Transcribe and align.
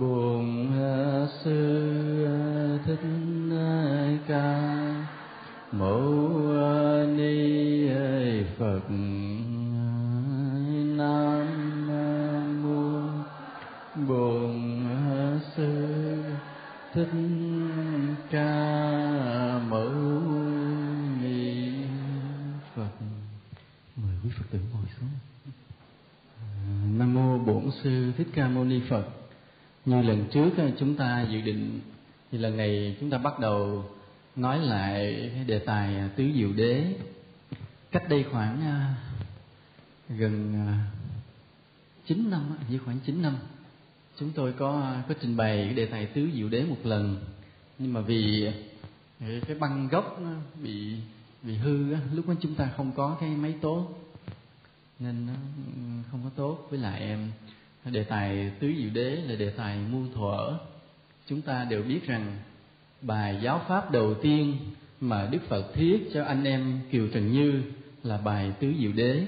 buồn 0.00 0.72
xưa. 1.44 1.75
Chúng 30.78 30.94
ta 30.94 31.26
dự 31.30 31.40
định 31.40 31.80
thì 32.32 32.38
lần 32.38 32.56
này 32.56 32.96
chúng 33.00 33.10
ta 33.10 33.18
bắt 33.18 33.38
đầu 33.40 33.84
nói 34.36 34.58
lại 34.58 35.30
cái 35.34 35.44
đề 35.44 35.58
tài 35.58 35.96
à, 35.96 36.08
tứ 36.16 36.24
diệu 36.34 36.52
đế. 36.52 36.94
Cách 37.90 38.08
đây 38.08 38.24
khoảng 38.30 38.60
à, 38.60 38.94
gần 40.08 40.54
à, 40.54 40.84
chín 42.06 42.30
năm 42.30 42.56
như 42.70 42.78
khoảng 42.78 42.98
chín 43.06 43.22
năm 43.22 43.36
chúng 44.18 44.30
tôi 44.34 44.52
có 44.52 44.96
có 45.08 45.14
trình 45.20 45.36
bày 45.36 45.64
cái 45.64 45.74
đề 45.74 45.86
tài 45.86 46.06
tứ 46.06 46.30
diệu 46.34 46.48
đế 46.48 46.64
một 46.64 46.78
lần. 46.84 47.24
Nhưng 47.78 47.92
mà 47.92 48.00
vì 48.00 48.52
cái 49.20 49.56
băng 49.58 49.88
gốc 49.88 50.20
nó 50.22 50.30
bị 50.62 50.96
bị 51.42 51.54
hư 51.54 51.92
á, 51.92 52.00
lúc 52.12 52.28
đó 52.28 52.34
chúng 52.40 52.54
ta 52.54 52.70
không 52.76 52.92
có 52.92 53.16
cái 53.20 53.30
máy 53.30 53.54
tốt 53.60 53.88
nên 54.98 55.26
nó 55.26 55.32
không 56.10 56.20
có 56.24 56.30
tốt. 56.36 56.66
Với 56.70 56.78
lại 56.78 57.00
em 57.00 57.30
đề 57.92 58.04
tài 58.04 58.50
tứ 58.60 58.72
diệu 58.78 58.90
đế 58.94 59.10
là 59.10 59.34
đề 59.34 59.50
tài 59.50 59.78
muôn 59.92 60.08
thuở. 60.14 60.58
Chúng 61.26 61.40
ta 61.40 61.66
đều 61.70 61.82
biết 61.82 62.06
rằng 62.06 62.36
bài 63.02 63.38
giáo 63.42 63.60
pháp 63.68 63.90
đầu 63.90 64.14
tiên 64.14 64.56
mà 65.00 65.28
đức 65.30 65.38
phật 65.48 65.74
thiết 65.74 66.10
cho 66.14 66.24
anh 66.24 66.44
em 66.44 66.80
kiều 66.90 67.08
trần 67.08 67.32
như 67.32 67.62
là 68.02 68.18
bài 68.18 68.52
tứ 68.60 68.72
diệu 68.80 68.92
đế. 68.92 69.24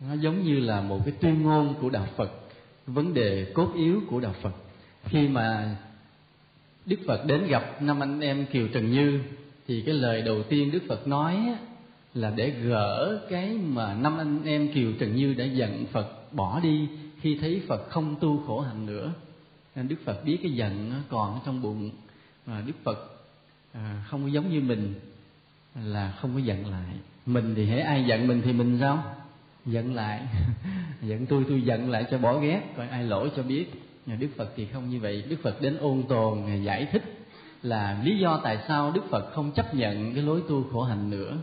Nó 0.00 0.14
giống 0.14 0.44
như 0.44 0.60
là 0.60 0.80
một 0.80 1.00
cái 1.04 1.14
tuyên 1.20 1.42
ngôn 1.42 1.74
của 1.80 1.90
đạo 1.90 2.06
phật, 2.16 2.30
vấn 2.86 3.14
đề 3.14 3.52
cốt 3.54 3.72
yếu 3.74 4.00
của 4.10 4.20
đạo 4.20 4.34
phật. 4.42 4.54
Khi 5.04 5.28
mà 5.28 5.76
đức 6.86 6.96
phật 7.06 7.26
đến 7.26 7.46
gặp 7.46 7.82
năm 7.82 8.02
anh 8.02 8.20
em 8.20 8.46
kiều 8.46 8.68
trần 8.68 8.92
như, 8.92 9.20
thì 9.68 9.82
cái 9.82 9.94
lời 9.94 10.22
đầu 10.22 10.42
tiên 10.42 10.70
đức 10.70 10.82
phật 10.88 11.06
nói 11.08 11.54
là 12.14 12.32
để 12.36 12.50
gỡ 12.50 13.20
cái 13.30 13.48
mà 13.48 13.94
năm 13.94 14.18
anh 14.18 14.44
em 14.44 14.72
kiều 14.72 14.92
trần 14.98 15.16
như 15.16 15.34
đã 15.34 15.44
giận 15.44 15.86
phật 15.92 16.32
bỏ 16.32 16.60
đi 16.62 16.88
khi 17.20 17.38
thấy 17.40 17.62
phật 17.68 17.90
không 17.90 18.16
tu 18.20 18.42
khổ 18.46 18.60
hạnh 18.60 18.86
nữa, 18.86 19.12
nên 19.76 19.88
đức 19.88 19.96
phật 20.04 20.24
biết 20.24 20.38
cái 20.42 20.52
giận 20.52 21.02
còn 21.08 21.40
trong 21.46 21.62
bụng. 21.62 21.90
Mà 22.46 22.62
đức 22.66 22.72
phật 22.84 23.20
à, 23.72 24.04
không 24.08 24.22
có 24.22 24.28
giống 24.28 24.50
như 24.50 24.60
mình, 24.60 24.94
là 25.84 26.14
không 26.20 26.34
có 26.34 26.38
giận 26.38 26.70
lại. 26.70 26.96
Mình 27.26 27.54
thì 27.56 27.66
hễ 27.66 27.80
ai 27.80 28.04
giận 28.04 28.26
mình 28.26 28.42
thì 28.44 28.52
mình 28.52 28.78
sao? 28.80 29.04
Giận 29.66 29.94
lại. 29.94 30.26
Giận 31.02 31.26
tôi 31.26 31.44
tôi 31.48 31.62
giận 31.62 31.90
lại 31.90 32.04
cho 32.10 32.18
bỏ 32.18 32.38
ghét, 32.38 32.62
coi 32.76 32.88
ai 32.88 33.04
lỗi 33.04 33.30
cho 33.36 33.42
biết. 33.42 33.72
Nhà 34.06 34.16
đức 34.16 34.28
phật 34.36 34.52
thì 34.56 34.66
không 34.66 34.90
như 34.90 35.00
vậy. 35.00 35.24
Đức 35.28 35.36
phật 35.42 35.62
đến 35.62 35.76
ôn 35.76 36.02
tồn 36.08 36.62
giải 36.64 36.88
thích 36.92 37.20
là 37.62 38.00
lý 38.04 38.18
do 38.18 38.40
tại 38.44 38.58
sao 38.68 38.92
đức 38.92 39.02
phật 39.10 39.32
không 39.32 39.52
chấp 39.52 39.74
nhận 39.74 40.14
cái 40.14 40.22
lối 40.22 40.42
tu 40.48 40.64
khổ 40.72 40.82
hạnh 40.82 41.10
nữa. 41.10 41.36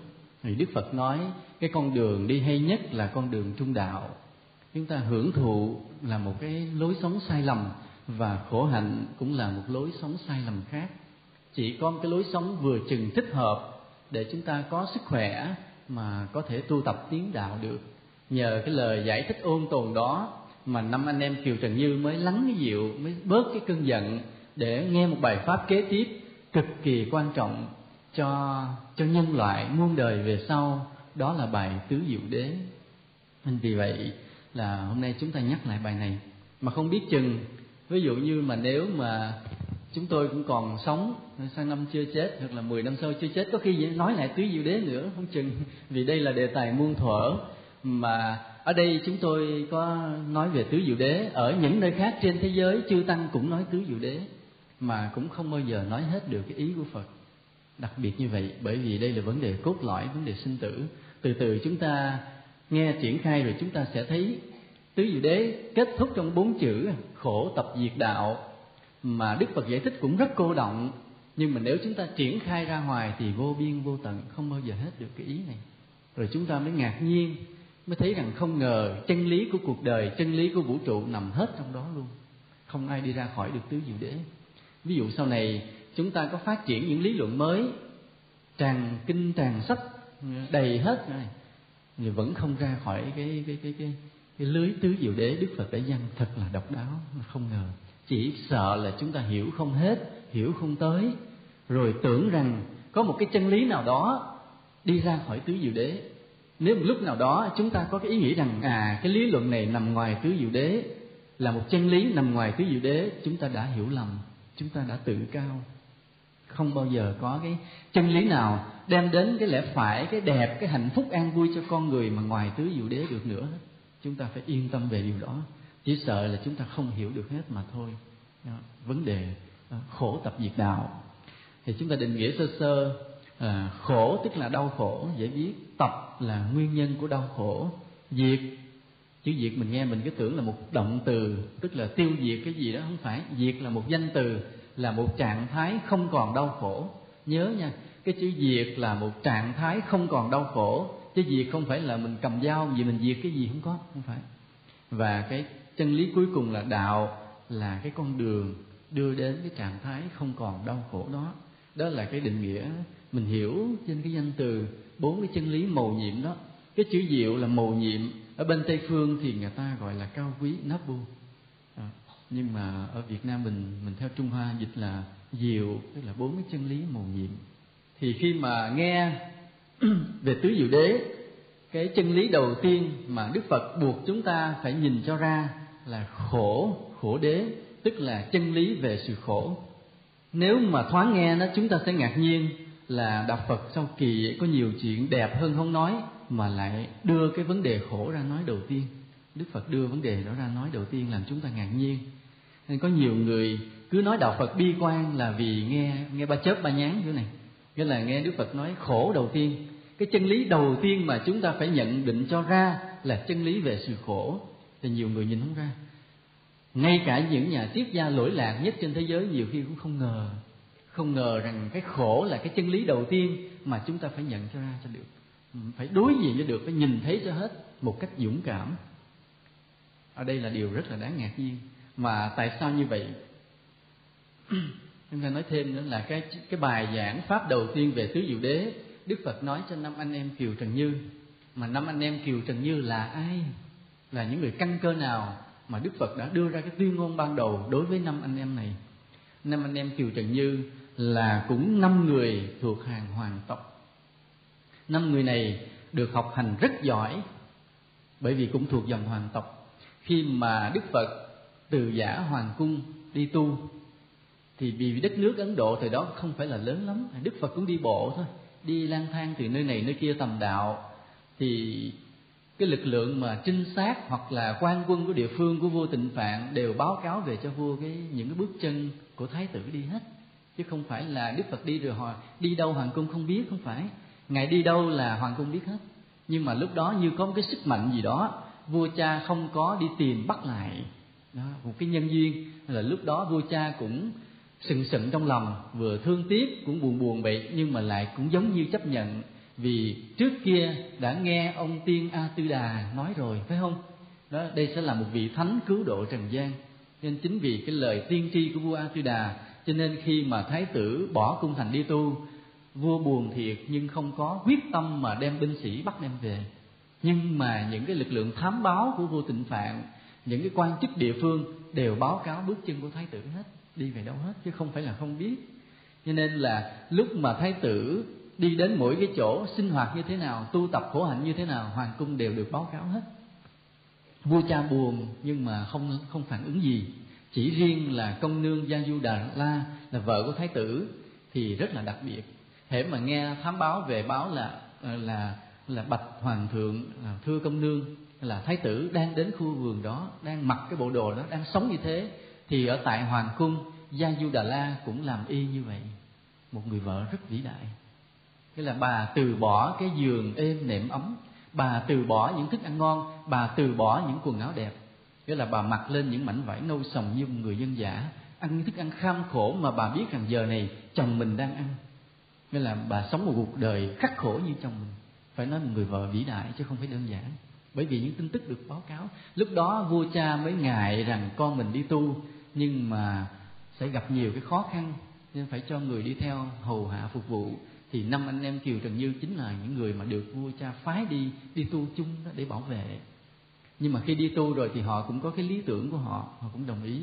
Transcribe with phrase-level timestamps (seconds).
[0.44, 1.20] Thì đức phật nói,
[1.60, 4.10] cái con đường đi hay nhất là con đường trung đạo
[4.78, 7.70] chúng ta hưởng thụ là một cái lối sống sai lầm
[8.08, 10.90] và khổ hạnh cũng là một lối sống sai lầm khác.
[11.54, 13.80] Chỉ có một cái lối sống vừa chừng thích hợp
[14.12, 15.56] để chúng ta có sức khỏe
[15.88, 17.80] mà có thể tu tập tiến đạo được.
[18.30, 20.34] Nhờ cái lời giải thích ôn tồn đó
[20.66, 23.88] mà năm anh em kiều trần như mới lắng cái dịu, mới bớt cái cơn
[23.88, 24.20] giận
[24.56, 26.22] để nghe một bài pháp kế tiếp
[26.54, 27.68] cực kỳ quan trọng
[28.16, 28.64] cho
[28.96, 30.92] cho nhân loại muôn đời về sau.
[31.16, 32.52] Đó là bài tứ diệu đế.
[33.46, 34.12] Nên vì vậy
[34.58, 36.18] là hôm nay chúng ta nhắc lại bài này.
[36.62, 37.40] Mà không biết chừng,
[37.90, 39.34] ví dụ như mà nếu mà
[39.94, 41.16] chúng tôi cũng còn sống,
[41.56, 44.28] sang năm chưa chết, hoặc là 10 năm sau chưa chết, có khi nói lại
[44.28, 45.52] tứ diệu đế nữa, không chừng.
[45.90, 47.38] Vì đây là đề tài muôn thuở.
[47.84, 51.30] Mà ở đây chúng tôi có nói về tứ diệu đế.
[51.34, 54.20] Ở những nơi khác trên thế giới, chư tăng cũng nói tứ diệu đế,
[54.80, 57.06] mà cũng không bao giờ nói hết được cái ý của phật.
[57.78, 60.58] Đặc biệt như vậy, bởi vì đây là vấn đề cốt lõi, vấn đề sinh
[60.58, 60.84] tử.
[61.22, 62.20] Từ từ chúng ta
[62.70, 64.40] nghe triển khai rồi chúng ta sẽ thấy
[64.96, 68.38] tứ diệu đế kết thúc trong bốn chữ khổ tập diệt đạo,
[69.04, 70.92] mà đức phật giải thích cũng rất cô động.
[71.36, 74.50] Nhưng mà nếu chúng ta triển khai ra ngoài thì vô biên vô tận, không
[74.50, 75.58] bao giờ hết được cái ý này.
[76.16, 77.36] Rồi chúng ta mới ngạc nhiên,
[77.88, 81.06] mới thấy rằng không ngờ chân lý của cuộc đời, chân lý của vũ trụ
[81.06, 82.06] nằm hết trong đó luôn.
[82.66, 84.14] Không ai đi ra khỏi được tứ diệu đế.
[84.84, 87.66] Ví dụ sau này, chúng ta có phát triển những lý luận mới
[88.58, 89.80] tràn kinh tràn sách,
[90.52, 91.26] đầy hết này
[91.98, 93.94] thì vẫn không ra khỏi cái cái cái cái
[94.38, 96.88] cái lưới tứ diệu đế đức phật đã dăng thật là độc đáo
[97.28, 97.64] không ngờ.
[98.08, 100.00] Chỉ sợ là chúng ta hiểu không hết,
[100.32, 101.12] hiểu không tới,
[101.70, 104.34] rồi tưởng rằng có một cái chân lý nào đó
[104.86, 106.02] đi ra khỏi tứ diệu đế.
[106.60, 109.32] Nếu một lúc nào đó chúng ta có cái ý nghĩ rằng à cái lý
[109.32, 110.84] luận này nằm ngoài tứ diệu đế,
[111.40, 114.08] là một chân lý nằm ngoài tứ diệu đế, chúng ta đã hiểu lầm,
[114.56, 115.62] chúng ta đã tự cao.
[116.48, 117.58] Không bao giờ có cái
[117.94, 121.50] chân lý nào đem đến cái lẽ phải cái đẹp cái hạnh phúc an vui
[121.56, 123.48] cho con người mà ngoài tứ diệu đế được nữa.
[124.04, 125.42] Chúng ta phải yên tâm về điều đó.
[125.84, 127.90] Chỉ sợ là chúng ta không hiểu được hết mà thôi.
[128.44, 128.52] Đó.
[128.86, 129.28] vấn đề
[129.72, 131.04] đó, khổ tập diệt đạo.
[131.66, 132.96] Thì chúng ta định nghĩa sơ sơ
[133.38, 135.54] à, khổ tức là đau khổ dễ biết.
[135.78, 137.70] Tập là nguyên nhân của đau khổ.
[138.12, 138.40] Diệt
[139.24, 142.40] chữ diệt mình nghe mình cứ tưởng là một động từ tức là tiêu diệt
[142.46, 143.22] cái gì đó không phải.
[143.38, 144.40] Diệt là một danh từ
[144.78, 146.90] là một trạng thái không còn đau khổ.
[147.26, 147.72] Nhớ nha
[148.08, 150.90] cái chữ diệt là một trạng thái không còn đau khổ.
[151.16, 153.78] Chứ diệt không phải là mình cầm dao vì mình diệt cái gì không có
[153.94, 154.18] không phải.
[154.92, 155.46] Và cái
[155.78, 157.18] chân lý cuối cùng là đạo
[157.50, 158.56] là cái con đường
[158.92, 161.34] đưa đến cái trạng thái không còn đau khổ đó.
[161.76, 162.66] Đó là cái định nghĩa
[163.12, 164.68] mình hiểu trên cái danh từ
[165.00, 166.36] bốn cái chân lý mầu nhiệm đó.
[166.76, 168.02] Cái chữ diệu là mầu nhiệm.
[168.36, 170.96] Ở bên tây phương thì người ta gọi là cao quý nabu
[171.76, 171.90] à,
[172.30, 176.14] nhưng mà ở việt nam mình mình theo trung hoa dịch là diệu tức là
[176.18, 177.30] bốn cái chân lý mầu nhiệm
[178.00, 179.12] thì khi mà nghe
[180.22, 181.00] về tứ diệu đế,
[181.72, 185.50] cái chân lý đầu tiên mà đức phật buộc chúng ta phải nhìn cho ra
[185.86, 187.46] là khổ khổ đế,
[187.84, 189.58] tức là chân lý về sự khổ.
[190.34, 192.50] Nếu mà thoáng nghe nó, chúng ta sẽ ngạc nhiên
[192.88, 195.94] là đạo phật sau kỳ có nhiều chuyện đẹp hơn không nói,
[196.30, 198.84] mà lại đưa cái vấn đề khổ ra nói đầu tiên.
[199.36, 201.98] Đức phật đưa vấn đề đó ra nói đầu tiên làm chúng ta ngạc nhiên.
[202.68, 203.60] Nên có nhiều người
[203.90, 207.12] cứ nói đạo phật bi quan là vì nghe nghe ba chớp ba nhán chỗ
[207.12, 207.26] này
[207.78, 209.68] nghĩa là nghe đức phật nói khổ đầu tiên.
[209.98, 213.46] Cái chân lý đầu tiên mà chúng ta phải nhận định cho ra là chân
[213.46, 214.40] lý về sự khổ.
[214.82, 215.70] Thì nhiều người nhìn không ra.
[216.74, 219.76] Ngay cả những nhà triết gia lỗi lạc nhất trên thế giới nhiều khi cũng
[219.76, 220.30] không ngờ
[220.98, 224.24] không ngờ rằng cái khổ là cái chân lý đầu tiên mà chúng ta phải
[224.24, 225.06] nhận cho ra cho được.
[225.54, 227.52] Ừ, phải đối diện cho được, phải nhìn thấy cho hết
[227.82, 228.76] một cách dũng cảm.
[230.14, 231.58] Ở đây là điều rất là đáng ngạc nhiên.
[231.98, 233.08] Mà tại sao như vậy?
[235.12, 238.24] chúng ta nói thêm nữa là cái cái bài giảng pháp đầu tiên về tứ
[238.28, 238.74] diệu đế,
[239.06, 240.94] đức phật nói cho năm anh em kiều trần như.
[241.56, 243.42] Mà năm anh em kiều trần như là ai?
[244.12, 245.38] Là những người căn cơ nào
[245.68, 248.38] mà đức phật đã đưa ra cái tuyên ngôn ban đầu đối với năm anh
[248.38, 248.74] em này?
[249.44, 250.64] Năm anh em kiều trần như
[250.98, 253.90] là cũng năm người thuộc hàng hoàng tộc.
[254.88, 257.22] Năm người này được học hành rất giỏi,
[258.20, 259.78] bởi vì cũng thuộc dòng hoàng tộc.
[260.02, 261.28] Khi mà đức phật
[261.70, 262.82] từ giả hoàng cung
[263.14, 263.70] đi tu
[264.58, 267.48] thì vì đất nước ấn độ thời đó không phải là lớn lắm, đức phật
[267.56, 268.26] cũng đi bộ thôi.
[268.64, 270.84] Đi lang thang từ nơi này nơi kia tầm đạo.
[271.40, 271.92] Thì
[272.58, 275.88] cái lực lượng mà trinh sát hoặc là quan quân của địa phương của vua
[275.88, 279.48] tịnh phạn đều báo cáo về cho vua cái những cái bước chân của thái
[279.48, 280.04] tử đi hết.
[280.58, 283.44] Chứ không phải là đức phật đi rồi họ đi đâu hoàng cung không biết,
[283.50, 283.84] không phải.
[284.30, 285.78] Ngài đi đâu là hoàng cung biết hết.
[286.28, 289.50] Nhưng mà lúc đó như có một cái sức mạnh gì đó, vua cha không
[289.54, 290.86] có đi tìm bắt lại.
[291.34, 292.52] Đó, một cái nhân duyên.
[292.68, 294.12] Là lúc đó vua cha cũng
[294.62, 298.32] sừng sững trong lòng, vừa thương tiếc cũng buồn buồn bị nhưng mà lại cũng
[298.32, 299.22] giống như chấp nhận.
[299.58, 303.76] Vì trước kia đã nghe ông tiên a tư đà nói rồi, phải không?
[304.30, 306.52] Đó, đây sẽ là một vị thánh cứu độ trần gian.
[307.02, 310.24] Nên chính vì cái lời tiên tri của vua a tư đà cho nên khi
[310.28, 312.28] mà thái tử bỏ cung thành đi tu,
[312.76, 316.46] vua buồn thiệt nhưng không có quyết tâm mà đem binh sĩ bắt đem về.
[317.04, 319.84] Nhưng mà những cái lực lượng thám báo của vua tịnh phạn,
[320.26, 323.44] những cái quan chức địa phương đều báo cáo bước chân của thái tử hết
[323.78, 325.36] đi về đâu hết, chứ không phải là không biết.
[326.06, 328.06] Cho nên là lúc mà thái tử
[328.38, 331.34] đi đến mỗi cái chỗ sinh hoạt như thế nào, tu tập khổ hạnh như
[331.34, 333.02] thế nào, hoàng cung đều được báo cáo hết.
[334.24, 336.86] Vua cha buồn, nhưng mà không không phản ứng gì.
[337.32, 340.88] Chỉ riêng là công nương gia du đà la là vợ của thái tử
[341.34, 342.24] thì rất là đặc biệt.
[342.70, 345.36] Hễ mà nghe thám báo về báo là là
[345.68, 347.86] là bạch hoàng thượng à, thưa công nương,
[348.22, 351.44] là thái tử đang đến khu vườn đó, đang mặc cái bộ đồ đó, đang
[351.54, 352.12] sống như thế
[352.50, 355.82] thì ở tại hoàng cung, gia du đà la cũng làm y như vậy.
[356.52, 357.68] Một người vợ rất vĩ đại.
[358.56, 361.16] Nghĩa là bà từ bỏ cái giường êm nệm ấm.
[361.54, 364.72] Bà từ bỏ những thức ăn ngon, bà từ bỏ những quần áo đẹp.
[365.28, 368.10] Nghĩa là bà mặc lên những mảnh vải nâu sòng như một người dân giả,
[368.40, 371.56] ăn những thức ăn kham khổ mà bà biết rằng giờ này chồng mình đang
[371.56, 371.66] ăn.
[372.52, 374.94] Nghĩa là bà sống một cuộc đời khắc khổ như chồng mình.
[375.36, 377.24] Phải nói một người vợ vĩ đại chứ không phải đơn giản.
[377.74, 381.30] Bởi vì những tin tức được báo cáo, lúc đó vua cha mới ngại rằng
[381.36, 382.16] con mình đi tu
[382.58, 383.28] nhưng mà
[383.80, 384.94] sẽ gặp nhiều cái khó khăn,
[385.34, 387.52] nên phải cho người đi theo hầu hạ phục vụ.
[387.92, 390.72] Thì năm anh em kiều trần như chính là những người mà được vua cha
[390.84, 393.00] phái đi đi tu chung đó để bảo vệ.
[393.80, 396.28] Nhưng mà khi đi tu rồi thì họ cũng có cái lý tưởng của họ
[396.40, 397.02] họ cũng đồng ý.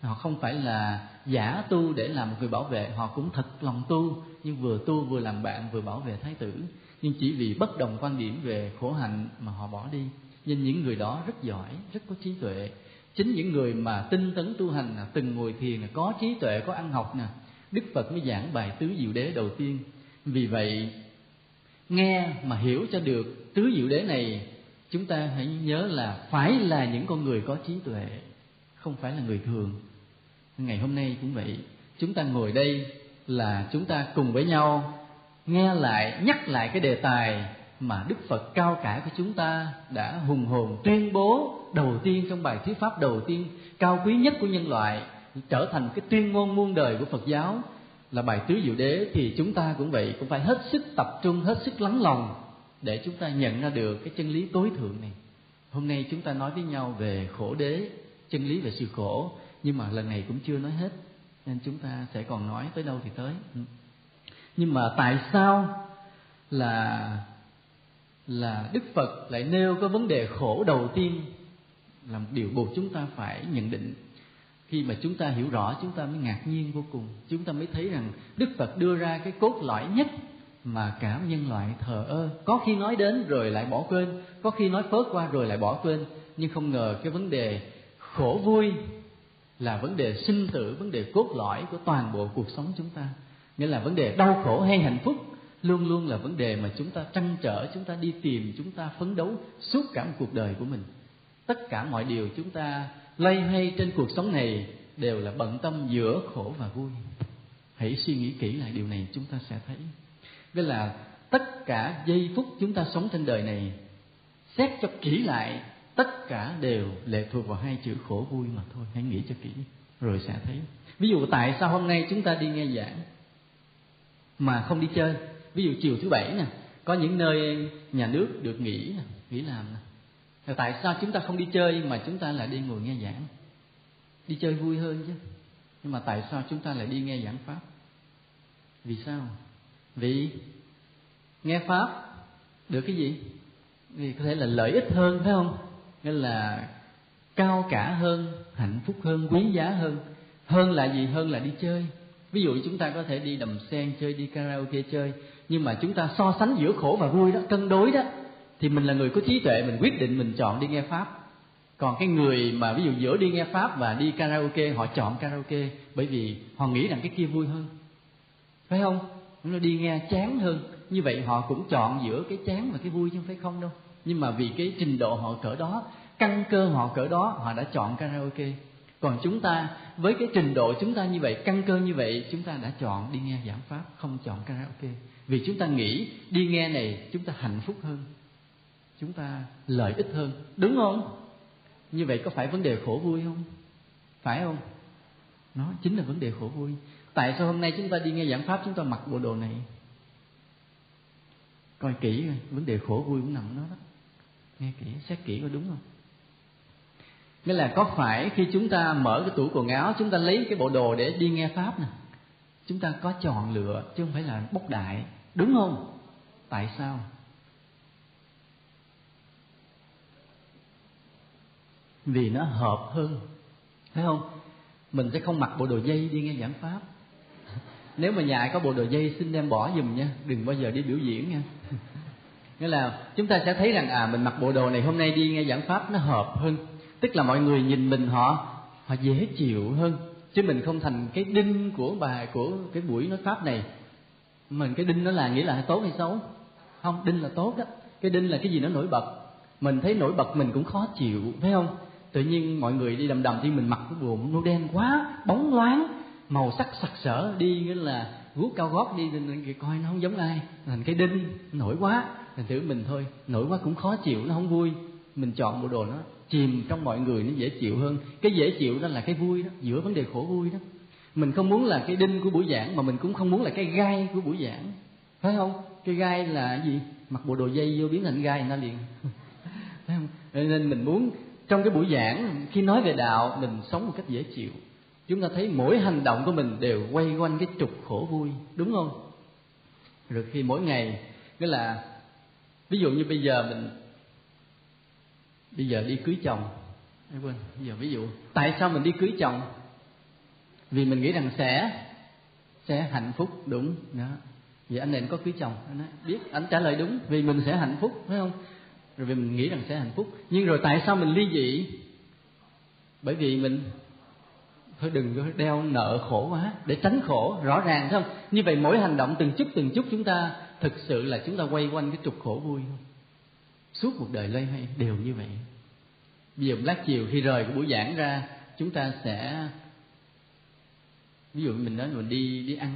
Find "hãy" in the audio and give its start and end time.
25.36-25.46, 107.76-107.96, 118.94-119.02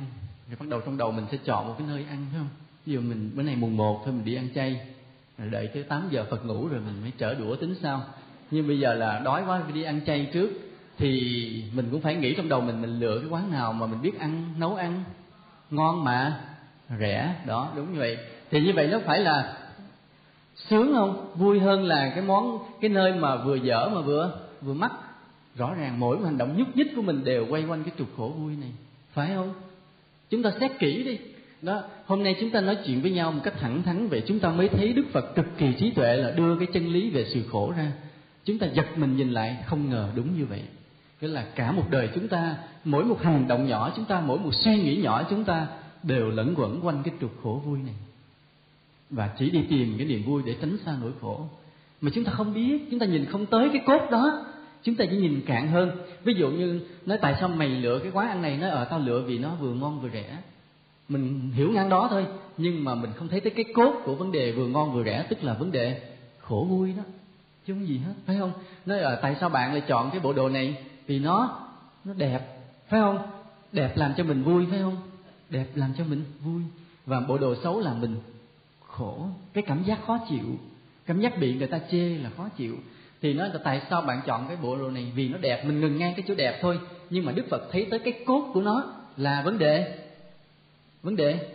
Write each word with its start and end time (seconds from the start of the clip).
rồi 0.48 0.56
bắt 0.60 0.68
đầu 0.68 0.80
trong 0.80 0.96
đầu 0.96 1.12
mình 1.12 1.26
sẽ 1.30 1.38
chọn 1.44 1.68
một 1.68 1.74
cái 1.78 1.86
nơi 1.88 2.04
ăn, 2.10 2.26
phải 2.30 2.38
không? 2.38 2.48
Ví 2.86 2.92
dụ 2.92 3.00
mình, 3.00 3.30
bữa 3.34 3.42
nay 3.42 3.56
mùng 3.56 3.76
một 3.76 4.02
thôi 4.04 4.14
mình 4.14 4.24
đi 4.24 4.34
ăn 4.34 4.48
chay, 4.54 4.80
rồi 5.38 5.50
đợi 5.50 5.66
tới 5.74 5.82
8 5.82 6.08
giờ 6.10 6.24
Phật 6.30 6.44
ngủ 6.44 6.68
rồi 6.68 6.80
mình 6.80 7.00
mới 7.00 7.12
trở 7.18 7.34
đũa 7.34 7.56
tính 7.56 7.74
sau. 7.82 8.04
Nhưng 8.50 8.66
bây 8.66 8.78
giờ 8.78 8.94
là 8.94 9.18
đói 9.18 9.44
quá 9.46 9.60
phải 9.64 9.72
đi 9.72 9.82
ăn 9.82 10.00
chay 10.06 10.30
trước, 10.32 10.50
thì 10.98 11.64
mình 11.74 11.88
cũng 11.90 12.00
phải 12.00 12.14
nghĩ 12.14 12.34
trong 12.34 12.48
đầu 12.48 12.60
mình 12.60 12.82
mình 12.82 13.00
lựa 13.00 13.20
cái 13.20 13.28
quán 13.28 13.50
nào 13.50 13.72
mà 13.72 13.86
mình 13.86 14.02
biết 14.02 14.18
ăn, 14.18 14.54
nấu 14.58 14.74
ăn, 14.76 15.04
ngon 15.70 16.04
mà, 16.04 16.40
rẻ, 16.98 17.34
đó, 17.46 17.72
đúng 17.76 17.92
như 17.92 17.98
vậy. 17.98 18.18
Thì 18.50 18.60
như 18.60 18.72
vậy 18.74 18.86
nó 18.86 18.98
phải 19.06 19.20
là 19.20 19.57
sướng 20.68 20.92
không? 20.94 21.32
Vui 21.34 21.60
hơn 21.60 21.84
là 21.84 22.12
cái 22.14 22.24
món, 22.24 22.58
cái 22.80 22.88
nơi 22.88 23.12
mà 23.12 23.36
vừa 23.36 23.56
dở 23.56 23.88
mà 23.94 24.00
vừa 24.00 24.40
vừa 24.60 24.74
mắc. 24.74 24.92
Rõ 25.56 25.74
ràng 25.74 26.00
mỗi 26.00 26.16
một 26.16 26.24
hành 26.24 26.38
động 26.38 26.58
nhúc 26.58 26.76
nhích 26.76 26.96
của 26.96 27.02
mình 27.02 27.24
đều 27.24 27.46
quay 27.50 27.64
quanh 27.64 27.84
cái 27.84 27.92
trục 27.98 28.08
khổ 28.16 28.32
vui 28.38 28.52
này. 28.60 28.70
Phải 29.12 29.30
không? 29.34 29.54
Chúng 30.30 30.42
ta 30.42 30.50
xét 30.60 30.70
kỹ 30.78 31.02
đi. 31.04 31.18
Đó, 31.62 31.82
hôm 32.06 32.22
nay 32.22 32.36
chúng 32.40 32.50
ta 32.50 32.60
nói 32.60 32.76
chuyện 32.86 33.02
với 33.02 33.10
nhau 33.10 33.32
một 33.32 33.40
cách 33.44 33.54
thẳng 33.60 33.82
thắn 33.82 34.08
vậy 34.08 34.22
chúng 34.26 34.40
ta 34.40 34.50
mới 34.50 34.68
thấy 34.68 34.92
đức 34.92 35.04
phật 35.12 35.34
cực 35.34 35.46
kỳ 35.58 35.72
trí 35.78 35.90
tuệ 35.90 36.16
là 36.16 36.30
đưa 36.30 36.58
cái 36.58 36.68
chân 36.72 36.86
lý 36.86 37.10
về 37.10 37.26
sự 37.34 37.42
khổ 37.50 37.72
ra. 37.76 37.92
Chúng 38.44 38.58
ta 38.58 38.66
giật 38.66 38.86
mình 38.96 39.16
nhìn 39.16 39.30
lại, 39.30 39.56
không 39.66 39.90
ngờ 39.90 40.08
đúng 40.14 40.38
như 40.38 40.46
vậy. 40.46 40.62
Nghĩa 41.20 41.28
là 41.28 41.44
cả 41.54 41.72
một 41.72 41.84
đời 41.90 42.08
chúng 42.14 42.28
ta, 42.28 42.56
mỗi 42.84 43.04
một 43.04 43.22
hành 43.22 43.48
động 43.48 43.66
nhỏ 43.66 43.92
chúng 43.96 44.04
ta, 44.04 44.20
mỗi 44.20 44.38
một 44.38 44.54
suy 44.54 44.76
nghĩ 44.76 44.96
nhỏ 44.96 45.22
chúng 45.30 45.44
ta 45.44 45.66
đều 46.02 46.30
lẫn 46.30 46.54
quẩn 46.56 46.80
quanh 46.82 47.02
cái 47.04 47.14
trục 47.20 47.30
khổ 47.42 47.62
vui 47.66 47.78
này 47.86 47.94
và 49.10 49.30
chỉ 49.38 49.50
đi 49.50 49.62
tìm 49.68 49.94
cái 49.98 50.06
niềm 50.06 50.22
vui 50.26 50.42
để 50.46 50.56
tránh 50.60 50.76
xa 50.84 50.96
nỗi 51.00 51.12
khổ. 51.20 51.46
Mà 52.00 52.10
chúng 52.14 52.24
ta 52.24 52.32
không 52.32 52.54
biết, 52.54 52.88
chúng 52.90 53.00
ta 53.00 53.06
nhìn 53.06 53.24
không 53.24 53.46
tới 53.46 53.68
cái 53.72 53.82
cốt 53.86 54.10
đó, 54.10 54.46
chúng 54.82 54.94
ta 54.94 55.04
chỉ 55.10 55.16
nhìn 55.16 55.40
cạn 55.46 55.68
hơn. 55.68 55.90
Ví 56.24 56.34
dụ 56.34 56.50
như 56.50 56.80
nói 57.06 57.18
tại 57.20 57.36
sao 57.40 57.48
mày 57.48 57.68
lựa 57.68 57.98
cái 57.98 58.12
quán 58.14 58.28
ăn 58.28 58.42
này, 58.42 58.56
nói 58.56 58.70
ở 58.70 58.84
tao 58.84 58.98
lựa 58.98 59.22
vì 59.26 59.38
nó 59.38 59.54
vừa 59.54 59.74
ngon 59.74 60.00
vừa 60.00 60.08
rẻ. 60.12 60.38
Mình 61.08 61.50
hiểu 61.54 61.72
ngang 61.72 61.88
đó 61.88 62.08
thôi, 62.10 62.26
nhưng 62.56 62.84
mà 62.84 62.94
mình 62.94 63.10
không 63.16 63.28
thấy 63.28 63.40
tới 63.40 63.50
cái 63.50 63.64
cốt 63.74 63.94
của 64.04 64.14
vấn 64.14 64.32
đề 64.32 64.52
vừa 64.52 64.66
ngon 64.66 64.92
vừa 64.92 65.04
rẻ, 65.04 65.26
tức 65.28 65.44
là 65.44 65.54
vấn 65.54 65.72
đề 65.72 66.00
khổ 66.40 66.66
vui 66.70 66.92
đó. 66.96 67.02
Chứ 67.66 67.74
không 67.74 67.88
gì 67.88 67.98
hết, 67.98 68.14
phải 68.26 68.36
không? 68.38 68.52
Nói 68.86 68.98
là 68.98 69.18
tại 69.22 69.36
sao 69.40 69.48
bạn 69.48 69.72
lại 69.72 69.82
chọn 69.88 70.10
cái 70.10 70.20
bộ 70.20 70.32
đồ 70.32 70.48
này? 70.48 70.76
Vì 71.06 71.18
nó 71.18 71.60
nó 72.04 72.12
đẹp, 72.14 72.40
phải 72.88 73.00
không? 73.00 73.18
Đẹp 73.72 73.96
làm 73.96 74.12
cho 74.16 74.24
mình 74.24 74.42
vui, 74.42 74.66
phải 74.70 74.78
không? 74.78 74.96
Đẹp 75.50 75.66
làm 75.74 75.92
cho 75.98 76.04
mình 76.04 76.24
vui. 76.44 76.62
Và 77.06 77.20
bộ 77.20 77.38
đồ 77.38 77.54
xấu 77.62 77.80
làm 77.80 78.00
mình 78.00 78.16
khổ, 78.98 79.26
cái 79.52 79.64
cảm 79.66 79.82
giác 79.84 79.98
khó 80.06 80.18
chịu, 80.28 80.58
cảm 81.06 81.20
giác 81.20 81.38
bị 81.38 81.54
người 81.54 81.66
ta 81.66 81.80
chê 81.90 82.18
là 82.18 82.30
khó 82.36 82.48
chịu. 82.48 82.76
Thì 83.22 83.34
nói 83.34 83.48
là 83.48 83.60
tại 83.64 83.82
sao 83.90 84.02
bạn 84.02 84.20
chọn 84.26 84.48
cái 84.48 84.56
bộ 84.56 84.76
đồ 84.76 84.90
này? 84.90 85.12
Vì 85.14 85.28
nó 85.28 85.38
đẹp, 85.38 85.64
mình 85.64 85.80
ngừng 85.80 85.98
ngang 85.98 86.14
cái 86.16 86.24
chỗ 86.28 86.34
đẹp 86.34 86.58
thôi. 86.62 86.78
Nhưng 87.10 87.24
mà 87.24 87.32
đức 87.32 87.46
phật 87.50 87.68
thấy 87.72 87.86
tới 87.90 87.98
cái 87.98 88.12
cốt 88.26 88.50
của 88.54 88.62
nó 88.62 88.94
là 89.16 89.42
vấn 89.42 89.58
đề. 89.58 89.98
Vấn 91.02 91.16
đề 91.16 91.48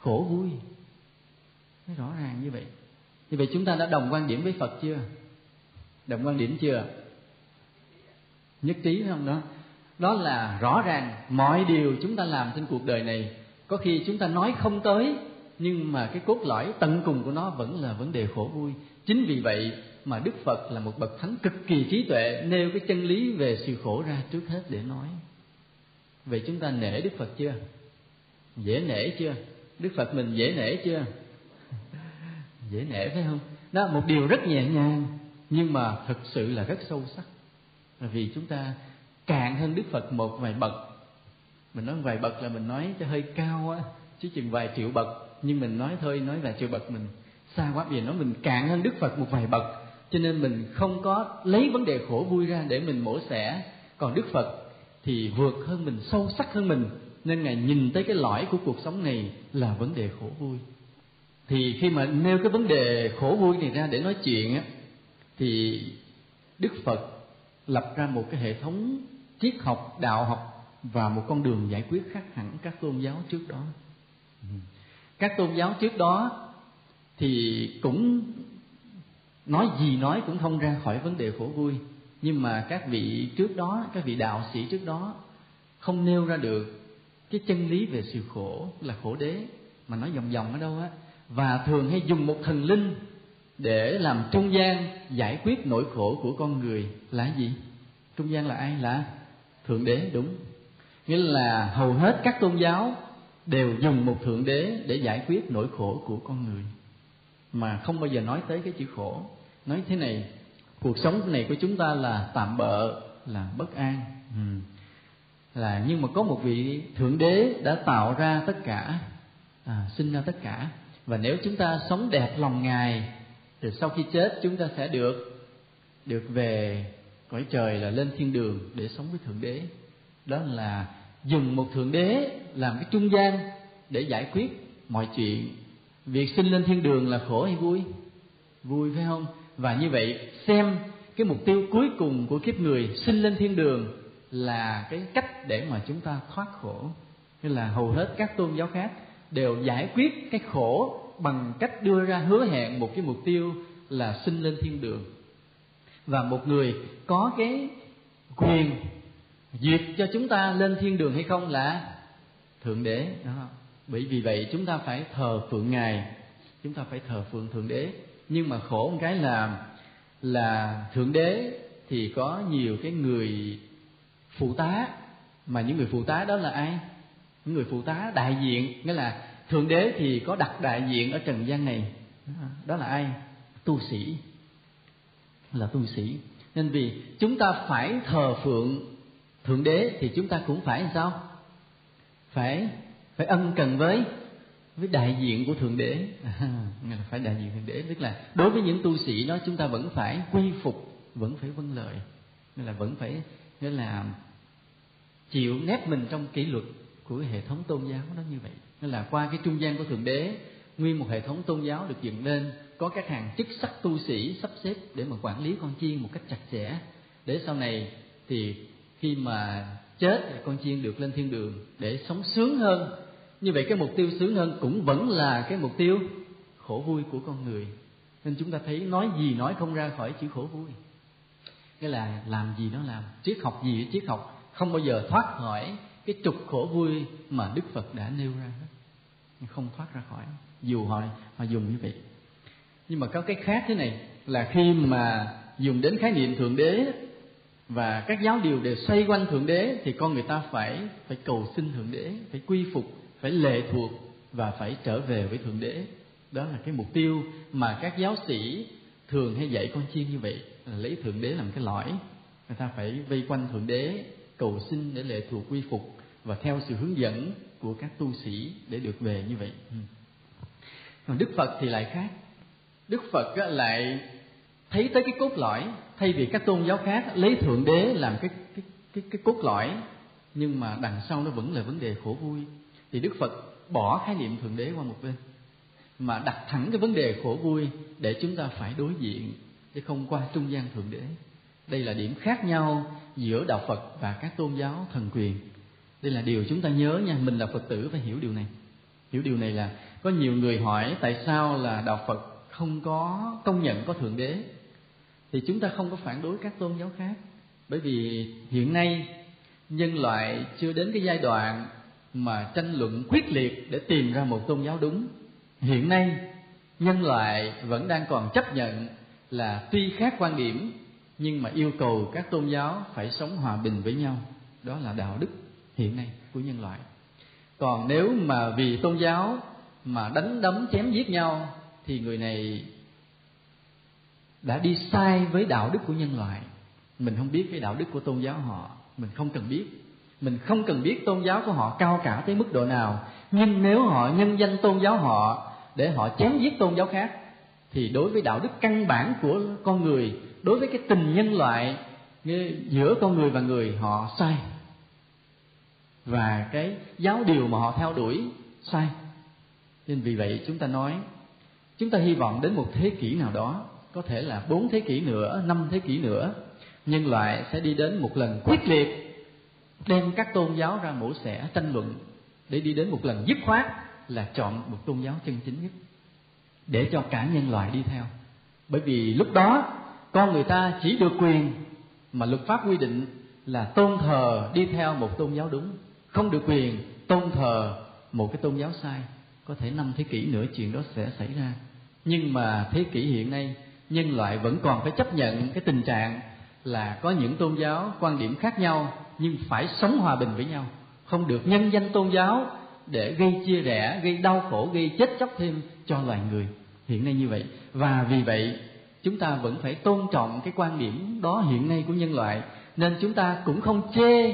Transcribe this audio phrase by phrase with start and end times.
[0.00, 0.48] khổ vui.
[1.86, 2.64] Nó rõ ràng như vậy.
[3.30, 4.96] Như vậy chúng ta đã đồng quan điểm với phật chưa?
[6.06, 6.84] Đồng quan điểm chưa?
[8.62, 9.26] Nhất trí không?
[9.26, 9.40] Đó.
[9.98, 14.02] Đó là rõ ràng mọi điều chúng ta làm trên cuộc đời này, có khi
[14.06, 15.16] chúng ta nói không tới
[15.58, 18.72] nhưng mà cái cốt lõi tận cùng của nó vẫn là vấn đề khổ vui.
[19.06, 19.72] Chính vì vậy
[20.04, 23.32] mà đức phật là một bậc thánh cực kỳ trí tuệ, nêu cái chân lý
[23.32, 25.08] về sự khổ ra trước hết để nói.
[26.26, 27.54] Vậy chúng ta nể đức phật chưa?
[28.56, 29.34] Dễ nể chưa?
[29.78, 31.04] Đức phật mình dễ nể chưa?
[32.70, 33.38] Dễ nể phải không?
[33.72, 35.04] Đó, một điều rất nhẹ nhàng,
[35.50, 37.24] nhưng mà thực sự là rất sâu sắc.
[38.00, 38.74] Là vì chúng ta
[39.26, 40.72] cạn hơn đức phật một vài bậc.
[41.74, 43.82] Mình nói vài bậc là mình nói cho hơi cao á,
[44.20, 47.06] chứ chừng vài triệu bậc nhưng mình nói thôi, nói là chưa bậc mình
[47.56, 49.62] xa quá, vì nói mình cạn hơn đức phật một vài bậc.
[50.10, 53.62] Cho nên mình không có lấy vấn đề khổ vui ra để mình mổ xẻ.
[53.96, 54.62] Còn đức phật
[55.04, 56.84] thì vượt hơn mình, sâu sắc hơn mình.
[57.24, 60.58] Nên ngài nhìn tới cái lõi của cuộc sống này là vấn đề khổ vui.
[61.48, 64.62] Thì khi mà nêu cái vấn đề khổ vui này ra để nói chuyện á,
[65.38, 65.80] thì
[66.58, 67.10] đức phật
[67.66, 69.00] lập ra một cái hệ thống
[69.40, 73.22] triết học, đạo học và một con đường giải quyết khác hẳn các tôn giáo
[73.28, 73.62] trước đó.
[74.42, 74.48] Ừ
[75.18, 76.42] các tôn giáo trước đó
[77.18, 78.22] thì cũng
[79.46, 81.74] nói gì nói cũng không ra khỏi vấn đề khổ vui.
[82.22, 85.14] Nhưng mà các vị trước đó, các vị đạo sĩ trước đó
[85.78, 86.80] không nêu ra được
[87.30, 89.44] cái chân lý về sự khổ, là khổ đế,
[89.88, 90.88] mà nói vòng vòng ở đâu á.
[91.28, 92.94] Và thường hay dùng một thần linh
[93.58, 97.52] để làm trung gian giải quyết nỗi khổ của con người là gì?
[98.16, 98.76] Trung gian là ai?
[98.80, 99.04] Là
[99.66, 100.28] thượng đế, đúng.
[101.06, 102.96] Nghĩa là hầu hết các tôn giáo
[103.46, 106.62] đều dùng một thượng đế để giải quyết nỗi khổ của con người.
[107.52, 109.22] Mà không bao giờ nói tới cái chữ khổ.
[109.66, 110.30] Nói thế này
[110.80, 114.00] cuộc sống này của chúng ta là tạm bợ là bất an.
[114.34, 114.60] Ừ.
[115.60, 118.98] là nhưng mà có một vị thượng đế đã tạo ra tất cả
[119.64, 120.68] à, sinh ra tất cả.
[121.06, 123.12] Và nếu chúng ta sống đẹp lòng ngài
[123.62, 125.32] thì sau khi chết chúng ta sẽ được
[126.06, 126.84] được về
[127.28, 129.62] cõi trời là lên thiên đường để sống với thượng đế.
[130.26, 130.86] Đó là
[131.24, 133.38] dùng một thượng đế làm cái trung gian
[133.90, 135.48] để giải quyết mọi chuyện.
[136.06, 137.82] Việc sinh lên thiên đường là khổ hay vui?
[138.64, 139.26] Vui phải không?
[139.56, 140.76] Và như vậy, xem
[141.16, 143.88] cái mục tiêu cuối cùng của kiếp người sinh lên thiên đường
[144.30, 146.90] là cái cách để mà chúng ta thoát khổ.
[147.42, 148.90] Như là hầu hết các tôn giáo khác
[149.30, 153.54] đều giải quyết cái khổ bằng cách đưa ra hứa hẹn một cái mục tiêu
[153.88, 155.04] là sinh lên thiên đường.
[156.06, 156.74] Và một người
[157.06, 157.68] có cái
[158.36, 158.70] quyền
[159.60, 161.95] duyệt cho chúng ta lên thiên đường hay không là
[162.66, 163.48] thượng đế, đó.
[163.86, 166.14] Bởi vì vậy chúng ta phải thờ phượng ngài,
[166.64, 167.88] chúng ta phải thờ phượng thượng đế.
[168.28, 169.66] Nhưng mà khổ một cái là
[170.22, 173.58] là thượng đế thì có nhiều cái người
[174.30, 174.88] phụ tá,
[175.46, 176.78] mà những người phụ tá đó là ai?
[177.44, 181.12] Những người phụ tá đại diện, nghĩa là thượng đế thì có đặt đại diện
[181.12, 181.92] ở trần gian này,
[182.66, 182.76] đó.
[182.76, 183.06] Là ai?
[183.64, 184.16] Tu sĩ.
[185.52, 186.16] Là tu sĩ.
[186.54, 188.96] Nên vì chúng ta phải thờ phượng
[189.44, 191.22] thượng đế thì chúng ta cũng phải làm sao?
[192.36, 192.68] Phải
[193.16, 194.04] phải ân cần với
[194.76, 196.08] với đại diện của thượng đế.
[196.90, 199.56] À, phải đại diện thượng đế tức là đối với những tu sĩ đó chúng
[199.56, 201.94] ta vẫn phải quy phục vẫn phải vâng lời.
[202.56, 203.22] Nghĩa là vẫn phải
[203.60, 204.04] nghĩa là
[205.30, 206.64] chịu nép mình trong kỷ luật
[207.04, 208.52] của hệ thống tôn giáo đó như vậy.
[208.80, 210.36] Nên là qua cái trung gian của thượng đế
[210.78, 213.98] nguyên một hệ thống tôn giáo được dựng lên có các hàng chức sắc tu
[213.98, 216.78] sĩ sắp xếp để mà quản lý con chiên một cách chặt chẽ.
[217.26, 217.92] Để sau này
[218.28, 218.66] thì
[218.98, 219.66] khi mà
[219.98, 222.90] chết thì con chiên được lên thiên đường để sống sướng hơn.
[223.40, 225.98] Như vậy cái mục tiêu sướng hơn cũng vẫn là cái mục tiêu
[226.56, 227.66] khổ vui của con người.
[228.24, 230.70] Nên chúng ta thấy nói gì nói không ra khỏi chữ khổ vui.
[231.80, 235.34] Cái là làm gì nó làm, triết học gì triết học, không bao giờ thoát
[235.38, 238.66] khỏi cái trục khổ vui mà đức phật đã nêu ra hết
[239.46, 240.24] không thoát ra khỏi,
[240.62, 241.02] dù họ
[241.36, 241.94] họ dùng như vậy.
[242.88, 246.56] Nhưng mà có cái khác thế này là khi mà dùng đến khái niệm thượng
[246.56, 246.92] đế
[247.68, 251.16] và các giáo điều đều xoay quanh thượng đế thì con người ta phải phải
[251.24, 252.84] cầu xin thượng đế, phải quy phục,
[253.20, 253.90] phải lệ thuộc
[254.32, 255.84] và phải trở về với thượng đế.
[256.32, 258.66] Đó là cái mục tiêu mà các giáo sĩ
[259.08, 261.92] thường hay dạy con chiên như vậy, là lấy thượng đế làm cái lõi.
[262.48, 264.04] Người ta phải vây quanh thượng đế,
[264.36, 268.12] cầu xin để lệ thuộc, quy phục và theo sự hướng dẫn của các tu
[268.24, 269.52] sĩ để được về như vậy.
[269.70, 269.76] Ừ.
[271.06, 272.08] Còn đức phật thì lại khác.
[272.88, 274.00] Đức phật lại
[274.76, 275.64] thấy tới cái cốt lõi
[275.98, 279.36] thay vì các tôn giáo khác lấy thượng đế làm cái cái cái, cái cốt
[279.42, 279.70] lõi
[280.34, 282.40] nhưng mà đằng sau nó vẫn là vấn đề khổ vui
[282.92, 283.32] thì đức phật
[283.70, 285.12] bỏ khái niệm thượng đế qua một bên
[285.98, 289.32] mà đặt thẳng cái vấn đề khổ vui để chúng ta phải đối diện
[289.74, 291.00] chứ không qua trung gian thượng đế.
[291.68, 295.38] Đây là điểm khác nhau giữa đạo phật và các tôn giáo thần quyền.
[296.02, 298.46] Đây là điều chúng ta nhớ nha mình là phật tử phải hiểu điều này.
[299.12, 299.70] Hiểu điều này là
[300.02, 304.16] có nhiều người hỏi tại sao là đạo phật không có công nhận có thượng
[304.16, 304.36] đế?
[305.32, 307.14] Thì chúng ta không có phản đối các tôn giáo khác.
[307.68, 309.08] Bởi vì hiện nay,
[309.68, 311.66] nhân loại chưa đến cái giai đoạn
[312.14, 315.06] mà tranh luận quyết liệt để tìm ra một tôn giáo đúng.
[315.60, 316.18] Hiện nay,
[316.78, 318.88] nhân loại vẫn đang còn chấp nhận
[319.30, 320.72] là tuy khác quan điểm,
[321.18, 324.16] nhưng mà yêu cầu các tôn giáo phải sống hòa bình với nhau.
[324.62, 325.28] Đó là đạo đức
[325.76, 326.78] hiện nay của nhân loại.
[327.58, 329.38] Còn nếu mà vì tôn giáo
[329.84, 331.48] mà đánh đấm chém giết nhau,
[331.86, 332.64] thì người này
[334.46, 336.40] đã đi sai với đạo đức của nhân loại.
[336.98, 338.70] Mình không biết cái đạo đức của tôn giáo họ.
[338.96, 339.66] Mình không cần biết.
[340.20, 343.00] Mình không cần biết tôn giáo của họ cao cả tới mức độ nào.
[343.30, 347.12] Nhưng nếu họ nhân danh tôn giáo họ để họ chém giết tôn giáo khác,
[347.72, 351.34] thì đối với đạo đức căn bản của con người, đối với cái tình nhân
[351.34, 351.76] loại
[352.68, 354.36] giữa con người và người, họ sai.
[356.06, 358.24] Và cái giáo điều mà họ theo đuổi,
[358.62, 358.88] sai.
[359.86, 360.94] Nên vì vậy chúng ta nói,
[361.78, 363.64] chúng ta hy vọng đến một thế kỷ nào đó
[363.96, 366.34] có thể là bốn thế kỷ nữa, năm thế kỷ nữa,
[366.86, 369.16] nhân loại sẽ đi đến một lần quyết liệt,
[369.86, 371.94] đem các tôn giáo ra mổ xẻ, tranh luận,
[372.48, 373.66] để đi đến một lần dứt khoát
[374.08, 375.70] là chọn một tôn giáo chân chính nhất,
[376.66, 378.04] để cho cả nhân loại đi theo.
[378.68, 379.72] Bởi vì lúc đó,
[380.12, 381.52] con người ta chỉ được quyền
[382.12, 383.06] mà luật pháp quy định
[383.46, 385.68] là tôn thờ đi theo một tôn giáo đúng,
[386.08, 389.00] không được quyền tôn thờ một cái tôn giáo sai.
[389.44, 391.52] Có thể năm thế kỷ nữa chuyện đó sẽ xảy ra.
[392.04, 393.54] Nhưng mà thế kỷ hiện nay
[393.90, 396.20] nhân loại vẫn còn phải chấp nhận cái tình trạng
[396.64, 400.44] là có những tôn giáo quan điểm khác nhau nhưng phải sống hòa bình với
[400.44, 400.64] nhau.
[401.04, 402.46] Không được nhân danh tôn giáo
[402.86, 406.46] để gây chia rẽ, gây đau khổ, gây chết chóc thêm cho loài người.
[406.88, 407.44] Hiện nay như vậy.
[407.72, 408.58] Và vì vậy,
[409.02, 412.42] chúng ta vẫn phải tôn trọng cái quan điểm đó hiện nay của nhân loại.
[412.76, 414.32] Nên chúng ta cũng không chê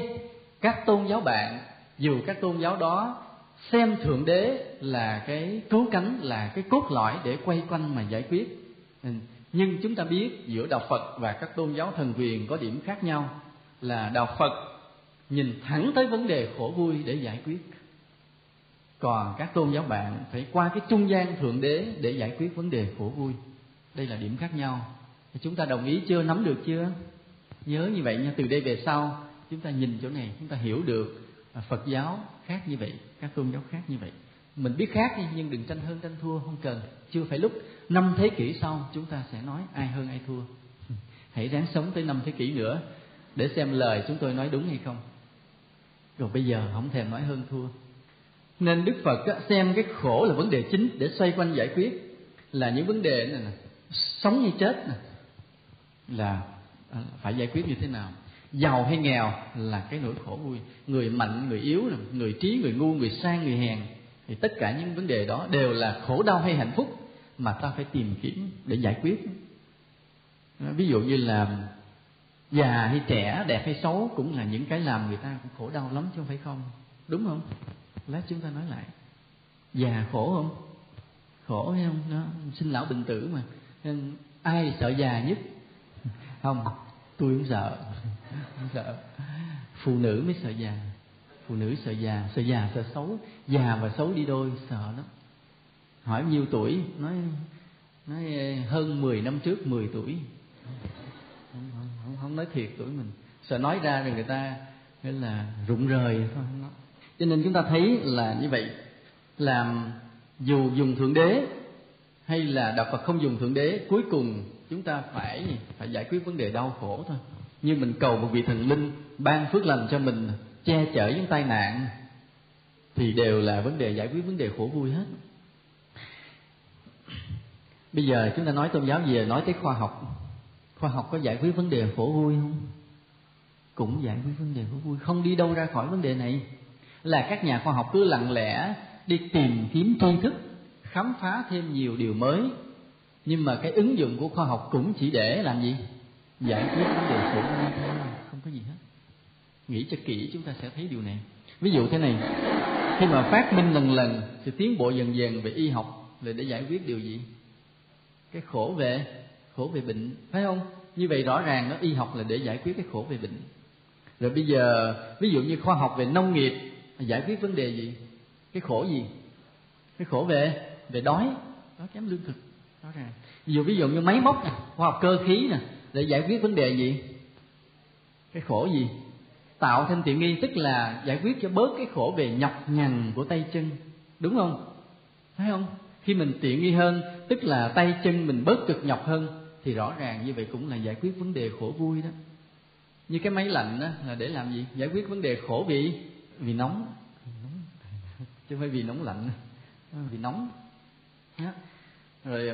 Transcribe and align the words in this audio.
các 0.61 0.85
tôn 0.85 1.07
giáo 1.07 1.21
bạn, 1.21 1.59
dù 1.97 2.17
các 2.25 2.41
tôn 2.41 2.57
giáo 2.57 2.77
đó 2.77 3.23
xem 3.71 3.95
thượng 4.03 4.25
đế 4.25 4.65
là 4.81 5.23
cái 5.27 5.61
cứu 5.69 5.87
cánh, 5.91 6.19
là 6.21 6.51
cái 6.55 6.63
cốt 6.69 6.87
lõi 6.91 7.13
để 7.23 7.37
quay 7.45 7.63
quanh 7.69 7.95
mà 7.95 8.01
giải 8.01 8.23
quyết. 8.29 8.59
Ừ 9.03 9.09
nhưng 9.53 9.77
chúng 9.83 9.95
ta 9.95 10.03
biết 10.03 10.29
giữa 10.47 10.67
đạo 10.67 10.81
phật 10.89 11.17
và 11.19 11.33
các 11.33 11.55
tôn 11.55 11.73
giáo 11.73 11.93
thần 11.95 12.13
quyền 12.17 12.47
có 12.47 12.57
điểm 12.57 12.81
khác 12.85 13.03
nhau 13.03 13.41
là 13.81 14.09
đạo 14.09 14.35
phật 14.39 14.73
nhìn 15.29 15.59
thẳng 15.63 15.91
tới 15.95 16.07
vấn 16.07 16.27
đề 16.27 16.49
khổ 16.57 16.73
vui 16.77 17.03
để 17.05 17.13
giải 17.13 17.39
quyết. 17.45 17.57
Còn 18.99 19.35
các 19.37 19.53
tôn 19.53 19.71
giáo 19.71 19.83
bạn 19.83 20.23
phải 20.31 20.45
qua 20.51 20.69
cái 20.69 20.79
trung 20.89 21.09
gian 21.09 21.35
thượng 21.39 21.61
đế 21.61 21.85
để 22.01 22.11
giải 22.11 22.35
quyết 22.37 22.55
vấn 22.55 22.69
đề 22.69 22.87
khổ 22.97 23.13
vui. 23.15 23.33
Đây 23.95 24.07
là 24.07 24.15
điểm 24.15 24.37
khác 24.37 24.55
nhau. 24.55 24.95
Chúng 25.41 25.55
ta 25.55 25.65
đồng 25.65 25.85
ý 25.85 26.01
chưa? 26.07 26.23
Nắm 26.23 26.43
được 26.43 26.57
chưa? 26.65 26.91
Nhớ 27.65 27.89
như 27.95 28.03
vậy 28.03 28.17
nha. 28.17 28.33
Từ 28.37 28.43
đây 28.43 28.61
về 28.61 28.81
sau, 28.85 29.23
chúng 29.51 29.59
ta 29.59 29.69
nhìn 29.69 29.97
chỗ 30.01 30.09
này, 30.09 30.31
chúng 30.39 30.47
ta 30.47 30.55
hiểu 30.55 30.81
được 30.85 31.21
phật 31.69 31.83
giáo 31.85 32.19
khác 32.45 32.67
như 32.67 32.77
vậy, 32.77 32.93
các 33.21 33.29
tôn 33.35 33.51
giáo 33.51 33.61
khác 33.71 33.81
như 33.87 33.97
vậy 33.97 34.11
mình 34.55 34.77
biết 34.77 34.91
khác 34.91 35.13
đi, 35.17 35.23
nhưng 35.35 35.49
đừng 35.49 35.63
tranh 35.63 35.79
hơn 35.79 35.99
tranh 36.01 36.15
thua, 36.21 36.39
không 36.39 36.57
cần. 36.61 36.81
Chưa 37.11 37.23
phải 37.23 37.39
lúc 37.39 37.51
năm 37.89 38.13
thế 38.17 38.29
kỷ 38.29 38.53
sau, 38.61 38.89
chúng 38.93 39.05
ta 39.05 39.23
sẽ 39.31 39.41
nói 39.41 39.61
ai 39.73 39.87
hơn 39.87 40.07
ai 40.07 40.19
thua. 40.27 40.41
Hãy 41.31 41.47
ráng 41.47 41.65
sống 41.73 41.91
tới 41.93 42.03
năm 42.03 42.21
thế 42.25 42.31
kỷ 42.31 42.53
nữa 42.53 42.81
để 43.35 43.49
xem 43.55 43.73
lời 43.73 44.03
chúng 44.07 44.17
tôi 44.17 44.33
nói 44.33 44.49
đúng 44.51 44.67
hay 44.67 44.79
không. 44.85 44.97
Rồi 46.17 46.29
bây 46.33 46.45
giờ 46.45 46.69
không 46.73 46.89
thèm 46.89 47.09
nói 47.09 47.21
hơn 47.21 47.43
thua. 47.49 47.67
Nên 48.59 48.85
đức 48.85 48.95
phật 49.03 49.39
xem 49.49 49.73
cái 49.75 49.83
khổ 49.93 50.25
là 50.25 50.33
vấn 50.33 50.49
đề 50.49 50.63
chính 50.71 50.89
để 50.99 51.09
xoay 51.17 51.31
quanh 51.31 51.55
giải 51.55 51.69
quyết. 51.75 52.17
Là 52.51 52.69
những 52.69 52.85
vấn 52.85 53.01
đề 53.01 53.27
này 53.27 53.41
nè, 53.41 53.51
sống 53.91 54.41
hay 54.41 54.53
chết 54.59 54.85
nè, 54.87 54.93
là 56.07 56.41
à, 56.91 56.99
phải 57.21 57.35
giải 57.35 57.47
quyết 57.47 57.67
như 57.67 57.75
thế 57.81 57.87
nào. 57.87 58.09
Giàu 58.51 58.83
hay 58.83 58.97
nghèo 58.97 59.33
là 59.55 59.87
cái 59.89 59.99
nỗi 60.03 60.13
khổ 60.25 60.39
vui. 60.43 60.57
Người 60.87 61.09
mạnh, 61.09 61.49
người 61.49 61.59
yếu 61.59 61.83
người 62.11 62.33
trí, 62.41 62.59
người 62.63 62.73
ngu, 62.73 62.93
người 62.93 63.09
sang, 63.09 63.43
người 63.43 63.57
hèn 63.57 63.79
thì 64.27 64.35
tất 64.35 64.53
cả 64.59 64.79
những 64.79 64.95
vấn 64.95 65.07
đề 65.07 65.25
đó 65.25 65.47
đều 65.51 65.73
là 65.73 66.01
khổ 66.07 66.23
đau 66.23 66.39
hay 66.39 66.55
hạnh 66.55 66.71
phúc 66.75 67.09
mà 67.37 67.53
ta 67.53 67.71
phải 67.75 67.85
tìm 67.85 68.15
kiếm 68.21 68.51
để 68.65 68.75
giải 68.75 68.97
quyết. 69.01 69.25
Ví 70.59 70.87
dụ 70.87 70.99
như 70.99 71.17
là 71.17 71.67
già 72.51 72.87
hay 72.87 73.01
trẻ, 73.07 73.43
đẹp 73.47 73.61
hay 73.65 73.79
xấu 73.83 74.11
cũng 74.15 74.37
là 74.37 74.43
những 74.43 74.65
cái 74.65 74.79
làm 74.79 75.07
người 75.07 75.17
ta 75.17 75.37
cũng 75.43 75.51
khổ 75.57 75.69
đau 75.73 75.89
lắm 75.93 76.03
chứ 76.03 76.15
không 76.15 76.25
phải 76.25 76.39
không. 76.43 76.61
Đúng 77.07 77.25
không? 77.25 77.41
Lát 78.07 78.21
chúng 78.27 78.39
ta 78.39 78.49
nói 78.49 78.63
lại. 78.69 78.83
Già 79.73 80.05
khổ 80.11 80.35
không? 80.35 80.55
Khổ 81.47 81.71
hay 81.71 81.85
không? 81.85 81.99
Đó, 82.11 82.23
sinh 82.55 82.71
lão 82.71 82.85
bệnh 82.85 83.03
tử 83.03 83.29
mà. 83.33 83.41
Nên 83.83 84.13
ai 84.41 84.73
sợ 84.79 84.89
già 84.89 85.23
nhất? 85.23 85.37
Không, 86.41 86.63
tôi 87.17 87.33
cũng 87.37 87.45
sợ. 87.49 87.77
Không 88.59 88.69
sợ. 88.73 88.97
Phụ 89.75 89.97
nữ 89.97 90.23
mới 90.25 90.35
sợ 90.43 90.49
già. 90.49 90.77
Phụ 91.47 91.55
nữ 91.55 91.75
sợ 91.85 91.91
già 91.91 92.29
sợ 92.35 92.41
già 92.41 92.69
sợ 92.75 92.83
xấu 92.93 93.17
già 93.47 93.79
và 93.81 93.91
xấu 93.97 94.13
đi 94.13 94.25
đôi 94.25 94.51
sợ 94.69 94.91
lắm. 94.95 95.05
Hỏi 96.03 96.23
nhiêu 96.23 96.45
tuổi? 96.51 96.79
Nói 96.99 97.13
nói 98.07 98.35
ờ, 98.37 98.69
hơn 98.69 99.01
10 99.01 99.21
năm 99.21 99.39
trước 99.39 99.67
10 99.67 99.89
tuổi. 99.93 100.17
Không, 101.53 101.61
không, 101.73 101.87
không, 102.03 102.15
không 102.21 102.35
nói 102.35 102.45
thiệt 102.53 102.69
tuổi 102.77 102.87
mình. 102.87 103.11
Sợ 103.43 103.57
nói 103.57 103.79
ra 103.83 104.01
rồi 104.01 104.11
người 104.11 104.23
ta 104.23 104.55
nghĩa 105.03 105.11
là 105.11 105.45
rụng 105.67 105.87
rời. 105.87 106.27
Thôi 106.35 106.43
cho 107.19 107.25
nên 107.25 107.43
chúng 107.43 107.53
ta 107.53 107.63
thấy 107.69 107.99
là 108.03 108.37
như 108.41 108.49
vậy. 108.49 108.69
Làm 109.37 109.91
dù 110.39 110.69
dùng 110.75 110.95
thượng 110.95 111.13
đế 111.13 111.45
hay 112.25 112.39
là 112.39 112.71
đạo 112.71 112.87
Phật 112.91 113.03
không 113.03 113.21
dùng 113.21 113.37
thượng 113.37 113.53
đế 113.53 113.85
cuối 113.89 114.01
cùng 114.11 114.43
chúng 114.69 114.81
ta 114.81 115.01
phải 115.13 115.57
phải 115.77 115.91
giải 115.91 116.03
quyết 116.09 116.25
vấn 116.25 116.37
đề 116.37 116.51
đau 116.51 116.75
khổ 116.79 117.03
thôi. 117.07 117.17
Như 117.61 117.75
mình 117.75 117.93
cầu 117.99 118.17
một 118.17 118.29
vị 118.31 118.41
thần 118.41 118.69
linh 118.69 118.91
ban 119.17 119.45
phước 119.51 119.65
lành 119.65 119.87
cho 119.91 119.99
mình 119.99 120.29
che 120.65 120.85
chở 120.93 121.09
những 121.09 121.25
tai 121.29 121.43
nạn 121.43 121.87
thì 122.95 123.13
đều 123.13 123.41
là 123.41 123.61
vấn 123.61 123.77
đề 123.77 123.91
giải 123.91 124.07
quyết 124.07 124.21
vấn 124.25 124.37
đề 124.37 124.49
khổ 124.57 124.69
vui 124.73 124.91
hết. 124.91 125.05
Bây 127.93 128.05
giờ 128.05 128.31
chúng 128.35 128.45
ta 128.45 128.51
nói 128.51 128.69
tôn 128.69 128.85
giáo 128.85 129.01
về 129.07 129.25
nói 129.25 129.41
tới 129.45 129.53
khoa 129.61 129.73
học. 129.73 130.19
Khoa 130.79 130.89
học 130.89 131.07
có 131.11 131.17
giải 131.17 131.37
quyết 131.41 131.51
vấn 131.55 131.69
đề 131.69 131.87
khổ 131.95 132.11
vui 132.15 132.35
không? 132.35 132.61
Cũng 133.75 134.03
giải 134.03 134.17
quyết 134.25 134.33
vấn 134.39 134.53
đề 134.55 134.63
khổ 134.71 134.77
vui. 134.83 134.97
Không 134.97 135.23
đi 135.23 135.35
đâu 135.35 135.53
ra 135.53 135.67
khỏi 135.73 135.87
vấn 135.87 136.01
đề 136.01 136.15
này. 136.15 136.41
Là 137.03 137.27
các 137.29 137.43
nhà 137.43 137.61
khoa 137.63 137.73
học 137.73 137.89
cứ 137.93 138.03
lặng 138.03 138.31
lẽ 138.31 138.73
đi 139.07 139.17
tìm 139.33 139.67
kiếm 139.73 139.97
tri 140.01 140.21
thức, 140.21 140.33
khám 140.83 141.13
phá 141.21 141.43
thêm 141.49 141.73
nhiều 141.73 141.97
điều 141.97 142.13
mới. 142.13 142.41
Nhưng 143.25 143.45
mà 143.45 143.59
cái 143.61 143.71
ứng 143.71 143.97
dụng 143.97 144.17
của 144.19 144.27
khoa 144.27 144.45
học 144.45 144.69
cũng 144.71 144.93
chỉ 144.93 145.11
để 145.11 145.43
làm 145.43 145.61
gì? 145.61 145.75
Giải 146.39 146.63
quyết 146.63 146.85
vấn 146.85 147.09
đề 147.09 147.33
khổ 147.33 147.41
vui 147.41 147.71
thôi, 147.77 147.95
không 148.31 148.39
có 148.45 148.51
gì 148.51 148.61
hết. 148.67 148.75
Nghĩ 149.67 149.85
cho 149.91 149.97
kỹ 150.05 150.29
chúng 150.33 150.41
ta 150.41 150.53
sẽ 150.61 150.69
thấy 150.75 150.87
điều 150.87 151.01
này. 151.01 151.19
Ví 151.61 151.71
dụ 151.71 151.87
thế 151.87 151.97
này 151.97 152.15
khi 152.99 153.05
mà 153.05 153.29
phát 153.31 153.53
minh 153.53 153.73
lần 153.73 153.93
lần 153.93 154.21
sự 154.45 154.51
tiến 154.51 154.77
bộ 154.77 154.89
dần 154.89 155.15
dần 155.15 155.41
về 155.41 155.51
y 155.51 155.69
học 155.69 156.17
là 156.21 156.33
để 156.33 156.43
giải 156.43 156.65
quyết 156.69 156.87
điều 156.87 156.99
gì? 156.99 157.19
Cái 158.31 158.41
khổ 158.41 158.73
về 158.77 159.05
khổ 159.55 159.71
về 159.73 159.81
bệnh, 159.81 160.11
phải 160.31 160.43
không? 160.43 160.59
Như 160.95 161.07
vậy 161.07 161.23
rõ 161.23 161.41
ràng 161.41 161.69
nó 161.69 161.75
y 161.81 161.93
học 161.93 162.15
là 162.15 162.23
để 162.23 162.35
giải 162.35 162.57
quyết 162.57 162.73
cái 162.77 162.85
khổ 162.91 163.05
về 163.09 163.17
bệnh. 163.17 163.41
Rồi 164.19 164.29
bây 164.31 164.45
giờ, 164.45 164.95
ví 165.19 165.29
dụ 165.29 165.41
như 165.41 165.57
khoa 165.57 165.75
học 165.75 165.95
về 165.97 166.05
nông 166.05 166.33
nghiệp, 166.33 166.53
giải 166.99 167.23
quyết 167.27 167.41
vấn 167.41 167.55
đề 167.55 167.67
gì? 167.67 167.93
Cái 168.53 168.61
khổ 168.61 168.85
gì? 168.89 169.05
Cái 169.97 170.05
khổ 170.05 170.25
về 170.29 170.61
về 170.89 171.01
đói. 171.01 171.29
Đói 171.79 171.87
kém 171.93 172.09
lương 172.09 172.23
thực, 172.27 172.35
rõ 172.83 172.89
ràng. 172.95 173.11
Ví 173.45 173.53
dụ 173.53 173.63
ví 173.63 173.75
dụ 173.75 173.87
như 173.87 174.01
máy 174.01 174.21
móc 174.21 174.43
nè, 174.43 174.51
khoa 174.75 174.91
học 174.91 174.99
cơ 175.01 175.17
khí 175.27 175.47
nè, 175.51 175.59
để 175.93 176.01
giải 176.01 176.23
quyết 176.27 176.41
vấn 176.41 176.55
đề 176.55 176.69
gì? 176.69 177.03
Cái 178.33 178.41
khổ 178.41 178.67
gì? 178.73 178.87
Tạo 179.63 179.85
thêm 179.89 180.01
tiện 180.05 180.19
nghi 180.19 180.37
tức 180.41 180.57
là 180.57 181.03
giải 181.05 181.19
quyết 181.23 181.41
cho 181.41 181.49
bớt 181.49 181.69
cái 181.77 181.87
khổ 181.93 182.13
về 182.17 182.31
nhọc 182.31 182.69
nhằn 182.69 183.11
của 183.15 183.23
tay 183.23 183.45
chân. 183.53 183.69
Đúng 184.19 184.35
không? 184.35 184.73
Phải 185.37 185.49
không? 185.49 185.65
Khi 186.03 186.13
mình 186.13 186.33
tiện 186.41 186.61
nghi 186.61 186.71
hơn 186.71 187.01
tức 187.27 187.43
là 187.43 187.67
tay 187.67 187.95
chân 188.03 188.27
mình 188.27 188.45
bớt 188.45 188.67
cực 188.67 188.85
nhọc 188.85 189.05
hơn 189.05 189.47
thì 189.63 189.73
rõ 189.73 189.93
ràng 189.99 190.25
như 190.25 190.33
vậy 190.33 190.47
cũng 190.51 190.69
là 190.69 190.75
giải 190.75 190.95
quyết 190.95 191.11
vấn 191.19 191.33
đề 191.33 191.51
khổ 191.59 191.73
vui 191.77 192.01
đó. 192.01 192.09
Như 193.09 193.19
cái 193.19 193.31
máy 193.31 193.45
lạnh 193.45 193.79
đó 193.79 193.87
là 194.07 194.15
để 194.15 194.27
làm 194.27 194.53
gì? 194.53 194.65
Giải 194.75 194.89
quyết 194.93 195.09
vấn 195.09 195.21
đề 195.21 195.41
khổ 195.47 195.65
vì 195.67 195.99
vì 196.39 196.53
nóng. 196.53 196.87
Chứ 198.19 198.55
không 198.55 198.59
phải 198.59 198.69
vì 198.69 198.83
nóng 198.83 199.03
lạnh 199.03 199.29
vì 200.11 200.17
nóng. 200.17 200.49
Rồi 202.23 202.51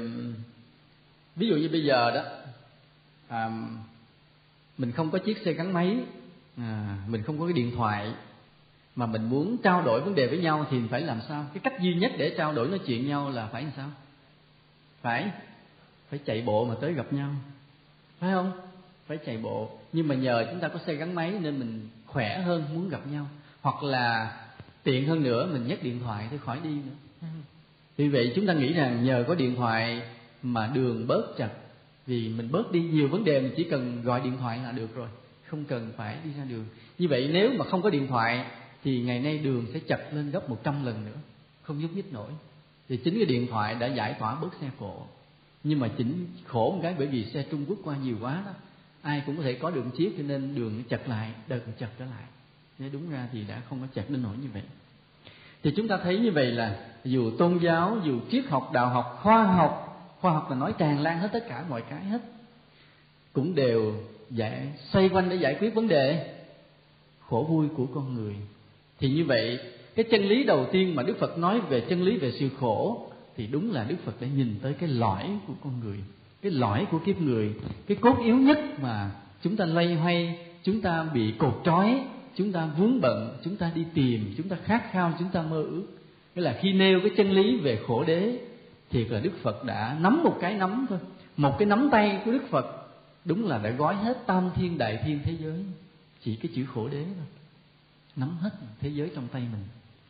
ví 1.36 1.48
dụ 1.48 1.56
như 1.56 1.70
bây 1.70 1.84
giờ 1.84 2.12
đó 2.12 2.24
à, 3.28 3.50
mình 4.78 4.92
không 4.92 5.12
có 5.12 5.18
chiếc 5.18 5.38
xe 5.46 5.54
gắn 5.54 5.74
máy 5.74 5.98
à, 6.60 6.98
mình 7.08 7.24
không 7.24 7.40
có 7.40 7.46
cái 7.46 7.54
điện 7.54 7.72
thoại 7.76 8.14
mà 8.96 9.06
mình 9.06 9.30
muốn 9.30 9.58
trao 9.64 9.82
đổi 9.82 10.02
vấn 10.02 10.16
đề 10.16 10.28
với 10.28 10.38
nhau 10.38 10.66
thì 10.72 10.78
phải 10.90 11.02
làm 11.02 11.20
sao? 11.28 11.46
Cái 11.54 11.62
cách 11.64 11.82
duy 11.82 11.94
nhất 11.94 12.12
để 12.18 12.36
trao 12.38 12.54
đổi 12.54 12.68
nói 12.68 12.80
chuyện 12.80 13.08
nhau 13.08 13.30
là 13.30 13.48
phải 13.48 13.64
làm 13.64 13.72
sao? 13.76 13.90
Phải 15.02 15.32
phải 16.10 16.20
chạy 16.26 16.42
bộ 16.42 16.66
mà 16.66 16.76
tới 16.82 16.94
gặp 16.94 17.14
nhau. 17.14 17.30
Phải 18.20 18.32
không? 18.32 18.52
Phải 19.08 19.18
chạy 19.26 19.38
bộ. 19.38 19.70
Nhưng 19.94 20.08
mà 20.08 20.16
nhờ 20.16 20.46
chúng 20.52 20.60
ta 20.60 20.68
có 20.68 20.80
xe 20.88 20.94
gắn 20.94 21.16
máy 21.16 21.32
nên 21.42 21.60
mình 21.60 21.90
khỏe 22.06 22.42
hơn 22.42 22.64
muốn 22.74 22.90
gặp 22.90 23.08
nhau. 23.12 23.26
Hoặc 23.62 23.84
là 23.84 24.38
tiện 24.84 25.08
hơn 25.08 25.24
nữa 25.24 25.50
mình 25.54 25.68
nhấc 25.68 25.84
điện 25.84 26.00
thoại 26.04 26.28
thì 26.32 26.38
khỏi 26.38 26.60
đi 26.64 26.70
nữa. 26.70 27.28
Vì 27.98 28.10
vậy 28.10 28.34
chúng 28.36 28.48
ta 28.48 28.54
nghĩ 28.54 28.74
rằng 28.74 29.04
nhờ 29.04 29.26
có 29.28 29.36
điện 29.36 29.56
thoại 29.56 30.02
mà 30.44 30.72
đường 30.74 31.08
bớt 31.08 31.38
chặt 31.38 31.50
vì 32.08 32.30
mình 32.30 32.52
bớt 32.52 32.72
đi 32.72 32.82
nhiều 32.82 33.08
vấn 33.08 33.24
đề 33.24 33.40
mình 33.40 33.54
chỉ 33.58 33.64
cần 33.64 34.02
gọi 34.04 34.22
điện 34.22 34.38
thoại 34.38 34.60
là 34.64 34.72
được 34.72 34.96
rồi 34.96 35.08
không 35.50 35.66
cần 35.66 35.92
phải 35.98 36.18
đi 36.24 36.30
ra 36.38 36.44
đường. 36.50 36.66
Như 36.98 37.08
vậy 37.08 37.30
nếu 37.34 37.52
mà 37.58 37.66
không 37.66 37.82
có 37.82 37.90
điện 37.90 38.08
thoại, 38.08 38.46
thì 38.84 39.02
ngày 39.02 39.20
nay 39.20 39.38
đường 39.38 39.66
sẽ 39.74 39.80
chật 39.80 40.02
lên 40.14 40.32
gấp 40.32 40.50
một 40.50 40.64
trăm 40.64 40.86
lần 40.86 41.06
nữa, 41.06 41.18
không 41.62 41.80
nhúc 41.80 41.96
nhích 41.96 42.14
nổi. 42.14 42.32
Thì 42.90 42.98
chính 42.98 43.16
cái 43.16 43.26
điện 43.26 43.48
thoại 43.48 43.76
đã 43.76 43.88
giải 43.88 44.16
tỏa 44.20 44.36
bớt 44.36 44.50
xe 44.62 44.70
cộ. 44.80 45.02
Nhưng 45.64 45.80
mà 45.80 45.88
chính 45.98 46.28
khổ 46.46 46.72
một 46.72 46.80
cái, 46.84 46.96
bởi 46.98 47.08
vì 47.08 47.26
xe 47.26 47.46
Trung 47.52 47.66
Quốc 47.68 47.78
qua 47.84 47.96
nhiều 47.98 48.18
quá 48.22 48.44
đó, 48.46 48.52
ai 49.02 49.24
cũng 49.26 49.38
có 49.38 49.44
thể 49.44 49.54
có 49.54 49.72
đường 49.72 49.92
chiếc 49.92 50.14
cho 50.18 50.24
nên 50.24 50.56
đường 50.56 50.84
nó 50.90 50.98
lại, 51.08 51.32
đợt 51.48 51.60
chật 51.80 51.90
trở 52.00 52.06
lại. 52.06 52.24
Nếu 52.80 52.90
đúng 52.94 53.12
ra 53.12 53.28
thì 53.32 53.44
đã 53.48 53.62
không 53.70 53.80
có 53.82 53.88
chật 53.94 54.10
đến 54.10 54.22
nổi 54.22 54.36
như 54.42 54.48
vậy. 54.54 54.64
Thì 55.64 55.74
chúng 55.76 55.88
ta 55.88 55.98
thấy 56.04 56.20
như 56.20 56.32
vậy 56.32 56.46
là 56.46 56.80
dù 57.04 57.32
tôn 57.38 57.58
giáo, 57.58 57.98
dù 58.06 58.20
triết 58.32 58.46
học, 58.46 58.70
đạo 58.74 58.90
học, 58.90 59.20
khoa 59.24 59.44
học 59.44 59.86
khoa 60.20 60.32
học 60.32 60.50
là 60.50 60.56
nói 60.56 60.74
tràn 60.78 61.00
lan 61.00 61.20
hết 61.20 61.30
tất 61.34 61.44
cả 61.50 61.66
mọi 61.70 61.82
cái 61.82 62.04
hết, 62.04 62.22
cũng 63.34 63.56
đều 63.56 63.94
giải 64.32 64.68
xoay 64.92 65.10
quanh 65.10 65.30
để 65.30 65.36
giải 65.36 65.56
quyết 65.60 65.76
vấn 65.76 65.88
đề. 65.88 66.36
Khổ 67.20 67.46
vui 67.50 67.68
của 67.78 67.86
con 67.86 68.14
người. 68.14 68.36
Thì 69.00 69.10
như 69.10 69.26
vậy, 69.26 69.60
cái 69.96 70.06
chân 70.12 70.26
lý 70.26 70.44
đầu 70.44 70.68
tiên 70.72 70.96
mà 70.96 71.04
đức 71.04 71.20
phật 71.20 71.38
nói 71.38 71.62
về 71.62 71.82
chân 71.82 72.04
lý 72.04 72.18
về 72.18 72.32
sự 72.32 72.50
khổ, 72.60 73.08
thì 73.38 73.48
đúng 73.48 73.72
là 73.72 73.86
đức 73.90 73.96
phật 74.06 74.22
đã 74.22 74.28
nhìn 74.28 74.56
tới 74.62 74.74
cái 74.74 74.90
lõi 74.90 75.30
của 75.48 75.54
con 75.64 75.74
người, 75.84 75.98
cái 76.42 76.52
lõi 76.52 76.86
của 76.92 77.00
kiếp 77.06 77.22
người, 77.22 77.54
cái 77.88 77.98
cốt 78.02 78.18
yếu 78.24 78.36
nhất 78.36 78.60
mà 78.82 79.12
chúng 79.44 79.56
ta 79.56 79.66
lây 79.66 79.94
hoay, 79.94 80.38
chúng 80.64 80.82
ta 80.82 81.10
bị 81.14 81.34
cột 81.38 81.62
trói, 81.66 82.02
chúng 82.36 82.52
ta 82.52 82.70
vướng 82.78 83.02
bận, 83.02 83.38
chúng 83.44 83.56
ta 83.56 83.72
đi 83.76 83.86
tìm, 83.94 84.34
chúng 84.38 84.50
ta 84.50 84.58
khát 84.64 84.92
khao, 84.92 85.14
chúng 85.20 85.30
ta 85.34 85.42
mơ 85.42 85.62
ước. 85.62 85.86
Nghĩa 86.36 86.42
là 86.42 86.58
khi 86.62 86.74
nêu 86.74 87.00
cái 87.00 87.12
chân 87.18 87.32
lý 87.32 87.58
về 87.58 87.80
khổ 87.88 88.04
đế, 88.04 88.38
thì 88.90 89.06
là 89.06 89.20
đức 89.20 89.34
phật 89.42 89.64
đã 89.64 89.98
nắm 90.02 90.24
một 90.24 90.38
cái 90.42 90.54
nắm 90.54 90.86
thôi. 90.90 91.00
Một 91.38 91.56
cái 91.60 91.66
nắm 91.66 91.90
tay 91.92 92.22
của 92.26 92.32
đức 92.32 92.44
phật 92.50 92.79
đúng 93.26 93.48
là 93.48 93.58
đã 93.58 93.70
gói 93.70 93.96
hết 93.96 94.18
tam 94.28 94.50
thiên 94.56 94.78
đại 94.78 95.04
thiên 95.06 95.20
thế 95.24 95.38
giới. 95.40 95.66
Chỉ 96.24 96.36
cái 96.36 96.52
chữ 96.56 96.66
khổ 96.66 96.88
đế 96.88 97.04
thôi. 97.04 97.26
Nắm 98.16 98.38
hết 98.38 98.50
thế 98.80 98.90
giới 98.90 99.12
trong 99.16 99.28
tay 99.28 99.42
mình. 99.42 99.64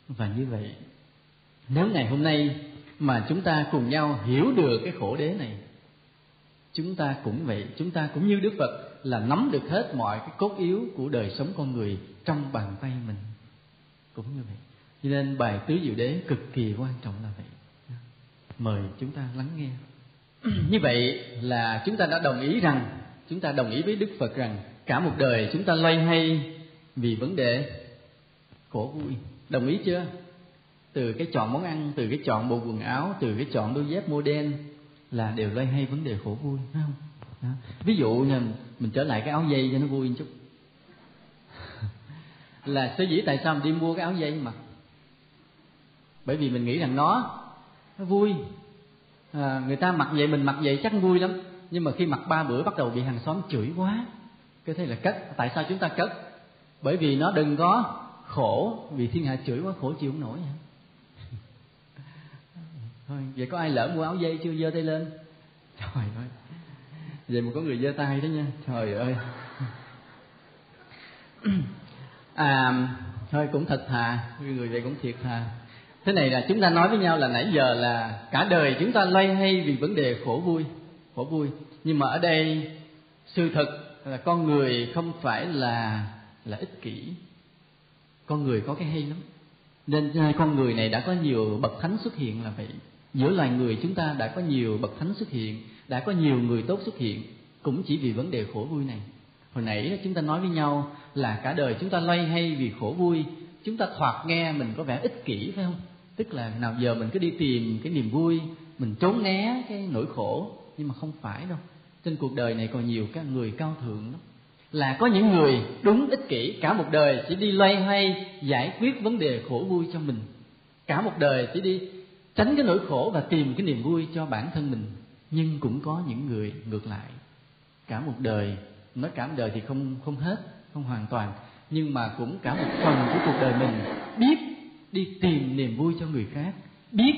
Và 0.07 0.27
như 0.27 0.45
vậy, 0.45 0.75
nếu 1.67 1.87
ngày 1.87 2.07
hôm 2.07 2.23
nay 2.23 2.55
mà 2.99 3.25
chúng 3.29 3.41
ta 3.41 3.67
cùng 3.71 3.89
nhau 3.89 4.19
hiểu 4.25 4.51
được 4.51 4.81
cái 4.83 4.93
khổ 4.99 5.15
đế 5.15 5.33
này, 5.33 5.57
chúng 6.73 6.95
ta 6.95 7.15
cũng 7.23 7.45
vậy, 7.45 7.65
chúng 7.77 7.91
ta 7.91 8.09
cũng 8.13 8.27
như 8.27 8.39
đức 8.39 8.53
phật 8.57 8.89
là 9.03 9.19
nắm 9.19 9.49
được 9.51 9.63
hết 9.69 9.93
mọi 9.95 10.19
cái 10.19 10.29
cốt 10.37 10.55
yếu 10.57 10.85
của 10.95 11.09
đời 11.09 11.35
sống 11.37 11.53
con 11.57 11.71
người 11.71 11.99
trong 12.25 12.51
bàn 12.53 12.75
tay 12.81 12.91
mình. 13.07 13.15
Cũng 14.13 14.25
như 14.35 14.43
vậy. 14.43 14.57
Cho 15.03 15.09
nên 15.09 15.37
bài 15.37 15.59
tứ 15.67 15.79
diệu 15.83 15.95
đế 15.95 16.21
cực 16.27 16.53
kỳ 16.53 16.73
quan 16.77 16.93
trọng 17.01 17.13
là 17.23 17.29
vậy. 17.37 17.45
Mời 18.59 18.83
chúng 18.99 19.11
ta 19.11 19.27
lắng 19.35 19.49
nghe 19.57 19.69
như 20.43 20.79
vậy 20.81 21.25
là 21.41 21.83
chúng 21.85 21.97
ta 21.97 22.05
đã 22.05 22.19
đồng 22.19 22.41
ý 22.41 22.59
rằng, 22.59 22.85
chúng 23.29 23.39
ta 23.39 23.51
đồng 23.51 23.71
ý 23.71 23.81
với 23.81 23.95
đức 23.95 24.09
phật 24.19 24.35
rằng 24.35 24.57
cả 24.85 24.99
một 24.99 25.11
đời 25.17 25.49
chúng 25.53 25.63
ta 25.63 25.75
loay 25.75 25.99
hay 25.99 26.53
vì 26.95 27.15
vấn 27.15 27.35
đề 27.35 27.81
khổ 28.69 28.93
vui. 28.95 29.13
Đồng 29.49 29.67
ý 29.67 29.79
chưa? 29.85 30.05
Từ 30.93 31.13
cái 31.13 31.27
chọn 31.33 31.53
món 31.53 31.63
ăn, 31.63 31.91
từ 31.95 32.07
cái 32.09 32.19
chọn 32.25 32.49
bộ 32.49 32.55
quần 32.55 32.79
áo, 32.79 33.15
từ 33.19 33.35
cái 33.35 33.45
chọn 33.53 33.73
đôi 33.73 33.85
dép 33.87 34.09
mua 34.09 34.21
đen 34.21 34.53
là 35.11 35.31
đều 35.31 35.49
loay 35.53 35.65
hay 35.65 35.85
vấn 35.85 36.03
đề 36.03 36.17
khổ 36.23 36.37
vui, 36.43 36.59
phải 36.73 36.81
không? 36.85 36.93
Đó. 37.41 37.49
ví 37.83 37.95
dụ 37.95 38.11
như 38.13 38.41
mình 38.79 38.91
trở 38.91 39.03
lại 39.03 39.21
cái 39.21 39.29
áo 39.29 39.45
dây 39.49 39.69
cho 39.73 39.77
nó 39.79 39.87
vui 39.87 40.09
một 40.09 40.15
chút. 40.17 40.27
Là 42.65 42.95
sở 42.97 43.03
dĩ 43.03 43.21
tại 43.25 43.39
sao 43.43 43.53
mình 43.53 43.63
đi 43.63 43.71
mua 43.71 43.93
cái 43.93 44.03
áo 44.03 44.13
dây 44.13 44.31
mà? 44.31 44.51
Bởi 46.25 46.37
vì 46.37 46.49
mình 46.49 46.65
nghĩ 46.65 46.77
rằng 46.77 46.95
nó 46.95 47.39
nó 47.97 48.05
vui 48.05 48.33
à, 49.33 49.61
người 49.67 49.75
ta 49.75 49.91
mặc 49.91 50.09
vậy 50.11 50.27
mình 50.27 50.43
mặc 50.43 50.55
vậy 50.61 50.79
chắc 50.83 50.93
vui 51.01 51.19
lắm. 51.19 51.41
Nhưng 51.71 51.83
mà 51.83 51.91
khi 51.91 52.05
mặc 52.05 52.19
ba 52.27 52.43
bữa 52.43 52.63
bắt 52.63 52.77
đầu 52.77 52.89
bị 52.89 53.01
hàng 53.01 53.19
xóm 53.25 53.41
chửi 53.49 53.71
quá. 53.77 54.05
Cái 54.65 54.75
thế 54.75 54.85
là 54.85 54.95
cất. 54.95 55.37
Tại 55.37 55.51
sao 55.55 55.63
chúng 55.69 55.77
ta 55.77 55.87
cất? 55.87 56.09
Bởi 56.81 56.97
vì 56.97 57.15
nó 57.15 57.31
đừng 57.31 57.57
có 57.57 57.99
khổ. 58.25 58.83
Vì 58.91 59.07
thiên 59.07 59.25
hạ 59.25 59.37
chửi 59.45 59.59
quá 59.59 59.73
khổ 59.81 59.93
chịu 59.99 60.11
không 60.11 60.21
nổi 60.21 60.39
hả? 60.39 60.53
Thôi 63.07 63.17
vậy 63.35 63.47
có 63.51 63.57
ai 63.57 63.69
lỡ 63.69 63.91
mua 63.95 64.03
áo 64.03 64.15
dây 64.15 64.39
chưa? 64.43 64.53
Giơ 64.53 64.69
tay 64.69 64.81
lên. 64.81 65.11
Trời 65.79 66.03
ơi. 66.15 66.27
Vậy 67.27 67.41
mà 67.41 67.51
có 67.55 67.61
người 67.61 67.77
giơ 67.77 67.93
tay 67.97 68.21
đó 68.21 68.27
nha. 68.27 68.45
Trời 68.67 68.93
ơi. 68.93 69.15
À 72.33 72.87
thôi 73.31 73.49
cũng 73.51 73.65
thật 73.65 73.85
thà. 73.89 74.29
Người 74.41 74.67
vậy 74.67 74.81
cũng 74.81 74.95
thiệt 75.01 75.15
thà 75.23 75.49
thế 76.09 76.13
này 76.13 76.29
là 76.29 76.45
chúng 76.47 76.61
ta 76.61 76.69
nói 76.69 76.89
với 76.89 76.97
nhau 76.97 77.17
là 77.17 77.27
nãy 77.27 77.47
giờ 77.53 77.73
là 77.73 78.19
cả 78.31 78.47
đời 78.49 78.75
chúng 78.79 78.91
ta 78.91 79.05
loay 79.05 79.35
hay 79.35 79.61
vì 79.61 79.75
vấn 79.75 79.95
đề 79.95 80.15
khổ 80.25 80.41
vui 80.45 80.65
khổ 81.15 81.23
vui. 81.23 81.47
Nhưng 81.83 81.99
mà 81.99 82.07
ở 82.07 82.19
đây, 82.19 82.71
sự 83.25 83.49
thật 83.53 83.65
là 84.05 84.17
con 84.17 84.45
người 84.45 84.89
không 84.93 85.11
phải 85.21 85.45
là 85.45 86.07
là 86.45 86.57
ích 86.57 86.81
kỷ. 86.81 87.03
Con 88.25 88.43
người 88.43 88.61
có 88.61 88.73
cái 88.73 88.87
hay 88.87 89.01
lắm. 89.01 89.17
Nên 89.87 90.13
hai 90.13 90.33
con 90.33 90.55
người 90.55 90.73
này 90.73 90.89
đã 90.89 90.99
có 90.99 91.13
nhiều 91.13 91.59
bậc 91.61 91.71
thánh 91.81 91.97
xuất 92.03 92.15
hiện 92.15 92.43
là 92.43 92.51
vậy. 92.57 92.67
Giữa 93.13 93.29
loài 93.29 93.49
người 93.49 93.77
chúng 93.81 93.93
ta 93.93 94.15
đã 94.17 94.27
có 94.27 94.41
nhiều 94.41 94.77
bậc 94.81 94.99
thánh 94.99 95.13
xuất 95.13 95.29
hiện, 95.29 95.61
đã 95.87 95.99
có 95.99 96.11
nhiều 96.11 96.39
người 96.39 96.61
tốt 96.61 96.79
xuất 96.85 96.97
hiện, 96.97 97.23
cũng 97.61 97.83
chỉ 97.83 97.97
vì 97.97 98.11
vấn 98.11 98.31
đề 98.31 98.45
khổ 98.53 98.67
vui 98.71 98.85
này. 98.85 98.99
Hồi 99.53 99.63
nãy 99.63 99.99
chúng 100.03 100.13
ta 100.13 100.21
nói 100.21 100.39
với 100.39 100.49
nhau 100.49 100.91
là 101.15 101.39
cả 101.43 101.53
đời 101.53 101.75
chúng 101.79 101.89
ta 101.89 101.99
loay 101.99 102.25
hay 102.25 102.55
vì 102.55 102.71
khổ 102.79 102.95
vui. 102.97 103.25
Chúng 103.65 103.77
ta 103.77 103.87
thoạt 103.97 104.25
nghe 104.25 104.51
mình 104.51 104.73
có 104.77 104.83
vẻ 104.83 104.99
ích 105.01 105.25
kỷ, 105.25 105.51
phải 105.55 105.63
không? 105.63 105.75
Tức 106.19 106.33
là 106.33 106.51
nào 106.59 106.75
giờ 106.79 106.95
mình 106.95 107.09
cứ 107.13 107.19
đi 107.19 107.31
tìm 107.39 107.79
cái 107.83 107.93
niềm 107.93 108.09
vui, 108.09 108.41
mình 108.79 108.95
trốn 108.99 109.23
né 109.23 109.63
cái 109.69 109.87
nỗi 109.91 110.05
khổ, 110.15 110.51
nhưng 110.77 110.87
mà 110.87 110.93
không 110.93 111.11
phải 111.21 111.45
đâu. 111.49 111.57
Trên 112.05 112.15
cuộc 112.15 112.35
đời 112.35 112.53
này 112.53 112.67
còn 112.67 112.87
nhiều 112.87 113.07
các 113.13 113.25
người 113.33 113.53
cao 113.57 113.75
thượng 113.81 114.11
lắm. 114.11 114.19
Là 114.71 114.97
có 114.99 115.07
những 115.07 115.31
người 115.31 115.61
đúng 115.81 116.09
ích 116.09 116.27
kỷ, 116.29 116.57
cả 116.61 116.73
một 116.73 116.85
đời 116.91 117.23
chỉ 117.29 117.35
đi 117.35 117.51
loay 117.51 117.83
hoay 117.83 118.25
giải 118.41 118.73
quyết 118.79 119.03
vấn 119.03 119.19
đề 119.19 119.43
khổ 119.49 119.65
vui 119.69 119.85
cho 119.93 119.99
mình. 119.99 120.15
Cả 120.87 121.01
một 121.01 121.13
đời 121.19 121.47
chỉ 121.53 121.61
đi 121.61 121.81
tránh 122.35 122.55
cái 122.55 122.65
nỗi 122.65 122.79
khổ 122.87 123.11
và 123.13 123.21
tìm 123.21 123.53
cái 123.57 123.65
niềm 123.65 123.83
vui 123.83 124.07
cho 124.15 124.25
bản 124.25 124.49
thân 124.53 124.71
mình. 124.71 124.83
Nhưng 125.31 125.59
cũng 125.59 125.81
có 125.81 126.03
những 126.07 126.27
người 126.27 126.53
ngược 126.69 126.87
lại. 126.87 127.09
Cả 127.87 127.99
một 127.99 128.13
đời, 128.19 128.57
nói 128.95 129.11
cả 129.15 129.27
một 129.27 129.33
đời 129.37 129.51
thì 129.53 129.59
không 129.59 129.95
không 130.05 130.15
hết, 130.15 130.35
không 130.73 130.83
hoàn 130.83 131.05
toàn. 131.09 131.33
Nhưng 131.69 131.93
mà 131.93 132.11
cũng 132.17 132.37
cả 132.41 132.55
một 132.55 132.69
phần 132.83 133.07
của 133.13 133.19
cuộc 133.25 133.37
đời 133.41 133.53
mình 133.59 133.83
biết 134.17 134.48
đi 134.91 135.07
tìm 135.21 135.57
niềm 135.57 135.77
vui 135.77 135.93
cho 135.99 136.05
người 136.05 136.27
khác. 136.33 136.53
Biết 136.91 137.13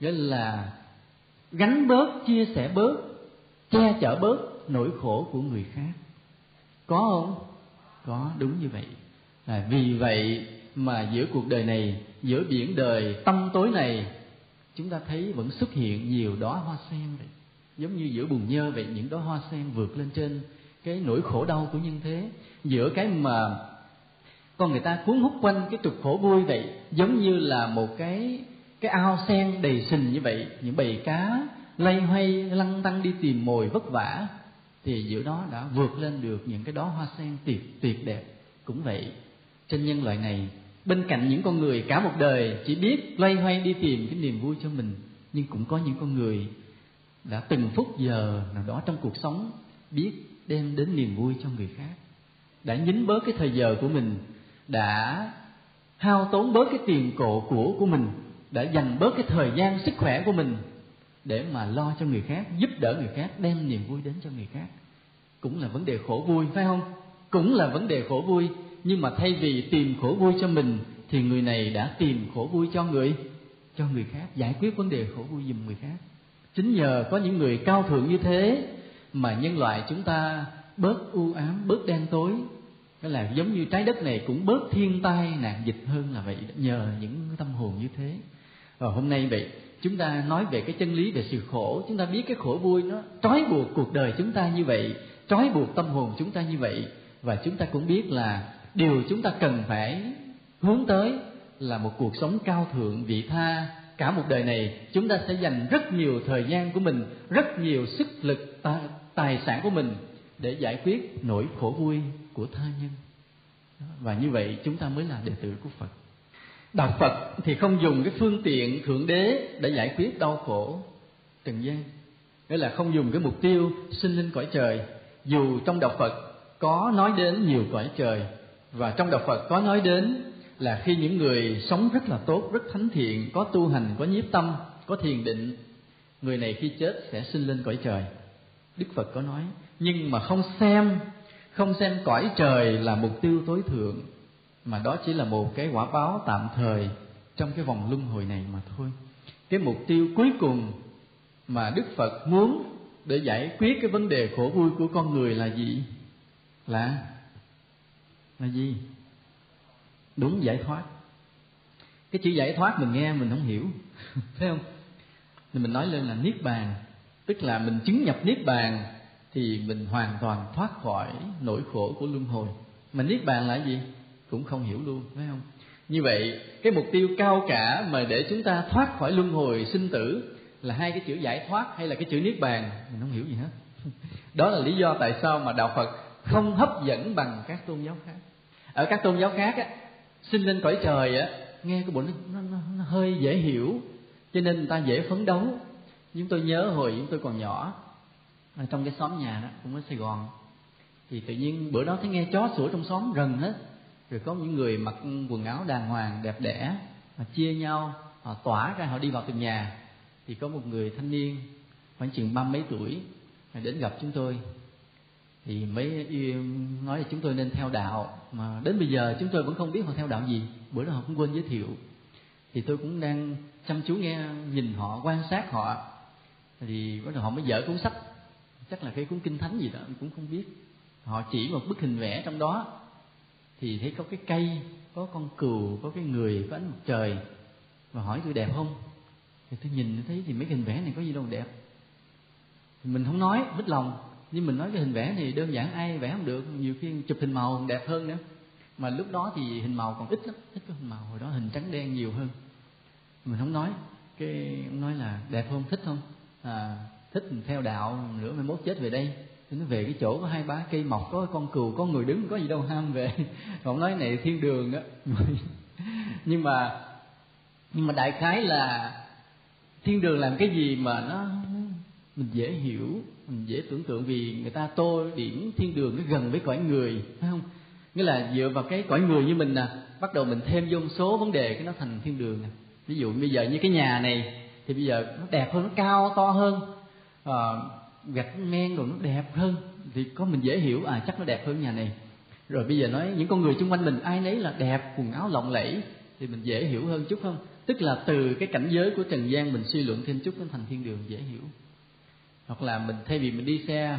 nghĩa 0.00 0.10
là 0.10 0.72
gánh 1.52 1.88
bớt 1.88 2.26
chia 2.26 2.44
sẻ 2.54 2.70
bớt 2.74 2.96
che 3.70 3.98
chở 4.00 4.18
bớt 4.20 4.38
nỗi 4.68 4.90
khổ 5.00 5.28
của 5.32 5.42
người 5.42 5.64
khác. 5.74 5.92
Có 6.86 6.98
không? 6.98 7.44
Có 8.06 8.30
đúng 8.38 8.60
như 8.60 8.68
vậy. 8.68 8.84
À, 9.46 9.66
vì 9.70 9.92
vậy 9.92 10.46
mà 10.74 11.10
giữa 11.14 11.26
cuộc 11.32 11.48
đời 11.48 11.64
này 11.64 12.00
giữa 12.22 12.44
biển 12.48 12.76
đời 12.76 13.16
tâm 13.24 13.50
tối 13.52 13.70
này 13.70 14.06
chúng 14.76 14.88
ta 14.88 15.00
thấy 15.08 15.32
vẫn 15.32 15.50
xuất 15.50 15.72
hiện 15.72 16.10
nhiều 16.10 16.36
đóa 16.40 16.58
hoa 16.58 16.76
sen 16.90 17.08
vậy. 17.18 17.26
Giống 17.78 17.96
như 17.96 18.04
giữa 18.04 18.26
bùn 18.26 18.48
nhơ 18.48 18.70
vậy 18.70 18.86
những 18.94 19.08
đóa 19.08 19.20
hoa 19.20 19.40
sen 19.50 19.64
vượt 19.74 19.98
lên 19.98 20.10
trên 20.14 20.40
cái 20.84 21.00
nỗi 21.04 21.22
khổ 21.22 21.44
đau 21.44 21.68
của 21.72 21.78
nhân 21.78 22.00
thế. 22.04 22.30
Giữa 22.64 22.90
cái 22.94 23.08
mà 23.08 23.56
con 24.60 24.70
người 24.70 24.80
ta 24.80 24.98
cuốn 25.06 25.20
hút 25.20 25.32
quanh 25.40 25.66
cái 25.70 25.80
trục 25.82 25.94
khổ 26.02 26.18
vui 26.22 26.42
vậy, 26.42 26.64
giống 26.90 27.20
như 27.20 27.38
là 27.38 27.66
một 27.66 27.88
cái 27.98 28.40
cái 28.80 28.90
ao 28.90 29.18
sen 29.28 29.62
đầy 29.62 29.86
sình 29.90 30.12
như 30.12 30.20
vậy. 30.20 30.46
Những 30.62 30.76
bầy 30.76 31.00
cá 31.04 31.48
lây 31.78 32.00
hoay 32.00 32.28
lăn 32.32 32.82
tăng 32.82 33.02
đi 33.02 33.12
tìm 33.20 33.44
mồi 33.44 33.68
vất 33.68 33.90
vả, 33.90 34.26
thì 34.84 35.02
giữa 35.02 35.22
đó 35.22 35.44
đã 35.52 35.64
vượt 35.74 35.98
lên 35.98 36.22
được 36.22 36.42
những 36.46 36.64
cái 36.64 36.72
đó 36.72 36.84
hoa 36.84 37.06
sen 37.18 37.36
tuyệt 37.44 37.80
tuyệt 37.80 38.06
đẹp. 38.06 38.22
Cũng 38.64 38.82
vậy, 38.82 39.12
trên 39.68 39.86
nhân 39.86 40.04
loại 40.04 40.16
này, 40.16 40.48
bên 40.84 41.04
cạnh 41.08 41.28
những 41.28 41.42
con 41.42 41.58
người 41.58 41.84
cả 41.88 42.00
một 42.00 42.12
đời 42.18 42.56
chỉ 42.66 42.74
biết 42.74 43.20
loay 43.20 43.34
hoay 43.34 43.60
đi 43.60 43.74
tìm 43.80 44.06
cái 44.10 44.18
niềm 44.18 44.40
vui 44.40 44.56
cho 44.62 44.68
mình, 44.68 44.94
nhưng 45.32 45.46
cũng 45.46 45.64
có 45.64 45.78
những 45.78 45.94
con 46.00 46.14
người 46.14 46.46
đã 47.24 47.40
từng 47.40 47.70
phút 47.74 47.98
giờ 47.98 48.42
nào 48.54 48.64
đó 48.66 48.82
trong 48.86 48.96
cuộc 49.02 49.16
sống 49.16 49.50
biết 49.90 50.12
đem 50.46 50.76
đến 50.76 50.96
niềm 50.96 51.16
vui 51.16 51.34
cho 51.42 51.48
người 51.56 51.68
khác. 51.76 51.94
Đã 52.64 52.76
nhín 52.76 53.06
bớt 53.06 53.20
cái 53.26 53.34
thời 53.38 53.50
giờ 53.50 53.76
của 53.80 53.88
mình 53.88 54.16
đã 54.70 55.30
hao 55.96 56.28
tốn 56.32 56.52
bớt 56.52 56.64
cái 56.70 56.80
tiền 56.86 57.12
cổ 57.16 57.40
của 57.48 57.74
của 57.78 57.86
mình, 57.86 58.08
đã 58.50 58.62
dành 58.62 58.96
bớt 59.00 59.10
cái 59.16 59.24
thời 59.28 59.50
gian 59.56 59.78
sức 59.84 59.92
khỏe 59.98 60.22
của 60.26 60.32
mình 60.32 60.56
để 61.24 61.44
mà 61.52 61.64
lo 61.64 61.92
cho 62.00 62.06
người 62.06 62.20
khác, 62.20 62.46
giúp 62.58 62.70
đỡ 62.80 62.94
người 62.94 63.08
khác, 63.16 63.30
đem 63.38 63.68
niềm 63.68 63.80
vui 63.88 64.00
đến 64.04 64.14
cho 64.24 64.30
người 64.36 64.48
khác. 64.52 64.66
Cũng 65.40 65.62
là 65.62 65.68
vấn 65.68 65.84
đề 65.84 65.98
khổ 66.06 66.24
vui, 66.26 66.46
phải 66.54 66.64
không? 66.64 66.80
Cũng 67.30 67.54
là 67.54 67.66
vấn 67.66 67.88
đề 67.88 68.04
khổ 68.08 68.24
vui, 68.26 68.48
nhưng 68.84 69.00
mà 69.00 69.10
thay 69.16 69.32
vì 69.40 69.62
tìm 69.62 69.94
khổ 70.00 70.16
vui 70.18 70.34
cho 70.40 70.48
mình, 70.48 70.78
thì 71.10 71.22
người 71.22 71.42
này 71.42 71.70
đã 71.70 71.94
tìm 71.98 72.26
khổ 72.34 72.48
vui 72.52 72.68
cho 72.72 72.84
người 72.84 73.14
cho 73.78 73.84
người 73.92 74.04
khác, 74.12 74.26
giải 74.36 74.54
quyết 74.60 74.76
vấn 74.76 74.88
đề 74.88 75.06
khổ 75.16 75.22
vui 75.22 75.42
giùm 75.48 75.66
người 75.66 75.76
khác. 75.82 75.96
Chính 76.54 76.74
nhờ 76.74 77.04
có 77.10 77.16
những 77.16 77.38
người 77.38 77.56
cao 77.56 77.82
thượng 77.88 78.08
như 78.08 78.18
thế 78.18 78.68
mà 79.12 79.34
nhân 79.34 79.58
loại 79.58 79.82
chúng 79.88 80.02
ta 80.02 80.46
bớt 80.76 81.12
u 81.12 81.32
ám, 81.32 81.62
bớt 81.66 81.86
đen 81.86 82.06
tối 82.10 82.32
cái 83.02 83.10
là 83.10 83.30
giống 83.34 83.54
như 83.54 83.64
trái 83.64 83.84
đất 83.84 84.02
này 84.02 84.24
cũng 84.26 84.46
bớt 84.46 84.60
thiên 84.70 85.02
tai 85.02 85.32
nạn 85.40 85.62
dịch 85.64 85.84
hơn 85.86 86.14
là 86.14 86.22
vậy 86.26 86.36
nhờ 86.56 86.86
những 87.00 87.16
tâm 87.36 87.48
hồn 87.52 87.74
như 87.80 87.88
thế. 87.96 88.14
Và 88.78 88.88
hôm 88.88 89.08
nay 89.08 89.26
vậy, 89.30 89.48
chúng 89.82 89.96
ta 89.96 90.24
nói 90.28 90.44
về 90.50 90.60
cái 90.60 90.74
chân 90.78 90.94
lý 90.94 91.10
về 91.10 91.24
sự 91.30 91.40
khổ. 91.50 91.84
Chúng 91.88 91.96
ta 91.96 92.06
biết 92.06 92.22
cái 92.26 92.36
khổ 92.40 92.58
vui 92.62 92.82
nó 92.82 93.02
trói 93.22 93.44
buộc 93.50 93.66
cuộc 93.74 93.92
đời 93.92 94.12
chúng 94.18 94.32
ta 94.32 94.50
như 94.56 94.64
vậy, 94.64 94.94
trói 95.28 95.48
buộc 95.54 95.74
tâm 95.74 95.86
hồn 95.86 96.12
chúng 96.18 96.30
ta 96.30 96.42
như 96.42 96.58
vậy. 96.58 96.84
Và 97.22 97.36
chúng 97.36 97.56
ta 97.56 97.66
cũng 97.66 97.86
biết 97.86 98.10
là 98.10 98.52
điều 98.74 99.02
chúng 99.08 99.22
ta 99.22 99.32
cần 99.40 99.62
phải 99.68 100.02
hướng 100.60 100.84
tới 100.88 101.12
là 101.58 101.78
một 101.78 101.90
cuộc 101.98 102.16
sống 102.16 102.38
cao 102.44 102.66
thượng, 102.72 103.04
vị 103.04 103.22
tha. 103.22 103.66
Cả 103.96 104.10
một 104.10 104.22
đời 104.28 104.44
này, 104.44 104.80
chúng 104.92 105.08
ta 105.08 105.20
sẽ 105.28 105.34
dành 105.34 105.66
rất 105.70 105.92
nhiều 105.92 106.20
thời 106.26 106.44
gian 106.44 106.72
của 106.72 106.80
mình, 106.80 107.04
rất 107.30 107.58
nhiều 107.58 107.86
sức 107.86 108.08
lực 108.22 108.62
tài 109.14 109.38
sản 109.46 109.60
của 109.62 109.70
mình 109.70 109.94
để 110.40 110.56
giải 110.60 110.80
quyết 110.84 111.24
nỗi 111.24 111.46
khổ 111.60 111.74
vui 111.78 112.00
của 112.32 112.46
tha 112.46 112.64
nhân. 112.80 112.90
Và 114.00 114.14
như 114.14 114.30
vậy 114.30 114.58
chúng 114.64 114.76
ta 114.76 114.88
mới 114.88 115.04
là 115.04 115.20
đệ 115.24 115.32
tử 115.42 115.52
của 115.64 115.70
phật. 115.78 115.88
Đạo 116.72 116.96
phật 117.00 117.34
thì 117.44 117.54
không 117.54 117.82
dùng 117.82 118.02
cái 118.04 118.12
phương 118.18 118.42
tiện 118.42 118.82
thượng 118.84 119.06
đế 119.06 119.48
để 119.60 119.70
giải 119.70 119.94
quyết 119.96 120.18
đau 120.18 120.36
khổ 120.36 120.82
trần 121.44 121.64
gian 121.64 121.84
nghĩa 122.50 122.56
là 122.56 122.72
không 122.76 122.94
dùng 122.94 123.12
cái 123.12 123.20
mục 123.20 123.40
tiêu 123.40 123.70
sinh 123.92 124.16
linh 124.16 124.30
cõi 124.30 124.48
trời. 124.52 124.80
Dù 125.24 125.60
trong 125.64 125.80
đạo 125.80 125.94
phật 125.98 126.32
có 126.58 126.92
nói 126.94 127.12
đến 127.16 127.46
nhiều 127.46 127.64
cõi 127.72 127.90
trời, 127.96 128.22
và 128.72 128.90
trong 128.90 129.10
đạo 129.10 129.20
phật 129.26 129.48
có 129.48 129.60
nói 129.60 129.80
đến 129.80 130.32
là 130.58 130.82
khi 130.84 130.96
những 130.96 131.18
người 131.18 131.62
sống 131.68 131.88
rất 131.92 132.08
là 132.08 132.18
tốt, 132.18 132.50
rất 132.52 132.62
thánh 132.72 132.88
thiện, 132.88 133.30
có 133.32 133.44
tu 133.44 133.68
hành, 133.68 133.94
có 133.98 134.04
nhiếp 134.04 134.24
tâm, 134.30 134.54
có 134.86 134.96
thiền 134.96 135.24
định, 135.24 135.56
người 136.22 136.38
này 136.38 136.54
khi 136.54 136.68
chết 136.78 137.08
sẽ 137.12 137.24
sinh 137.32 137.46
lên 137.46 137.62
cõi 137.64 137.78
trời. 137.82 138.04
Đức 138.76 138.86
phật 138.94 139.14
có 139.14 139.22
nói 139.22 139.42
nhưng 139.80 140.10
mà 140.10 140.20
không 140.20 140.42
xem 140.60 140.98
không 141.52 141.74
xem 141.80 141.98
cõi 142.04 142.30
trời 142.36 142.72
là 142.72 142.96
mục 142.96 143.20
tiêu 143.20 143.42
tối 143.46 143.62
thượng, 143.66 144.00
mà 144.64 144.78
đó 144.78 144.96
chỉ 145.06 145.12
là 145.12 145.24
một 145.24 145.52
cái 145.54 145.68
quả 145.72 145.86
báo 145.92 146.22
tạm 146.26 146.48
thời 146.54 146.88
trong 147.36 147.52
cái 147.52 147.64
vòng 147.64 147.90
luân 147.90 148.02
hồi 148.02 148.24
này 148.24 148.44
mà 148.52 148.60
thôi. 148.76 148.92
Cái 149.50 149.60
mục 149.60 149.76
tiêu 149.86 150.08
cuối 150.16 150.32
cùng 150.40 150.72
mà 151.48 151.70
đức 151.70 151.84
phật 151.96 152.26
muốn 152.26 152.76
để 153.04 153.16
giải 153.16 153.50
quyết 153.58 153.78
cái 153.80 153.90
vấn 153.90 154.08
đề 154.08 154.30
khổ 154.36 154.50
vui 154.54 154.70
của 154.78 154.88
con 154.88 155.14
người 155.14 155.34
là 155.34 155.46
gì? 155.46 155.82
Là 156.66 157.06
là 158.38 158.46
gì? 158.46 158.76
Đúng 160.16 160.44
giải 160.44 160.60
thoát. 160.64 160.82
Cái 162.10 162.20
chữ 162.24 162.30
giải 162.30 162.52
thoát 162.56 162.80
mình 162.80 162.92
nghe 162.92 163.12
mình 163.12 163.30
không 163.30 163.46
hiểu, 163.46 163.66
thấy 164.38 164.48
không? 164.48 164.58
Thì 165.52 165.60
mình 165.60 165.72
nói 165.72 165.86
lên 165.86 166.04
là 166.04 166.14
niết 166.14 166.42
bàn, 166.42 166.74
tức 167.26 167.42
là 167.42 167.58
mình 167.58 167.78
chứng 167.84 168.04
nhập 168.04 168.20
niết 168.24 168.44
bàn 168.44 168.99
thì 169.32 169.62
mình 169.66 169.86
hoàn 169.86 170.18
toàn 170.20 170.46
thoát 170.54 170.70
khỏi 170.82 171.08
nỗi 171.40 171.60
khổ 171.72 171.96
của 171.98 172.06
luân 172.06 172.24
hồi. 172.24 172.48
Mà 172.92 173.02
niết 173.02 173.24
bàn 173.24 173.48
là 173.48 173.56
gì? 173.56 173.78
Cũng 174.30 174.44
không 174.44 174.64
hiểu 174.64 174.80
luôn 174.86 175.02
phải 175.14 175.24
không? 175.30 175.40
Như 175.88 176.02
vậy 176.02 176.40
cái 176.62 176.72
mục 176.72 176.84
tiêu 176.92 177.08
cao 177.18 177.44
cả 177.48 177.88
mà 177.90 178.04
để 178.04 178.26
chúng 178.30 178.42
ta 178.42 178.64
thoát 178.70 178.98
khỏi 178.98 179.12
luân 179.12 179.32
hồi 179.32 179.66
sinh 179.72 179.88
tử 179.88 180.36
là 180.62 180.74
hai 180.74 180.90
cái 180.90 181.00
chữ 181.06 181.14
giải 181.14 181.46
thoát 181.48 181.66
hay 181.76 181.86
là 181.86 181.94
cái 181.94 182.04
chữ 182.04 182.20
niết 182.20 182.40
bàn? 182.40 182.70
Mình 182.92 183.00
không 183.00 183.12
hiểu 183.12 183.24
gì 183.24 183.34
hết. 183.34 183.48
Đó 184.34 184.50
là 184.50 184.58
lý 184.58 184.76
do 184.76 184.96
tại 185.00 185.14
sao 185.22 185.38
mà 185.38 185.52
đạo 185.52 185.72
phật 185.76 185.88
không 186.24 186.56
hấp 186.56 186.84
dẫn 186.84 187.14
bằng 187.14 187.42
các 187.48 187.66
tôn 187.66 187.82
giáo 187.82 187.96
khác. 188.06 188.14
Ở 188.72 188.86
các 188.90 189.02
tôn 189.02 189.18
giáo 189.20 189.32
khác 189.36 189.54
á 189.56 189.66
sinh 190.22 190.42
lên 190.42 190.60
cõi 190.62 190.78
trời 190.82 191.18
á 191.18 191.28
nghe 191.62 191.82
cái 191.82 191.90
bộ 191.90 192.02
nó, 192.02 192.12
nó, 192.32 192.40
nó, 192.50 192.58
nó 192.78 192.84
hơi 192.84 193.16
dễ 193.20 193.36
hiểu 193.36 193.80
cho 194.32 194.40
nên 194.40 194.56
người 194.56 194.66
ta 194.66 194.78
dễ 194.78 195.00
phấn 195.08 195.24
đấu. 195.24 195.42
Nhưng 196.14 196.28
tôi 196.28 196.40
nhớ 196.40 196.70
hồi 196.70 196.94
chúng 196.96 197.06
tôi 197.10 197.18
còn 197.18 197.38
nhỏ 197.38 197.72
ở 198.56 198.66
trong 198.70 198.84
cái 198.84 198.94
xóm 198.98 199.18
nhà 199.18 199.40
đó, 199.42 199.48
cũng 199.62 199.74
ở 199.74 199.82
sài 199.88 199.96
gòn. 199.96 200.28
Thì 201.10 201.20
tự 201.20 201.34
nhiên 201.34 201.72
bữa 201.72 201.84
đó 201.84 201.98
thấy 202.00 202.10
nghe 202.10 202.28
chó 202.32 202.50
sủa 202.56 202.68
trong 202.68 202.84
xóm 202.84 203.12
rần 203.16 203.38
hết. 203.38 203.54
Rồi 204.10 204.20
có 204.24 204.34
những 204.34 204.54
người 204.54 204.78
mặc 204.78 204.94
quần 205.28 205.44
áo 205.44 205.64
đàng 205.66 205.88
hoàng, 205.88 206.20
đẹp 206.22 206.40
đẽ 206.40 206.76
mà 207.18 207.24
chia 207.34 207.54
nhau, 207.54 207.94
họ 208.22 208.34
tỏa 208.34 208.74
ra, 208.78 208.86
họ 208.86 208.98
đi 208.98 209.10
vào 209.10 209.24
từng 209.26 209.38
nhà. 209.38 209.76
Thì 210.26 210.34
có 210.34 210.48
một 210.48 210.66
người 210.66 210.90
thanh 210.96 211.10
niên, 211.10 211.36
khoảng 211.98 212.10
chừng 212.10 212.34
ba 212.34 212.44
mấy 212.44 212.64
tuổi, 212.70 213.00
đến 213.54 213.78
gặp 213.78 213.96
chúng 214.00 214.12
tôi. 214.12 214.38
Thì 215.44 215.64
mới 215.64 216.06
nói 216.84 216.98
là 216.98 217.04
chúng 217.10 217.20
tôi 217.20 217.34
nên 217.34 217.50
theo 217.50 217.68
đạo, 217.68 218.18
mà 218.32 218.60
đến 218.64 218.78
bây 218.78 218.88
giờ 218.88 219.16
chúng 219.20 219.28
tôi 219.32 219.42
vẫn 219.42 219.54
không 219.54 219.72
biết 219.72 219.86
họ 219.86 219.92
theo 219.96 220.06
đạo 220.06 220.22
gì. 220.26 220.42
Bữa 220.70 220.84
đó 220.84 220.92
họ 220.92 221.02
cũng 221.06 221.18
quên 221.18 221.32
giới 221.32 221.42
thiệu. 221.42 221.66
Thì 222.52 222.60
tôi 222.60 222.76
cũng 222.76 223.00
đang 223.00 223.36
chăm 223.68 223.82
chú 223.86 223.94
nghe, 223.94 224.24
nhìn 224.52 224.74
họ, 224.74 225.00
quan 225.04 225.22
sát 225.30 225.52
họ. 225.52 225.76
Thì 226.60 227.00
bắt 227.00 227.14
đầu 227.14 227.22
họ 227.22 227.30
mới 227.30 227.44
dở 227.44 227.62
cuốn 227.66 227.78
sách 227.78 227.92
chắc 228.70 228.84
là 228.84 228.90
cái 228.90 229.04
cuốn 229.04 229.20
kinh 229.20 229.38
thánh 229.38 229.58
gì 229.58 229.68
đó 229.68 229.80
cũng 230.00 230.10
không 230.10 230.26
biết. 230.30 230.44
Họ 231.04 231.22
chỉ 231.32 231.48
một 231.48 231.60
bức 231.68 231.80
hình 231.80 231.98
vẽ 231.98 232.22
trong 232.24 232.38
đó. 232.38 232.80
Thì 233.60 233.78
thấy 233.78 233.94
có 233.96 234.04
cái 234.10 234.20
cây 234.26 234.62
có 234.94 235.06
con 235.06 235.28
cừu 235.36 235.78
có 235.82 235.90
cái 235.90 236.04
người 236.04 236.46
có 236.50 236.56
ánh 236.56 236.66
mặt 236.66 236.76
trời. 236.86 237.18
Và 237.92 238.02
hỏi 238.02 238.20
tôi 238.24 238.32
đẹp 238.32 238.50
không? 238.54 238.74
Thì 239.50 239.56
tôi 239.62 239.72
nhìn 239.72 240.02
thấy 240.06 240.24
thì 240.26 240.32
mấy 240.32 240.46
hình 240.46 240.64
vẽ 240.64 240.80
này 240.80 240.92
có 240.96 241.02
gì 241.02 241.12
đâu 241.12 241.26
đẹp. 241.30 241.46
Thì 242.82 242.90
mình 242.90 243.04
không 243.04 243.18
nói 243.18 243.44
mất 243.56 243.68
lòng. 243.68 243.98
Nhưng 244.32 244.46
mình 244.46 244.58
nói 244.58 244.70
cái 244.72 244.82
hình 244.82 244.92
vẽ 244.92 245.12
này 245.12 245.32
đơn 245.32 245.52
giản 245.52 245.72
ai 245.72 245.98
vẽ 245.98 246.10
không 246.12 246.26
được. 246.26 246.44
Nhiều 246.58 246.74
khi 246.80 247.02
chụp 247.08 247.18
hình 247.20 247.32
màu 247.32 247.64
đẹp 247.68 247.88
hơn 247.88 248.08
nữa. 248.08 248.18
Mà 248.78 248.90
lúc 248.90 249.12
đó 249.12 249.32
thì 249.36 249.60
hình 249.60 249.74
màu 249.74 249.96
còn 249.98 250.08
ít 250.08 250.20
lắm. 250.24 250.34
Ít 250.54 250.62
có 250.68 250.74
hình 250.74 250.90
màu. 250.90 251.04
Hồi 251.04 251.18
đó 251.18 251.26
hình 251.26 251.50
trắng 251.52 251.70
đen 251.70 251.94
nhiều 251.94 252.12
hơn. 252.12 252.28
Mình 253.24 253.38
không 253.38 253.52
nói. 253.52 253.70
Cái 254.18 254.64
ông 254.68 254.80
nói 254.80 254.94
là 254.94 255.20
đẹp 255.30 255.46
không 255.50 255.64
thích 255.70 255.80
không? 255.84 255.98
À, 256.42 256.86
thích 257.12 257.26
mình 257.30 257.42
theo 257.46 257.62
đạo 257.62 258.08
nữa 258.22 258.32
mai 258.32 258.44
mốt 258.44 258.60
chết 258.64 258.80
về 258.80 258.90
đây. 258.90 259.12
Thì 259.50 259.56
nó 259.56 259.64
về 259.64 259.84
cái 259.84 259.94
chỗ 260.00 260.18
có 260.20 260.26
hai 260.26 260.42
ba 260.42 260.64
cây 260.70 260.84
mọc, 260.84 261.08
có 261.12 261.26
con 261.32 261.48
cừu, 261.48 261.72
có 261.76 261.84
người 261.86 262.04
đứng, 262.04 262.28
có 262.28 262.36
gì 262.36 262.48
đâu, 262.48 262.62
ham 262.62 262.92
về. 262.92 263.12
Còn 263.64 263.80
nói, 263.80 263.94
này, 263.94 264.18
thiên 264.22 264.40
đường 264.40 264.72
á. 264.72 264.80
Nhưng 266.24 266.42
mà 266.42 266.80
nhưng 267.72 267.86
mà 267.86 267.92
đại 267.92 268.12
khái 268.12 268.42
là 268.42 268.92
thiên 269.84 270.00
đường 270.00 270.18
làm 270.18 270.36
cái 270.38 270.48
gì 270.48 270.76
mà 270.76 271.00
nó, 271.08 271.26
mình 272.16 272.28
dễ 272.32 272.50
hiểu, 272.50 272.86
mình 273.28 273.44
dễ 273.46 273.62
tưởng 273.70 273.82
tượng 273.82 274.04
vì 274.04 274.38
người 274.42 274.50
ta 274.50 274.68
tô 274.76 275.06
điểm 275.16 275.52
thiên 275.56 275.74
đường 275.74 275.96
nó 275.96 276.02
gần 276.08 276.30
với 276.30 276.40
cõi 276.40 276.58
người, 276.58 277.02
phải 277.20 277.30
không? 277.30 277.40
Nghĩa 277.94 278.02
là 278.02 278.32
dựa 278.36 278.48
vào 278.48 278.64
cái 278.64 278.84
cõi 278.88 279.00
người 279.00 279.24
như 279.24 279.34
mình 279.34 279.54
nè, 279.54 279.66
bắt 280.00 280.14
đầu 280.14 280.24
mình 280.24 280.40
thêm 280.46 280.68
vô 280.70 280.78
số 280.98 281.16
vấn 281.16 281.32
đề 281.32 281.54
cái 281.54 281.62
nó 281.62 281.72
thành 281.78 282.00
thiên 282.04 282.18
đường 282.18 282.42
nè. 282.42 282.48
Ví 282.86 282.94
dụ 282.94 283.12
bây 283.12 283.30
giờ 283.30 283.42
như 283.42 283.58
cái 283.62 283.70
nhà 283.70 284.00
này, 284.02 284.34
thì 284.66 284.74
bây 284.74 284.84
giờ 284.84 285.16
nó 285.20 285.26
đẹp 285.30 285.50
hơn, 285.54 285.62
nó 285.62 285.70
cao, 285.76 286.12
to 286.16 286.30
hơn 286.30 286.60
à, 287.24 287.34
gạch 288.14 288.38
men 288.38 288.76
rồi 288.76 288.86
nó 288.86 288.94
đẹp 289.02 289.24
hơn. 289.34 289.56
Thì 289.94 290.04
có 290.04 290.24
mình 290.24 290.40
dễ 290.40 290.58
hiểu 290.58 290.84
à 290.84 291.02
chắc 291.06 291.18
nó 291.18 291.24
đẹp 291.24 291.46
hơn 291.46 291.60
nhà 291.60 291.72
này. 291.72 291.92
Rồi 292.48 292.64
bây 292.64 292.78
giờ 292.78 292.88
nói 292.88 293.12
những 293.16 293.28
con 293.28 293.40
người 293.40 293.54
xung 293.60 293.72
quanh 293.72 293.84
mình 293.84 294.00
ai 294.00 294.20
nấy 294.20 294.36
là 294.36 294.54
đẹp 294.58 294.94
quần 294.98 295.12
áo 295.12 295.28
lộng 295.28 295.50
lẫy 295.50 295.82
thì 296.20 296.26
mình 296.26 296.40
dễ 296.42 296.64
hiểu 296.64 296.86
hơn 296.86 297.04
chút 297.08 297.18
không? 297.22 297.36
Tức 297.66 297.82
là 297.82 298.02
từ 298.06 298.34
cái 298.34 298.48
cảnh 298.52 298.68
giới 298.70 298.90
của 298.90 299.02
trần 299.02 299.30
gian 299.30 299.52
mình 299.52 299.62
suy 299.66 299.82
luận 299.82 300.02
thêm 300.06 300.20
chút 300.20 300.34
nó 300.38 300.44
thành 300.52 300.64
thiên 300.70 300.84
đường 300.84 300.98
dễ 301.08 301.18
hiểu. 301.18 301.40
Hoặc 302.46 302.62
là 302.62 302.78
mình 302.78 302.96
thay 303.06 303.18
vì 303.18 303.30
mình 303.30 303.46
đi 303.46 303.64
xe 303.68 303.98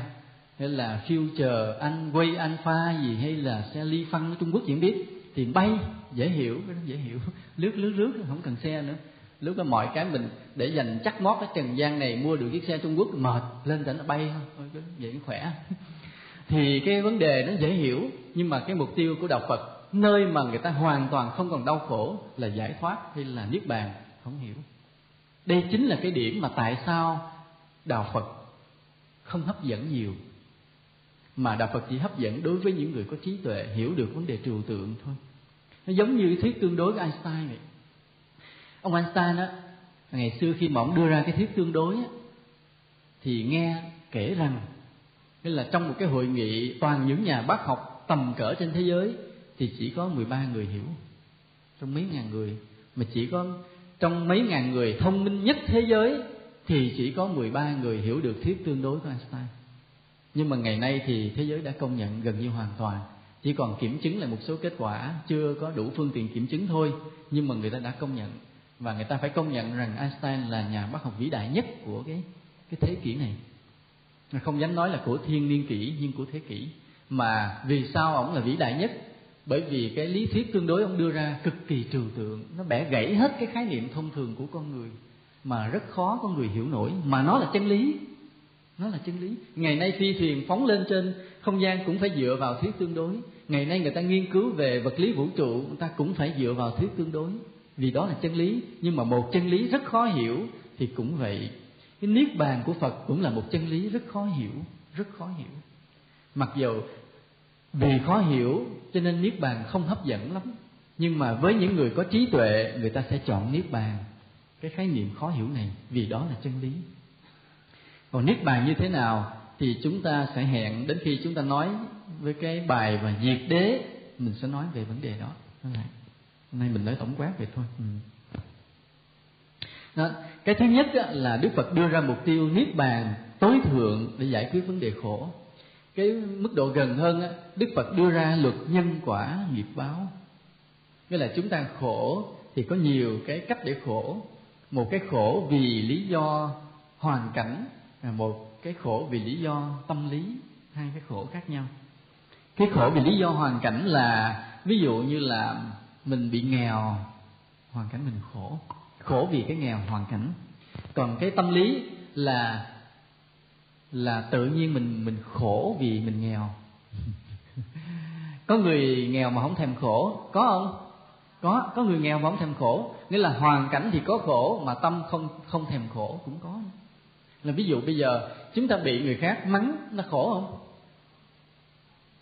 hay 0.60 0.70
là 0.70 1.04
future 1.08 1.78
anh 1.78 2.10
quay 2.14 2.36
alpha 2.36 3.00
gì 3.04 3.16
hay 3.16 3.36
là 3.36 3.66
xe 3.74 3.86
ly 3.86 4.06
phân 4.12 4.30
ở 4.30 4.36
trung 4.40 4.52
quốc 4.52 4.64
diễn 4.66 4.80
biết 4.80 4.96
thì 5.36 5.46
bay 5.46 5.70
dễ 6.14 6.30
hiểu 6.30 6.62
cái 6.68 6.76
đó 6.76 6.82
dễ 6.86 6.96
hiểu. 6.96 7.20
Lướt 7.58 7.72
lướt 7.76 7.90
lướt 7.90 8.12
không 8.28 8.42
cần 8.44 8.56
xe 8.64 8.82
nữa 8.82 8.96
lúc 9.42 9.58
đó 9.58 9.64
mọi 9.64 9.90
cái 9.94 10.06
mình 10.06 10.30
để 10.56 10.66
dành 10.66 11.00
chắc 11.04 11.22
mót 11.22 11.38
cái 11.40 11.50
trần 11.56 11.78
gian 11.78 12.00
này 12.00 12.16
mua 12.16 12.36
được 12.36 12.50
chiếc 12.52 12.64
xe 12.68 12.78
trung 12.78 13.00
quốc, 13.00 13.08
mệt 13.14 13.44
lên 13.66 13.84
tỉnh 13.84 13.98
nó 13.98 14.04
bay 14.04 14.32
thôi 14.58 14.68
vậy 15.00 15.20
khỏe. 15.26 15.52
Thì 16.48 16.80
cái 16.86 17.02
vấn 17.02 17.20
đề 17.20 17.44
nó 17.48 17.54
dễ 17.60 17.74
hiểu, 17.74 18.10
nhưng 18.36 18.50
mà 18.50 18.60
cái 18.60 18.76
mục 18.76 18.96
tiêu 18.96 19.16
của 19.22 19.28
đạo 19.28 19.42
phật, 19.48 19.94
nơi 19.94 20.26
mà 20.26 20.44
người 20.44 20.58
ta 20.58 20.70
hoàn 20.70 21.08
toàn 21.12 21.32
không 21.32 21.50
còn 21.50 21.66
đau 21.66 21.80
khổ 21.80 22.18
là 22.38 22.48
giải 22.48 22.76
thoát 22.80 22.98
hay 23.16 23.26
là 23.26 23.48
niết 23.52 23.68
bàn, 23.68 23.92
không 24.24 24.40
hiểu. 24.40 24.56
Đây 25.46 25.64
chính 25.72 25.86
là 25.86 26.00
cái 26.02 26.12
điểm 26.12 26.42
mà 26.42 26.50
tại 26.56 26.78
sao 26.86 27.32
đạo 27.86 28.10
phật 28.14 28.26
không 29.24 29.42
hấp 29.42 29.64
dẫn 29.64 29.90
nhiều. 29.94 30.14
Mà 31.36 31.56
đạo 31.56 31.70
phật 31.74 31.84
chỉ 31.90 31.98
hấp 31.98 32.20
dẫn 32.20 32.44
đối 32.44 32.58
với 32.58 32.74
những 32.74 32.92
người 32.92 33.06
có 33.12 33.18
trí 33.26 33.38
tuệ, 33.38 33.68
hiểu 33.76 33.94
được 33.96 34.12
vấn 34.16 34.28
đề 34.28 34.38
trừu 34.46 34.62
tượng 34.62 34.96
thôi. 35.06 35.14
Nó 35.88 35.94
giống 35.94 36.18
như 36.18 36.38
thuyết 36.42 36.62
tương 36.62 36.76
đối 36.76 36.94
của 36.94 37.00
einstein 37.00 37.48
vậy 37.48 37.58
ông 38.82 38.94
einstein 38.94 39.38
á 39.38 39.50
ngày 40.12 40.38
xưa 40.42 40.54
khi 40.60 40.70
mà 40.70 40.82
ông 40.82 40.96
đưa 40.96 41.08
ra 41.08 41.24
cái 41.26 41.32
thuyết 41.32 41.56
tương 41.56 41.74
đối 41.74 41.96
á 41.96 42.04
thì 43.24 43.44
nghe 43.44 43.84
kể 44.12 44.34
rằng 44.34 44.62
nên 45.44 45.54
là 45.54 45.68
trong 45.72 45.88
một 45.88 45.94
cái 46.00 46.08
hội 46.08 46.28
nghị 46.28 46.74
toàn 46.80 47.08
những 47.08 47.24
nhà 47.24 47.42
bác 47.42 47.66
học 47.66 48.06
tầm 48.08 48.34
cỡ 48.38 48.54
trên 48.60 48.72
thế 48.74 48.82
giới 48.82 49.16
thì 49.58 49.72
chỉ 49.80 49.90
có 49.90 50.08
13 50.08 50.46
người 50.54 50.66
hiểu. 50.66 50.84
Trong 51.82 51.94
mấy 51.94 52.06
ngàn 52.12 52.30
người 52.32 52.58
mà 52.96 53.06
chỉ 53.14 53.26
có 53.26 53.46
trong 54.00 54.28
mấy 54.28 54.42
ngàn 54.42 54.72
người 54.72 54.98
thông 55.00 55.24
minh 55.24 55.44
nhất 55.44 55.58
thế 55.66 55.86
giới 55.90 56.22
thì 56.68 56.94
chỉ 56.98 57.12
có 57.12 57.28
13 57.28 57.76
người 57.82 57.98
hiểu 57.98 58.22
được 58.22 58.36
thuyết 58.44 58.66
tương 58.66 58.82
đối 58.82 59.00
của 59.00 59.10
Einstein. 59.10 59.44
Nhưng 60.34 60.50
mà 60.50 60.58
ngày 60.58 60.78
nay 60.78 61.02
thì 61.06 61.32
thế 61.36 61.44
giới 61.44 61.62
đã 61.62 61.72
công 61.72 61.98
nhận 61.98 62.22
gần 62.22 62.40
như 62.40 62.50
hoàn 62.50 62.70
toàn, 62.78 63.00
chỉ 63.44 63.54
còn 63.54 63.78
kiểm 63.80 64.00
chứng 64.00 64.20
lại 64.20 64.30
một 64.30 64.38
số 64.42 64.56
kết 64.62 64.74
quả 64.78 65.14
chưa 65.28 65.54
có 65.62 65.72
đủ 65.76 65.92
phương 65.96 66.12
tiện 66.14 66.28
kiểm 66.28 66.48
chứng 66.48 66.68
thôi, 66.68 66.94
nhưng 67.32 67.48
mà 67.48 67.56
người 67.56 67.70
ta 67.70 67.80
đã 67.80 67.92
công 67.92 68.16
nhận 68.16 68.32
và 68.82 68.94
người 68.94 69.04
ta 69.04 69.18
phải 69.18 69.30
công 69.30 69.54
nhận 69.54 69.78
rằng 69.78 69.98
Einstein 69.98 70.52
là 70.52 70.70
nhà 70.70 70.90
bác 70.94 71.04
học 71.04 71.14
vĩ 71.20 71.30
đại 71.30 71.50
nhất 71.50 71.66
của 71.86 72.04
cái 72.04 72.24
cái 72.70 72.78
thế 72.82 72.96
kỷ 72.96 73.16
này. 73.16 73.36
Không 74.44 74.60
dám 74.60 74.76
nói 74.76 74.90
là 74.90 75.02
của 75.06 75.18
thiên 75.18 75.50
niên 75.50 75.68
kỷ 75.68 75.94
nhưng 76.02 76.12
của 76.12 76.26
thế 76.32 76.40
kỷ. 76.40 76.68
Mà 77.10 77.62
vì 77.68 77.88
sao 77.94 78.16
ông 78.16 78.34
là 78.34 78.42
vĩ 78.42 78.56
đại 78.56 78.74
nhất? 78.74 78.92
Bởi 79.46 79.62
vì 79.62 79.94
cái 79.96 80.08
lý 80.08 80.26
thuyết 80.26 80.54
tương 80.54 80.68
đối 80.68 80.82
ông 80.84 80.98
đưa 80.98 81.12
ra 81.12 81.40
cực 81.44 81.68
kỳ 81.68 81.86
trừu 81.92 82.04
tượng, 82.16 82.44
nó 82.58 82.64
bẻ 82.64 82.90
gãy 82.90 83.16
hết 83.16 83.36
cái 83.40 83.48
khái 83.54 83.66
niệm 83.66 83.90
thông 83.94 84.10
thường 84.10 84.36
của 84.36 84.46
con 84.52 84.72
người 84.72 84.90
mà 85.44 85.68
rất 85.68 85.90
khó 85.90 86.20
con 86.22 86.38
người 86.38 86.48
hiểu 86.48 86.68
nổi 86.68 86.92
mà 87.06 87.24
nó 87.24 87.40
là 87.40 87.50
chân 87.54 87.68
lý 87.68 87.96
nó 88.78 88.88
là 88.88 89.00
chân 89.06 89.16
lý 89.22 89.36
ngày 89.56 89.76
nay 89.76 89.94
phi 90.00 90.14
thuyền 90.14 90.44
phóng 90.48 90.66
lên 90.66 90.86
trên 90.90 91.14
không 91.42 91.62
gian 91.62 91.86
cũng 91.86 92.00
phải 92.00 92.12
dựa 92.16 92.38
vào 92.40 92.62
thuyết 92.62 92.72
tương 92.80 92.94
đối 92.94 93.14
ngày 93.48 93.66
nay 93.66 93.80
người 93.80 93.92
ta 93.92 94.02
nghiên 94.02 94.32
cứu 94.32 94.50
về 94.50 94.80
vật 94.80 95.00
lý 95.00 95.12
vũ 95.12 95.28
trụ 95.36 95.48
người 95.48 95.78
ta 95.80 95.90
cũng 95.98 96.14
phải 96.14 96.34
dựa 96.40 96.54
vào 96.54 96.72
thuyết 96.72 96.88
tương 96.98 97.12
đối 97.12 97.32
vì 97.78 97.92
đó 97.92 98.06
là 98.06 98.14
chân 98.22 98.36
lý, 98.36 98.62
nhưng 98.82 98.96
mà 98.96 99.04
một 99.04 99.30
chân 99.34 99.50
lý 99.50 99.68
rất 99.68 99.86
khó 99.86 100.06
hiểu 100.06 100.48
thì 100.78 100.88
cũng 100.88 101.16
vậy. 101.18 101.50
Cái 102.02 102.10
niết 102.10 102.38
bàn 102.38 102.64
của 102.66 102.74
phật 102.74 103.04
cũng 103.08 103.22
là 103.22 103.30
một 103.30 103.44
chân 103.52 103.68
lý 103.68 103.90
rất 103.90 104.04
khó 104.08 104.26
hiểu, 104.26 104.52
rất 104.96 105.08
khó 105.18 105.30
hiểu. 105.38 105.48
Mặc 106.36 106.50
dù 106.56 106.82
vì 107.74 108.00
khó 108.06 108.18
hiểu 108.18 108.66
cho 108.94 109.00
nên 109.00 109.22
niết 109.22 109.40
bàn 109.40 109.64
không 109.68 109.88
hấp 109.88 110.06
dẫn 110.06 110.34
lắm, 110.34 110.44
nhưng 110.98 111.20
mà 111.20 111.34
với 111.34 111.54
những 111.54 111.76
người 111.76 111.90
có 111.90 112.04
trí 112.04 112.26
tuệ, 112.32 112.74
người 112.80 112.90
ta 112.90 113.04
sẽ 113.10 113.18
chọn 113.26 113.52
niết 113.52 113.72
bàn. 113.72 113.98
Cái 114.62 114.72
khái 114.72 114.88
niệm 114.88 115.10
khó 115.20 115.30
hiểu 115.30 115.48
này, 115.48 115.70
vì 115.90 116.06
đó 116.06 116.26
là 116.30 116.36
chân 116.44 116.54
lý. 116.62 116.72
Còn 118.12 118.26
niết 118.26 118.44
bàn 118.44 118.68
như 118.68 118.74
thế 118.74 118.90
nào 118.90 119.38
thì 119.60 119.78
chúng 119.84 120.02
ta 120.02 120.28
sẽ 120.36 120.44
hẹn 120.44 120.88
đến 120.88 121.00
khi 121.04 121.20
chúng 121.24 121.34
ta 121.34 121.42
nói 121.42 121.70
với 122.22 122.34
cái 122.34 122.60
bài 122.68 123.00
và 123.04 123.14
diệt 123.24 123.40
đế, 123.50 123.82
mình 124.20 124.34
sẽ 124.42 124.48
nói 124.48 124.66
về 124.74 124.84
vấn 124.84 125.02
đề 125.02 125.14
đó 125.20 125.28
nay 126.52 126.70
mình 126.74 126.86
nói 126.86 126.96
tổng 127.00 127.14
quát 127.18 127.32
vậy 127.38 127.48
thôi 127.56 127.66
ừ. 127.78 127.84
đó. 129.96 130.10
cái 130.46 130.56
thứ 130.56 130.66
nhất 130.66 130.88
là 131.10 131.38
đức 131.38 131.50
phật 131.56 131.74
đưa 131.74 131.88
ra 131.88 132.02
mục 132.02 132.26
tiêu 132.26 132.50
niết 132.50 132.76
bàn 132.76 133.14
tối 133.40 133.60
thượng 133.64 134.12
để 134.18 134.26
giải 134.26 134.50
quyết 134.52 134.62
vấn 134.68 134.80
đề 134.80 134.92
khổ 135.04 135.30
cái 135.96 136.12
mức 136.14 136.54
độ 136.54 136.68
gần 136.68 136.98
hơn 136.98 137.34
đức 137.56 137.70
phật 137.76 137.98
đưa 137.98 138.10
ra 138.10 138.38
luật 138.42 138.56
nhân 138.68 139.00
quả 139.06 139.46
nghiệp 139.54 139.66
báo 139.76 140.08
nghĩa 141.10 141.18
là 141.18 141.30
chúng 141.36 141.50
ta 141.50 141.66
khổ 141.80 142.32
thì 142.56 142.64
có 142.64 142.76
nhiều 142.76 143.20
cái 143.28 143.40
cách 143.40 143.60
để 143.66 143.76
khổ 143.86 144.22
một 144.72 144.88
cái 144.92 145.00
khổ 145.12 145.48
vì 145.50 145.82
lý 145.82 146.08
do 146.08 146.52
hoàn 146.98 147.30
cảnh 147.34 147.66
à, 148.02 148.12
một 148.12 148.62
cái 148.64 148.74
khổ 148.74 149.08
vì 149.12 149.20
lý 149.20 149.36
do 149.36 149.70
tâm 149.88 150.10
lý, 150.10 150.26
hai 150.74 150.90
cái 150.94 151.04
khổ 151.10 151.28
khác 151.34 151.50
nhau 151.50 151.66
cái 152.56 152.68
khổ 152.74 152.90
vì 152.94 153.02
lý 153.02 153.18
do 153.18 153.30
hoàn 153.30 153.60
cảnh 153.60 153.86
là, 153.86 154.44
ví 154.66 154.80
dụ 154.80 154.96
như 154.96 155.20
là 155.20 155.62
mình 156.06 156.32
bị 156.32 156.42
nghèo, 156.42 156.96
hoàn 157.72 157.90
cảnh 157.90 158.06
mình 158.06 158.20
khổ. 158.34 158.58
Khổ 159.00 159.28
vì 159.32 159.46
cái 159.48 159.58
nghèo 159.58 159.80
hoàn 159.90 160.06
cảnh. 160.12 160.34
Còn 160.94 161.18
cái 161.20 161.32
tâm 161.32 161.54
lý 161.54 161.90
là 162.16 162.68
là 163.92 164.22
tự 164.22 164.46
nhiên 164.46 164.74
mình 164.74 165.06
mình 165.06 165.18
khổ 165.34 165.78
vì 165.80 166.00
mình 166.00 166.22
nghèo. 166.22 166.50
Có 168.48 168.58
người 168.58 169.08
nghèo 169.12 169.30
mà 169.30 169.42
không 169.42 169.56
thèm 169.56 169.76
khổ. 169.76 170.22
Có 170.32 170.42
không? 170.42 170.88
Có 171.42 171.72
có 171.76 171.84
người 171.84 172.00
nghèo 172.00 172.20
mà 172.20 172.30
không 172.30 172.40
thèm 172.40 172.54
khổ. 172.60 172.96
Nghĩa 173.10 173.18
là 173.18 173.30
hoàn 173.30 173.70
cảnh 173.72 173.90
thì 173.94 174.00
có 174.06 174.18
khổ 174.18 174.62
mà 174.66 174.74
tâm 174.74 175.04
không 175.10 175.28
không 175.48 175.66
thèm 175.66 175.82
khổ 175.94 176.20
cũng 176.26 176.40
có. 176.44 176.60
Là 177.44 177.54
ví 177.54 177.64
dụ 177.64 177.82
bây 177.82 177.98
giờ 177.98 178.30
chúng 178.54 178.68
ta 178.68 178.78
bị 178.78 179.04
người 179.04 179.16
khác 179.16 179.48
mắng 179.48 179.76
nó 179.92 180.04
khổ 180.10 180.34
không? 180.34 180.61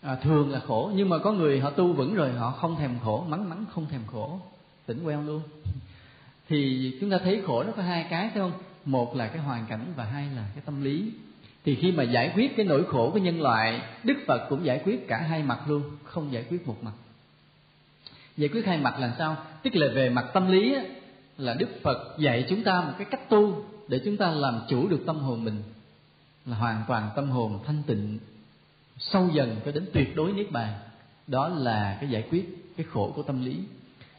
À, 0.02 0.16
thường 0.16 0.50
là 0.50 0.60
khổ 0.60 0.92
nhưng 0.94 1.08
mà 1.08 1.18
có 1.18 1.32
người 1.32 1.60
họ 1.60 1.70
tu 1.70 1.92
vững 1.92 2.14
rồi 2.14 2.32
họ 2.32 2.50
không 2.50 2.76
thèm 2.76 2.98
khổ 3.04 3.24
mắng 3.28 3.48
mắng 3.48 3.64
không 3.74 3.86
thèm 3.86 4.00
khổ 4.06 4.40
tỉnh 4.86 5.04
quen 5.04 5.26
luôn. 5.26 5.42
Thì 6.48 6.92
chúng 7.00 7.10
ta 7.10 7.18
thấy 7.18 7.42
khổ 7.46 7.62
nó 7.62 7.72
có 7.76 7.82
hai 7.82 8.06
cái 8.10 8.30
phải 8.34 8.38
không? 8.42 8.52
Một 8.84 9.16
là 9.16 9.28
cái 9.28 9.38
hoàn 9.38 9.66
cảnh 9.66 9.92
và 9.96 10.04
hai 10.04 10.28
là 10.36 10.44
cái 10.54 10.62
tâm 10.66 10.84
lý. 10.84 11.12
Thì 11.64 11.74
khi 11.74 11.92
mà 11.92 12.02
giải 12.02 12.32
quyết 12.34 12.56
cái 12.56 12.66
nỗi 12.66 12.84
khổ 12.84 13.10
của 13.10 13.18
nhân 13.18 13.40
loại 13.40 13.82
đức 14.04 14.14
phật 14.26 14.46
cũng 14.48 14.64
giải 14.64 14.80
quyết 14.84 15.08
cả 15.08 15.18
hai 15.18 15.42
mặt 15.42 15.58
luôn 15.68 15.82
không 16.04 16.32
giải 16.32 16.44
quyết 16.50 16.68
một 16.68 16.76
mặt. 16.82 16.92
Giải 18.36 18.48
quyết 18.48 18.66
hai 18.66 18.78
mặt 18.78 18.98
là 18.98 19.14
sao? 19.18 19.36
Tức 19.62 19.76
là 19.76 19.86
về 19.94 20.10
mặt 20.10 20.26
tâm 20.34 20.50
lý 20.50 20.74
á, 20.74 20.82
là 21.38 21.54
đức 21.54 21.68
phật 21.82 22.18
dạy 22.18 22.46
chúng 22.48 22.62
ta 22.62 22.80
một 22.80 22.92
cái 22.98 23.06
cách 23.10 23.28
tu 23.28 23.64
để 23.88 24.00
chúng 24.04 24.16
ta 24.16 24.30
làm 24.30 24.60
chủ 24.68 24.88
được 24.88 25.02
tâm 25.06 25.16
hồn 25.18 25.44
mình 25.44 25.62
là 26.46 26.56
hoàn 26.56 26.82
toàn 26.88 27.10
tâm 27.16 27.30
hồn 27.30 27.58
thanh 27.66 27.82
tịnh 27.86 28.18
sâu 29.00 29.28
dần 29.32 29.56
cho 29.64 29.72
đến 29.72 29.86
tuyệt 29.92 30.16
đối 30.16 30.32
niết 30.32 30.52
bàn. 30.52 30.72
Đó 31.26 31.48
là 31.48 31.98
cái 32.00 32.10
giải 32.10 32.24
quyết 32.30 32.72
cái 32.76 32.86
khổ 32.90 33.12
của 33.16 33.22
tâm 33.22 33.44
lý. 33.44 33.56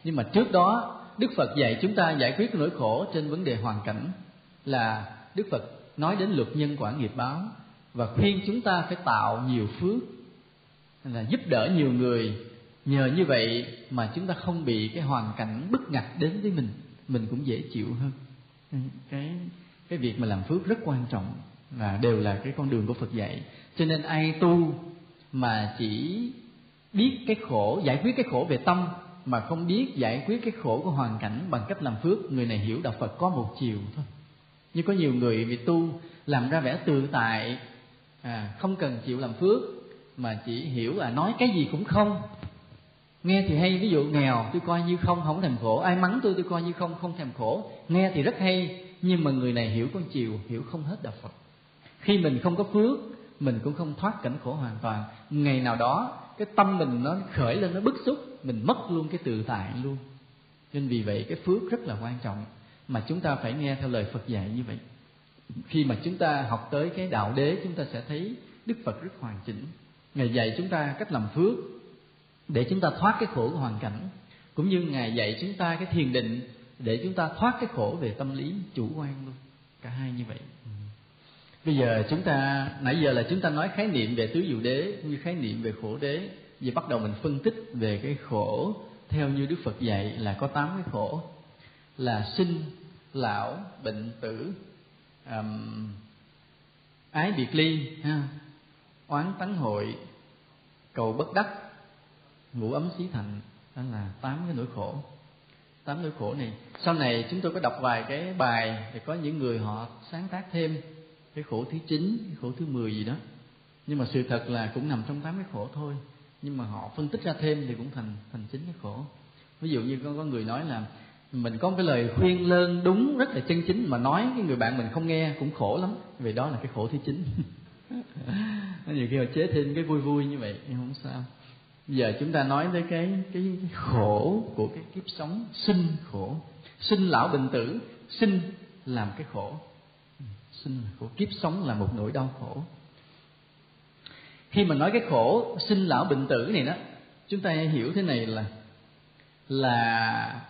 Nhưng 0.03 0.15
mà 0.15 0.23
trước 0.23 0.51
đó, 0.51 0.97
đức 1.17 1.32
phật 1.36 1.55
dạy 1.57 1.79
chúng 1.82 1.95
ta 1.95 2.11
giải 2.11 2.34
quyết 2.38 2.51
cái 2.51 2.59
nỗi 2.59 2.69
khổ 2.69 3.05
trên 3.13 3.29
vấn 3.29 3.43
đề 3.43 3.55
hoàn 3.55 3.79
cảnh 3.86 4.11
là 4.65 5.15
đức 5.36 5.47
phật 5.51 5.63
nói 5.97 6.15
đến 6.15 6.32
luật 6.32 6.47
nhân 6.55 6.75
quả 6.79 6.91
nghiệp 6.91 7.11
báo 7.15 7.41
và 7.93 8.07
khuyên 8.15 8.41
chúng 8.47 8.61
ta 8.61 8.82
phải 8.82 8.95
tạo 9.05 9.43
nhiều 9.47 9.67
phước, 9.79 10.03
là 11.03 11.21
giúp 11.21 11.41
đỡ 11.47 11.69
nhiều 11.75 11.93
người. 11.93 12.38
Nhờ 12.86 13.11
như 13.15 13.25
vậy 13.25 13.65
mà 13.89 14.11
chúng 14.15 14.27
ta 14.27 14.34
không 14.34 14.65
bị 14.65 14.88
cái 14.88 15.03
hoàn 15.03 15.32
cảnh 15.38 15.67
bức 15.71 15.91
ngặt 15.91 16.05
đến 16.19 16.41
với 16.41 16.51
mình 16.51 16.67
mình 17.07 17.27
cũng 17.29 17.47
dễ 17.47 17.63
chịu 17.73 17.88
hơn. 17.93 18.11
Ừ, 18.71 18.77
cái 19.09 19.32
cái 19.89 19.99
việc 19.99 20.19
mà 20.19 20.27
làm 20.27 20.43
phước 20.43 20.65
rất 20.65 20.79
quan 20.84 21.05
trọng 21.09 21.34
và 21.71 21.99
đều 22.01 22.19
là 22.19 22.39
cái 22.43 22.53
con 22.57 22.69
đường 22.69 22.88
của 22.88 22.93
Phật 22.93 23.13
dạy 23.13 23.43
cho 23.78 23.86
nên 23.86 24.01
ai 24.01 24.32
tu 24.39 24.74
mà 25.32 25.76
chỉ 25.80 26.22
biết 26.93 27.17
cái 27.28 27.36
khổ 27.36 27.82
giải 27.84 27.99
quyết 28.03 28.15
cái 28.15 28.26
khổ 28.32 28.45
về 28.49 28.57
tâm 28.57 28.88
mà 29.26 29.39
không 29.39 29.67
biết 29.67 29.95
giải 29.95 30.24
quyết 30.28 30.41
cái 30.43 30.51
khổ 30.63 30.82
của 30.84 30.91
hoàn 30.91 31.17
cảnh 31.19 31.39
bằng 31.49 31.61
cách 31.67 31.84
làm 31.84 31.95
phước 32.03 32.32
người 32.32 32.45
này 32.45 32.57
hiểu 32.57 32.80
đạo 32.84 32.93
Phật 32.99 33.17
có 33.17 33.30
một 33.30 33.55
chiều 33.59 33.78
thôi. 33.95 34.05
Như 34.74 34.82
có 34.82 34.93
nhiều 34.93 35.13
người 35.13 35.45
vì 35.45 35.55
tu 35.55 35.89
làm 36.26 36.49
ra 36.49 36.59
vẻ 36.59 36.80
tự 36.86 37.07
tại 37.11 37.57
à, 38.22 38.53
không 38.59 38.76
cần 38.76 38.97
chịu 39.05 39.19
làm 39.19 39.34
phước 39.34 39.61
mà 40.17 40.39
chỉ 40.45 40.61
hiểu 40.61 40.93
là 40.97 41.09
nói 41.09 41.34
cái 41.39 41.49
gì 41.49 41.67
cũng 41.72 41.84
không. 41.84 42.22
Nghe 43.24 43.45
thì 43.47 43.57
hay 43.57 43.78
ví 43.78 43.89
dụ 43.89 44.03
nghèo 44.03 44.45
tôi 44.53 44.61
coi 44.65 44.82
như 44.82 44.97
không 44.97 45.22
không 45.24 45.41
thèm 45.41 45.57
khổ. 45.61 45.80
Ai 45.80 45.95
mắng 45.95 46.19
tôi 46.24 46.34
tôi 46.34 46.43
coi 46.49 46.61
như 46.61 46.72
không 46.72 46.95
không 47.01 47.17
thèm 47.17 47.32
khổ. 47.38 47.72
Nghe 47.89 48.11
thì 48.13 48.22
rất 48.22 48.39
hay 48.39 48.86
nhưng 49.01 49.24
mà 49.24 49.32
người 49.32 49.53
này 49.53 49.69
hiểu 49.69 49.88
con 49.93 50.03
chiều 50.11 50.39
hiểu 50.49 50.63
không 50.72 50.84
hết 50.84 51.03
đạo 51.03 51.13
phật. 51.22 51.32
Khi 51.99 52.17
mình 52.17 52.39
không 52.43 52.55
có 52.55 52.63
phước 52.63 52.99
mình 53.41 53.59
cũng 53.63 53.73
không 53.73 53.93
thoát 53.97 54.23
cảnh 54.23 54.37
khổ 54.43 54.53
hoàn 54.53 54.77
toàn. 54.81 55.03
Ngày 55.29 55.59
nào 55.59 55.75
đó, 55.75 56.17
cái 56.37 56.47
tâm 56.55 56.77
mình 56.77 57.03
nó 57.03 57.17
khởi 57.31 57.55
lên, 57.55 57.73
nó 57.73 57.79
bức 57.81 57.95
xúc, 58.05 58.17
mình 58.43 58.61
mất 58.65 58.77
luôn 58.89 59.07
cái 59.07 59.19
tự 59.23 59.43
tại 59.43 59.73
luôn. 59.83 59.97
Nên 60.73 60.87
vì 60.87 61.01
vậy, 61.01 61.25
cái 61.29 61.37
phước 61.45 61.71
rất 61.71 61.79
là 61.79 61.97
quan 62.01 62.17
trọng 62.23 62.45
mà 62.87 63.03
chúng 63.07 63.19
ta 63.19 63.35
phải 63.35 63.53
nghe 63.53 63.75
theo 63.75 63.89
lời 63.89 64.05
phật 64.13 64.27
dạy 64.27 64.49
như 64.55 64.63
vậy. 64.67 64.79
Khi 65.67 65.83
mà 65.83 65.95
chúng 66.03 66.17
ta 66.17 66.41
học 66.49 66.67
tới 66.71 66.89
cái 66.89 67.07
đạo 67.09 67.33
đế, 67.35 67.57
chúng 67.63 67.73
ta 67.73 67.83
sẽ 67.93 68.03
thấy 68.07 68.35
đức 68.65 68.77
phật 68.85 69.03
rất 69.03 69.11
hoàn 69.19 69.39
chỉnh. 69.45 69.65
Ngài 70.15 70.33
dạy 70.33 70.53
chúng 70.57 70.69
ta 70.69 70.95
cách 70.99 71.11
làm 71.11 71.27
phước 71.35 71.53
để 72.47 72.67
chúng 72.69 72.79
ta 72.79 72.89
thoát 72.99 73.15
cái 73.19 73.29
khổ 73.33 73.49
của 73.49 73.57
hoàn 73.57 73.79
cảnh, 73.79 73.99
cũng 74.53 74.69
như 74.69 74.81
ngài 74.81 75.13
dạy 75.13 75.37
chúng 75.41 75.53
ta 75.53 75.75
cái 75.75 75.85
thiền 75.85 76.13
định 76.13 76.41
để 76.79 76.99
chúng 77.03 77.13
ta 77.13 77.29
thoát 77.37 77.53
cái 77.59 77.69
khổ 77.75 77.97
về 78.01 78.15
tâm 78.17 78.35
lý, 78.35 78.53
chủ 78.73 78.89
quan 78.95 79.13
luôn. 79.25 79.33
Cả 79.81 79.89
hai 79.89 80.11
như 80.11 80.23
vậy 80.27 80.39
bây 81.66 81.76
giờ 81.76 82.03
chúng 82.09 82.22
ta 82.22 82.70
nãy 82.82 82.99
giờ 83.03 83.12
là 83.12 83.24
chúng 83.30 83.41
ta 83.41 83.49
nói 83.49 83.70
khái 83.76 83.88
niệm 83.88 84.16
về 84.16 84.28
tứ 84.28 84.45
diệu 84.47 84.59
đế 84.59 84.97
như 85.03 85.18
khái 85.24 85.34
niệm 85.34 85.64
về 85.64 85.74
khổ 85.82 85.97
đế. 85.97 86.30
Giờ 86.59 86.72
bắt 86.76 86.89
đầu 86.89 86.99
mình 86.99 87.14
phân 87.22 87.39
tích 87.39 87.55
về 87.74 87.99
cái 88.03 88.18
khổ. 88.24 88.76
Theo 89.09 89.30
như 89.30 89.45
đức 89.45 89.55
phật 89.64 89.80
dạy 89.80 90.05
là 90.05 90.34
có 90.34 90.47
tám 90.47 90.70
cái 90.76 90.84
khổ. 90.91 91.22
Là 91.97 92.32
sinh 92.38 92.64
lão 93.14 93.57
bệnh 93.84 94.12
tử 94.22 94.53
um, 95.30 95.89
ái 97.12 97.32
biệt 97.32 97.47
ly 97.51 97.97
ha, 98.03 98.24
oán 99.07 99.34
tấn 99.39 99.53
hội 99.53 99.95
cầu 100.93 101.14
bất 101.14 101.34
đắc 101.34 101.47
ngủ 102.53 102.74
ấm 102.74 102.89
xí 102.97 103.07
thành. 103.14 103.41
Đó 103.76 103.82
là 103.91 104.09
tám 104.22 104.39
cái 104.45 104.55
nỗi 104.57 104.68
khổ. 104.76 104.95
Tám 105.84 106.01
nỗi 106.01 106.12
khổ 106.20 106.34
này. 106.34 106.53
Sau 106.84 106.93
này 106.93 107.28
chúng 107.32 107.41
tôi 107.41 107.53
có 107.53 107.59
đọc 107.59 107.74
vài 107.82 108.03
cái 108.07 108.34
bài 108.34 108.84
thì 108.93 108.99
có 109.05 109.14
những 109.14 109.39
người 109.39 109.59
họ 109.59 109.88
sáng 110.12 110.28
tác 110.32 110.45
thêm 110.51 110.82
cái 111.36 111.43
khổ 111.43 111.65
thứ 111.71 111.77
chín 111.88 112.17
cái 112.27 112.38
khổ 112.41 112.51
thứ 112.59 112.65
mười 112.65 112.95
gì 112.95 113.03
đó. 113.03 113.13
Nhưng 113.88 113.97
mà 113.97 114.05
sự 114.13 114.23
thật 114.23 114.49
là 114.49 114.71
cũng 114.73 114.89
nằm 114.89 115.03
trong 115.07 115.21
tám 115.21 115.36
cái 115.36 115.45
khổ 115.53 115.69
thôi. 115.73 115.93
Nhưng 116.41 116.57
mà 116.57 116.65
họ 116.65 116.91
phân 116.95 117.07
tích 117.07 117.23
ra 117.23 117.34
thêm 117.39 117.65
thì 117.67 117.73
cũng 117.73 117.88
thành 117.95 118.13
thành 118.32 118.43
chín 118.51 118.61
cái 118.65 118.75
khổ. 118.82 119.05
Ví 119.61 119.69
dụ 119.69 119.82
như 119.82 119.99
có 120.03 120.13
có 120.17 120.23
người 120.23 120.43
nói 120.43 120.65
là 120.65 120.86
mình 121.32 121.57
có 121.57 121.69
một 121.69 121.75
cái 121.77 121.86
lời 121.86 122.09
khuyên 122.15 122.49
lơn 122.49 122.84
đúng 122.84 123.17
rất 123.17 123.29
là 123.29 123.39
chân 123.39 123.63
chính 123.67 123.89
mà 123.89 123.97
nói 123.97 124.27
cái 124.38 124.45
người 124.45 124.55
bạn 124.55 124.77
mình 124.77 124.88
không 124.91 125.07
nghe 125.07 125.36
cũng 125.39 125.51
khổ 125.51 125.77
lắm. 125.77 125.95
Vì 126.19 126.34
đó 126.34 126.49
là 126.49 126.57
cái 126.57 126.71
khổ 126.75 126.88
thứ 126.88 126.97
chín. 127.05 127.23
Nhiều 128.88 129.07
khi 129.09 129.17
họ 129.17 129.23
chế 129.36 129.47
thêm 129.47 129.75
cái 129.75 129.84
vui 129.84 130.01
vui 130.01 130.25
như 130.25 130.38
vậy 130.38 130.55
nhưng 130.67 130.77
không 130.77 130.93
sao. 131.03 131.23
Giờ 131.88 132.13
chúng 132.19 132.32
ta 132.32 132.43
nói 132.43 132.67
tới 132.73 132.84
cái 132.89 133.09
cái, 133.34 133.57
cái 133.61 133.69
khổ 133.73 134.43
của 134.55 134.67
cái 134.67 134.84
kiếp 134.95 135.03
sống 135.07 135.45
sinh 135.53 135.88
khổ. 136.11 136.36
Sinh 136.79 137.09
lão 137.09 137.27
bệnh 137.27 137.49
tử 137.49 137.79
sinh 138.09 138.39
làm 138.86 139.07
cái 139.17 139.27
khổ 139.34 139.55
sinh 140.64 140.76
là 140.84 140.89
khổ 140.99 141.09
kiếp 141.18 141.28
sống 141.41 141.68
là 141.68 141.74
một 141.74 141.89
nỗi 141.95 142.12
đau 142.12 142.30
khổ. 142.39 142.64
Khi 144.49 144.66
mà 144.66 144.76
nói 144.76 144.91
cái 144.91 145.01
khổ 145.09 145.57
sinh 145.70 145.86
lão 145.86 146.05
bệnh 146.05 146.28
tử 146.28 146.49
này 146.53 146.64
đó, 146.64 146.74
chúng 147.28 147.39
ta 147.39 147.51
hiểu 147.51 147.93
thế 147.93 148.01
này 148.01 148.26
là 148.26 148.45
là 149.49 150.41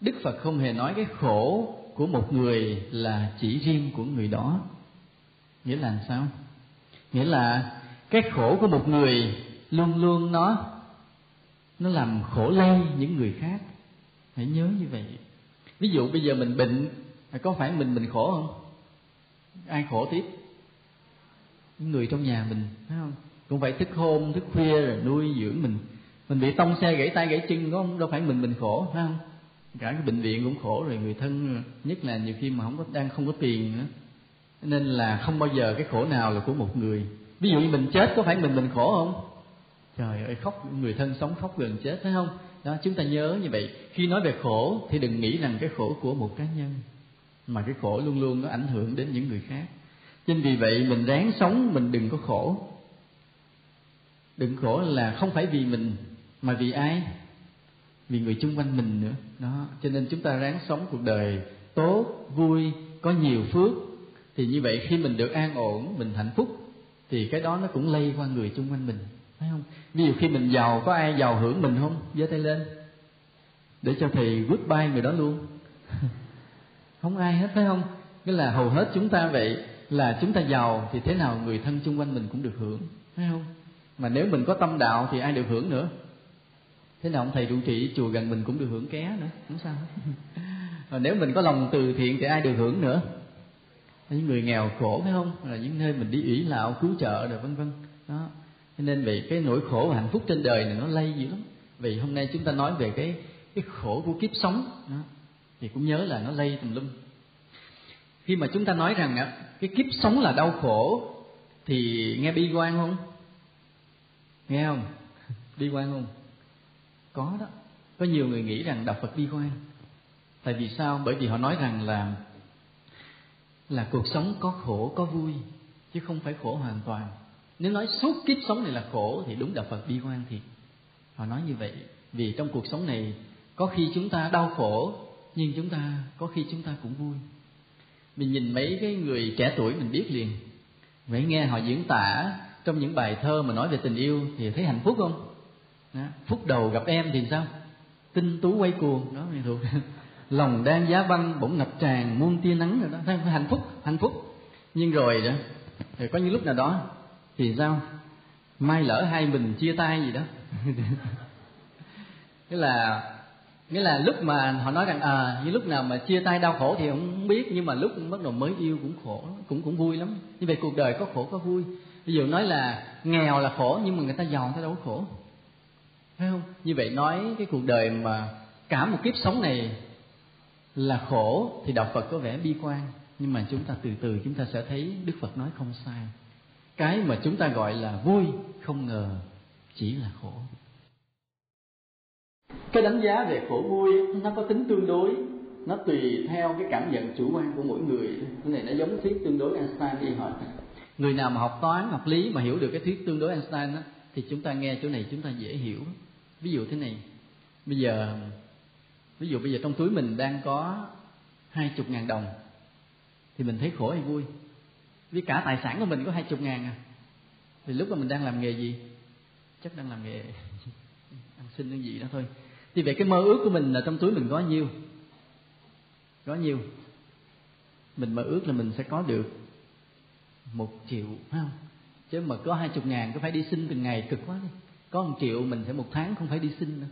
đức 0.00 0.12
phật 0.22 0.38
không 0.42 0.58
hề 0.58 0.72
nói 0.72 0.92
cái 0.96 1.04
khổ 1.04 1.74
của 1.94 2.06
một 2.06 2.32
người 2.32 2.82
là 2.90 3.32
chỉ 3.40 3.58
riêng 3.58 3.90
của 3.96 4.04
người 4.04 4.28
đó. 4.28 4.60
Nghĩa 5.64 5.76
là 5.76 6.04
sao? 6.08 6.26
Nghĩa 7.12 7.24
là 7.24 7.72
cái 8.10 8.22
khổ 8.32 8.56
của 8.60 8.66
một 8.66 8.88
người 8.88 9.34
luôn 9.70 10.00
luôn 10.02 10.32
nó 10.32 10.72
nó 11.78 11.88
làm 11.88 12.22
khổ 12.22 12.50
lây 12.50 12.80
những 12.98 13.16
người 13.16 13.34
khác. 13.40 13.60
Hãy 14.36 14.46
nhớ 14.46 14.68
như 14.80 14.86
vậy. 14.90 15.04
Ví 15.78 15.88
dụ 15.88 16.08
bây 16.08 16.22
giờ 16.22 16.34
mình 16.34 16.56
bệnh, 16.56 16.88
có 17.42 17.52
phải 17.58 17.72
mình 17.72 17.94
mình 17.94 18.10
khổ 18.10 18.30
không? 18.30 18.61
Ai 19.68 19.84
khổ 19.90 20.06
tiếp? 20.10 20.24
Những 21.78 21.92
người 21.92 22.06
trong 22.06 22.22
nhà 22.22 22.46
mình, 22.48 22.62
phải 22.88 22.98
không? 23.00 23.12
Cũng 23.48 23.60
phải 23.60 23.72
thức 23.72 23.88
hôm, 23.94 24.32
thức 24.32 24.44
khuya 24.52 24.80
rồi 24.80 25.00
nuôi 25.04 25.34
dưỡng 25.40 25.62
mình. 25.62 25.78
Mình 26.28 26.40
bị 26.40 26.52
tông 26.52 26.76
xe 26.80 26.94
gãy 26.94 27.10
tay 27.14 27.26
gãy 27.26 27.46
chân 27.48 27.70
có 27.70 27.86
đâu 27.98 28.08
phải 28.10 28.20
mình 28.20 28.42
mình 28.42 28.54
khổ, 28.60 28.86
phải 28.94 29.02
không? 29.02 29.18
Cả 29.78 29.92
cái 29.92 30.02
bệnh 30.06 30.20
viện 30.20 30.44
cũng 30.44 30.62
khổ 30.62 30.84
rồi, 30.88 30.96
người 30.96 31.14
thân, 31.14 31.62
nhất 31.84 32.04
là 32.04 32.16
nhiều 32.16 32.34
khi 32.40 32.50
mà 32.50 32.64
không 32.64 32.78
có, 32.78 32.84
đang 32.92 33.08
không 33.08 33.26
có 33.26 33.32
tiền 33.40 33.72
nữa. 33.78 33.84
Nên 34.62 34.84
là 34.84 35.22
không 35.24 35.38
bao 35.38 35.48
giờ 35.56 35.74
cái 35.78 35.86
khổ 35.90 36.04
nào 36.04 36.32
là 36.32 36.40
của 36.40 36.54
một 36.54 36.76
người. 36.76 37.06
Ví 37.40 37.50
dụ 37.50 37.60
như 37.60 37.68
mình 37.68 37.86
chết, 37.92 38.12
có 38.16 38.22
phải 38.22 38.36
mình 38.36 38.56
mình 38.56 38.68
khổ 38.74 38.94
không? 38.94 39.24
Trời 39.98 40.24
ơi, 40.24 40.34
khóc, 40.34 40.72
người 40.80 40.94
thân 40.94 41.14
sống 41.20 41.34
khóc 41.40 41.58
gần 41.58 41.76
chết, 41.84 42.00
phải 42.02 42.12
không? 42.12 42.28
Đó, 42.64 42.76
chúng 42.82 42.94
ta 42.94 43.02
nhớ 43.02 43.38
như 43.42 43.50
vậy. 43.50 43.70
Khi 43.92 44.06
nói 44.06 44.20
về 44.20 44.34
khổ, 44.42 44.88
thì 44.90 44.98
đừng 44.98 45.20
nghĩ 45.20 45.36
rằng 45.36 45.58
cái 45.60 45.70
khổ 45.76 45.96
của 46.00 46.14
một 46.14 46.36
cá 46.36 46.44
nhân 46.56 46.74
mà 47.46 47.62
cái 47.62 47.74
khổ 47.80 48.00
luôn 48.04 48.20
luôn 48.20 48.42
nó 48.42 48.48
ảnh 48.48 48.66
hưởng 48.66 48.96
đến 48.96 49.12
những 49.12 49.28
người 49.28 49.40
khác. 49.48 49.64
Chính 50.26 50.42
vì 50.42 50.56
vậy 50.56 50.86
mình 50.88 51.04
ráng 51.04 51.32
sống, 51.40 51.74
mình 51.74 51.92
đừng 51.92 52.10
có 52.10 52.16
khổ. 52.16 52.68
Đừng 54.36 54.56
khổ 54.56 54.80
là 54.80 55.16
không 55.20 55.30
phải 55.30 55.46
vì 55.46 55.64
mình, 55.64 55.92
mà 56.42 56.52
vì 56.52 56.72
ai? 56.72 57.02
Vì 58.08 58.20
người 58.20 58.36
chung 58.40 58.58
quanh 58.58 58.76
mình 58.76 59.00
nữa. 59.02 59.12
Đó, 59.38 59.66
cho 59.82 59.88
nên 59.88 60.06
chúng 60.10 60.20
ta 60.20 60.36
ráng 60.36 60.58
sống 60.68 60.86
cuộc 60.90 61.02
đời 61.02 61.40
tốt, 61.74 62.28
vui, 62.36 62.72
có 63.00 63.10
nhiều 63.10 63.44
phước. 63.52 63.72
Thì 64.36 64.46
như 64.46 64.62
vậy 64.62 64.86
khi 64.88 64.96
mình 64.96 65.16
được 65.16 65.32
an 65.32 65.54
ổn, 65.54 65.94
mình 65.98 66.14
hạnh 66.14 66.30
phúc, 66.36 66.72
thì 67.10 67.28
cái 67.28 67.40
đó 67.40 67.58
nó 67.62 67.66
cũng 67.66 67.92
lây 67.92 68.14
qua 68.16 68.26
người 68.26 68.52
chung 68.56 68.70
quanh 68.70 68.86
mình. 68.86 68.98
Phải 69.38 69.48
không? 69.50 69.62
Ví 69.94 70.06
dụ 70.06 70.12
khi 70.18 70.28
mình 70.28 70.52
giàu, 70.52 70.82
có 70.84 70.94
ai 70.94 71.14
giàu 71.18 71.40
hưởng 71.40 71.62
mình 71.62 71.76
không? 71.80 71.96
Giơ 72.14 72.26
tay 72.26 72.38
lên. 72.38 72.62
Để 73.82 73.94
cho 74.00 74.08
thầy 74.12 74.40
goodbye 74.40 74.88
người 74.88 75.02
đó 75.02 75.12
luôn. 75.12 75.38
không 77.02 77.18
ai 77.18 77.32
hết 77.32 77.48
phải 77.54 77.64
không? 77.64 77.82
Nghĩa 78.24 78.32
là 78.32 78.50
hầu 78.50 78.68
hết 78.68 78.90
chúng 78.94 79.08
ta 79.08 79.28
vậy 79.28 79.56
là 79.90 80.18
chúng 80.20 80.32
ta 80.32 80.40
giàu 80.40 80.88
thì 80.92 81.00
thế 81.00 81.14
nào 81.14 81.40
người 81.44 81.58
thân 81.58 81.80
chung 81.84 82.00
quanh 82.00 82.14
mình 82.14 82.26
cũng 82.32 82.42
được 82.42 82.54
hưởng 82.58 82.80
phải 83.16 83.28
không? 83.30 83.44
Mà 83.98 84.08
nếu 84.08 84.26
mình 84.26 84.44
có 84.44 84.54
tâm 84.54 84.78
đạo 84.78 85.08
thì 85.12 85.20
ai 85.20 85.32
được 85.32 85.46
hưởng 85.48 85.70
nữa? 85.70 85.88
Thế 87.02 87.10
nào 87.10 87.22
ông 87.22 87.30
thầy 87.34 87.46
trụ 87.46 87.56
trì 87.66 87.92
chùa 87.96 88.08
gần 88.08 88.30
mình 88.30 88.42
cũng 88.46 88.58
được 88.58 88.66
hưởng 88.70 88.86
ké 88.86 89.16
nữa 89.20 89.26
không 89.48 89.58
sao 89.58 89.74
mà 90.90 90.98
nếu 90.98 91.14
mình 91.14 91.32
có 91.34 91.40
lòng 91.40 91.68
từ 91.72 91.92
thiện 91.92 92.16
thì 92.20 92.24
ai 92.24 92.40
được 92.40 92.54
hưởng 92.56 92.80
nữa? 92.80 93.02
Những 94.10 94.26
người 94.26 94.42
nghèo 94.42 94.70
khổ 94.80 95.00
phải 95.04 95.12
không? 95.12 95.32
Là 95.44 95.56
những 95.56 95.78
nơi 95.78 95.92
mình 95.92 96.10
đi 96.10 96.22
ủy 96.22 96.44
lạo 96.44 96.76
cứu 96.80 96.90
trợ 96.98 97.26
rồi 97.28 97.38
vân 97.38 97.54
vân. 97.54 97.72
Đó. 98.08 98.28
Cho 98.78 98.84
nên 98.84 99.04
vì 99.04 99.26
cái 99.30 99.40
nỗi 99.40 99.60
khổ 99.70 99.86
và 99.90 99.96
hạnh 99.96 100.08
phúc 100.12 100.22
trên 100.26 100.42
đời 100.42 100.64
này 100.64 100.74
nó 100.74 100.86
lây 100.86 101.12
dữ 101.16 101.28
lắm. 101.28 101.42
Vì 101.78 101.98
hôm 101.98 102.14
nay 102.14 102.28
chúng 102.32 102.44
ta 102.44 102.52
nói 102.52 102.74
về 102.74 102.90
cái 102.90 103.14
cái 103.54 103.64
khổ 103.68 104.02
của 104.06 104.12
kiếp 104.20 104.30
sống. 104.34 104.70
Đó, 104.88 104.96
thì 105.62 105.68
cũng 105.68 105.86
nhớ 105.86 106.04
là 106.04 106.18
nó 106.18 106.30
lây 106.30 106.58
tùm 106.62 106.74
lum. 106.74 106.88
Khi 108.24 108.36
mà 108.36 108.46
chúng 108.52 108.64
ta 108.64 108.74
nói 108.74 108.94
rằng 108.94 109.16
á, 109.16 109.32
cái 109.60 109.70
kiếp 109.76 109.86
sống 110.02 110.20
là 110.20 110.32
đau 110.32 110.58
khổ, 110.62 111.10
thì 111.66 111.76
nghe 112.20 112.32
bi 112.32 112.52
quan 112.52 112.76
không? 112.76 112.96
Nghe 114.48 114.66
không? 114.66 114.82
Bi 115.56 115.68
quan 115.68 115.92
không? 115.92 116.06
Có 117.12 117.36
đó. 117.40 117.46
Có 117.98 118.06
nhiều 118.06 118.28
người 118.28 118.42
nghĩ 118.42 118.62
rằng 118.62 118.84
đạo 118.84 118.96
phật 119.02 119.16
bi 119.16 119.26
quan. 119.32 119.50
Tại 120.42 120.54
vì 120.54 120.68
sao? 120.68 121.00
Bởi 121.04 121.14
vì 121.14 121.26
họ 121.26 121.38
nói 121.38 121.56
rằng 121.60 121.82
là 121.82 122.14
là 123.68 123.86
cuộc 123.90 124.06
sống 124.14 124.34
có 124.40 124.50
khổ, 124.50 124.92
có 124.96 125.04
vui, 125.04 125.32
chứ 125.94 126.00
không 126.00 126.20
phải 126.20 126.34
khổ 126.42 126.56
hoàn 126.56 126.80
toàn. 126.84 127.08
Nếu 127.58 127.72
nói 127.72 127.86
suốt 128.00 128.16
kiếp 128.26 128.36
sống 128.48 128.62
này 128.62 128.72
là 128.72 128.84
khổ, 128.92 129.24
thì 129.26 129.34
đúng 129.34 129.54
đạo 129.54 129.64
phật 129.70 129.88
bi 129.88 130.00
quan 130.04 130.24
thiệt. 130.30 130.40
Họ 131.16 131.26
nói 131.26 131.42
như 131.46 131.54
vậy 131.56 131.72
vì 132.12 132.32
trong 132.32 132.48
cuộc 132.48 132.66
sống 132.66 132.86
này 132.86 133.14
có 133.56 133.66
khi 133.66 133.90
chúng 133.94 134.08
ta 134.08 134.30
đau 134.32 134.52
khổ 134.56 134.98
nhưng 135.34 135.52
chúng 135.56 135.68
ta, 135.68 135.92
có 136.18 136.26
khi 136.26 136.44
chúng 136.50 136.62
ta 136.62 136.72
cũng 136.82 136.94
vui. 136.94 137.14
Mình 138.16 138.32
nhìn 138.32 138.54
mấy 138.54 138.78
cái 138.80 138.94
người 138.94 139.34
trẻ 139.38 139.54
tuổi 139.56 139.74
mình 139.74 139.92
biết 139.92 140.04
liền. 140.10 140.28
Vậy 141.06 141.24
nghe 141.24 141.46
họ 141.46 141.58
diễn 141.58 141.84
tả 141.84 142.32
trong 142.64 142.78
những 142.78 142.94
bài 142.94 143.16
thơ 143.22 143.42
mà 143.42 143.54
nói 143.54 143.68
về 143.68 143.78
tình 143.82 143.96
yêu 143.96 144.20
thì 144.38 144.50
thấy 144.50 144.64
hạnh 144.64 144.80
phúc 144.84 144.96
không? 144.98 145.28
Đó. 145.94 146.02
phút 146.26 146.46
đầu 146.46 146.68
gặp 146.68 146.82
em 146.86 147.10
thì 147.12 147.26
sao? 147.30 147.46
Tinh 148.12 148.38
tú 148.42 148.56
quay 148.56 148.70
cuồng. 148.70 149.14
Đó 149.14 149.26
thuộc. 149.44 149.58
Lòng 150.30 150.64
đang 150.64 150.88
giá 150.88 151.02
băng, 151.02 151.40
bỗng 151.40 151.58
ngập 151.58 151.80
tràn, 151.80 152.18
muôn 152.18 152.42
tia 152.42 152.54
nắng 152.54 152.80
rồi 152.80 152.90
đó. 152.92 152.98
Thấy 153.06 153.16
hạnh 153.16 153.46
phúc 153.50 153.60
hạnh 153.84 153.98
phúc. 153.98 154.36
Nhưng 154.74 154.90
rồi 154.90 155.20
đó 155.20 155.32
thì 155.98 156.08
có 156.08 156.18
những 156.18 156.32
lúc 156.32 156.44
nào 156.44 156.54
đó 156.54 156.80
thì 157.38 157.54
sao? 157.58 157.80
Mai 158.58 158.82
lỡ 158.82 159.04
hai 159.10 159.26
mình 159.26 159.54
chia 159.54 159.74
tay 159.78 160.00
gì 160.00 160.12
đó. 160.12 160.20
Tức 162.48 162.56
là 162.56 163.02
nghĩa 163.72 163.80
là 163.80 163.98
lúc 163.98 164.22
mà 164.22 164.52
họ 164.52 164.70
nói 164.70 164.84
rằng 164.84 165.00
à 165.00 165.42
như 165.44 165.50
lúc 165.50 165.66
nào 165.66 165.82
mà 165.82 165.96
chia 165.96 166.20
tay 166.20 166.38
đau 166.38 166.56
khổ 166.58 166.76
thì 166.78 166.88
không 166.90 167.28
biết, 167.28 167.52
nhưng 167.52 167.64
mà 167.64 167.74
lúc 167.74 167.92
bắt 168.10 168.20
đầu 168.22 168.32
mới 168.32 168.52
yêu 168.58 168.78
cũng 168.82 168.92
khổ 169.04 169.24
cũng 169.48 169.62
cũng 169.62 169.76
vui 169.76 169.96
lắm. 169.96 170.14
Như 170.40 170.46
vậy 170.46 170.56
cuộc 170.60 170.76
đời 170.76 170.96
có 171.00 171.06
khổ 171.14 171.28
có 171.30 171.38
vui. 171.38 171.64
Ví 172.04 172.14
dụ 172.14 172.26
nói 172.26 172.44
là 172.44 172.86
nghèo 173.04 173.40
là 173.40 173.52
khổ, 173.56 173.80
nhưng 173.84 173.96
mà 173.96 174.02
người 174.02 174.14
ta 174.14 174.24
giàu 174.24 174.44
người 174.44 174.52
ta 174.56 174.62
đâu 174.62 174.74
có 174.74 174.80
khổ. 174.84 175.04
Phải 176.18 176.28
không? 176.30 176.42
Như 176.64 176.74
vậy 176.76 176.90
nói 176.90 177.34
cái 177.38 177.46
cuộc 177.46 177.64
đời 177.64 177.90
mà 177.90 178.28
cả 178.68 178.86
một 178.86 178.98
kiếp 179.02 179.14
sống 179.16 179.42
này 179.42 179.76
là 180.74 181.04
khổ 181.08 181.52
thì 181.66 181.72
đạo 181.72 181.90
phật 181.94 182.10
có 182.10 182.18
vẻ 182.18 182.36
bi 182.36 182.54
quan. 182.62 182.80
Nhưng 183.18 183.32
mà 183.32 183.46
chúng 183.50 183.64
ta 183.64 183.74
từ 183.82 183.90
từ 184.00 184.20
chúng 184.24 184.34
ta 184.34 184.46
sẽ 184.52 184.64
thấy 184.68 184.96
đức 185.04 185.12
phật 185.20 185.38
nói 185.38 185.48
không 185.58 185.72
sai. 185.84 186.02
Cái 186.76 186.98
mà 186.98 187.18
chúng 187.24 187.36
ta 187.36 187.48
gọi 187.48 187.74
là 187.74 187.96
vui 188.04 188.24
không 188.62 188.86
ngờ 188.86 189.08
chỉ 189.74 189.94
là 189.94 190.08
khổ 190.22 190.32
cái 192.72 192.82
đánh 192.82 193.00
giá 193.00 193.24
về 193.24 193.42
khổ 193.48 193.64
vui 193.68 193.92
nó 194.22 194.32
có 194.36 194.42
tính 194.42 194.64
tương 194.68 194.86
đối. 194.86 195.10
Nó 195.66 195.76
tùy 195.76 196.26
theo 196.28 196.54
cái 196.58 196.68
cảm 196.70 196.92
nhận 196.92 197.14
chủ 197.18 197.30
quan 197.34 197.52
của 197.56 197.62
mỗi 197.62 197.80
người. 197.80 198.08
Cái 198.44 198.52
này 198.52 198.62
nó 198.62 198.72
giống 198.72 199.00
thuyết 199.02 199.20
tương 199.24 199.38
đối 199.38 199.58
Einstein 199.58 199.90
đi 200.00 200.14
hỏi 200.14 200.32
người 200.98 201.12
nào 201.12 201.30
mà 201.30 201.40
học 201.40 201.58
toán 201.60 201.88
học 201.88 202.06
lý 202.06 202.30
mà 202.30 202.42
hiểu 202.42 202.58
được 202.58 202.70
cái 202.72 202.80
thuyết 202.80 203.02
tương 203.06 203.18
đối 203.18 203.30
Einstein 203.30 203.74
đó, 203.74 203.80
thì 204.14 204.24
chúng 204.30 204.42
ta 204.42 204.52
nghe 204.52 204.78
chỗ 204.82 204.88
này 204.88 205.06
chúng 205.10 205.22
ta 205.22 205.30
dễ 205.30 205.56
hiểu. 205.56 205.80
Ví 206.40 206.50
dụ 206.50 206.66
thế 206.70 206.76
này. 206.76 206.96
Bây 207.66 207.78
giờ 207.78 208.18
ví 209.18 209.28
dụ 209.28 209.38
bây 209.38 209.52
giờ 209.52 209.58
trong 209.62 209.74
túi 209.74 209.90
mình 209.90 210.16
đang 210.16 210.40
có 210.44 210.86
hai 211.50 211.72
chục 211.76 211.90
ngàn 211.90 212.06
đồng 212.06 212.26
thì 213.38 213.44
mình 213.44 213.58
thấy 213.58 213.72
khổ 213.78 213.90
hay 213.90 214.00
vui? 214.00 214.22
Vì 215.10 215.20
cả 215.20 215.42
tài 215.44 215.58
sản 215.62 215.78
của 215.78 215.84
mình 215.84 216.04
có 216.04 216.12
hai 216.12 216.22
chục 216.22 216.40
ngàn 216.40 216.64
à. 216.64 216.74
Thì 217.66 217.72
lúc 217.72 217.88
mà 217.88 217.96
mình 217.96 218.08
đang 218.08 218.24
làm 218.24 218.40
nghề 218.40 218.50
gì? 218.50 218.74
Chắc 219.64 219.76
đang 219.76 219.90
làm 219.90 220.04
nghề 220.04 220.20
ăn 221.38 221.46
xin 221.56 221.70
cái 221.70 221.80
gì 221.80 221.98
đó 221.98 222.06
thôi 222.12 222.24
thì 222.74 222.82
vậy 222.82 222.94
cái 222.98 223.08
mơ 223.08 223.22
ước 223.22 223.40
của 223.44 223.50
mình 223.50 223.72
là 223.72 223.82
trong 223.86 223.98
túi 223.98 224.10
mình 224.10 224.26
có 224.30 224.40
nhiêu? 224.40 224.68
Có 226.26 226.34
nhiêu? 226.34 226.58
Mình 227.96 228.14
mơ 228.14 228.22
ước 228.22 228.46
là 228.46 228.52
mình 228.52 228.72
sẽ 228.76 228.82
có 228.82 229.02
được 229.02 229.32
một 230.52 230.72
triệu, 230.90 231.06
phải 231.30 231.40
không? 231.40 231.50
Chứ 232.10 232.20
mà 232.20 232.36
có 232.44 232.54
hai 232.54 232.68
chục 232.68 232.86
ngàn, 232.86 233.12
có 233.14 233.20
phải 233.20 233.30
đi 233.30 233.44
xin 233.50 233.68
từng 233.68 233.82
ngày 233.82 234.06
cực 234.10 234.20
quá 234.26 234.36
đi. 234.42 234.48
Có 234.90 235.02
một 235.02 235.16
triệu 235.20 235.42
mình 235.42 235.64
sẽ 235.66 235.72
một 235.72 235.86
tháng 235.90 236.14
không 236.14 236.28
phải 236.28 236.38
đi 236.38 236.50
xin 236.60 236.80
nữa. 236.80 236.86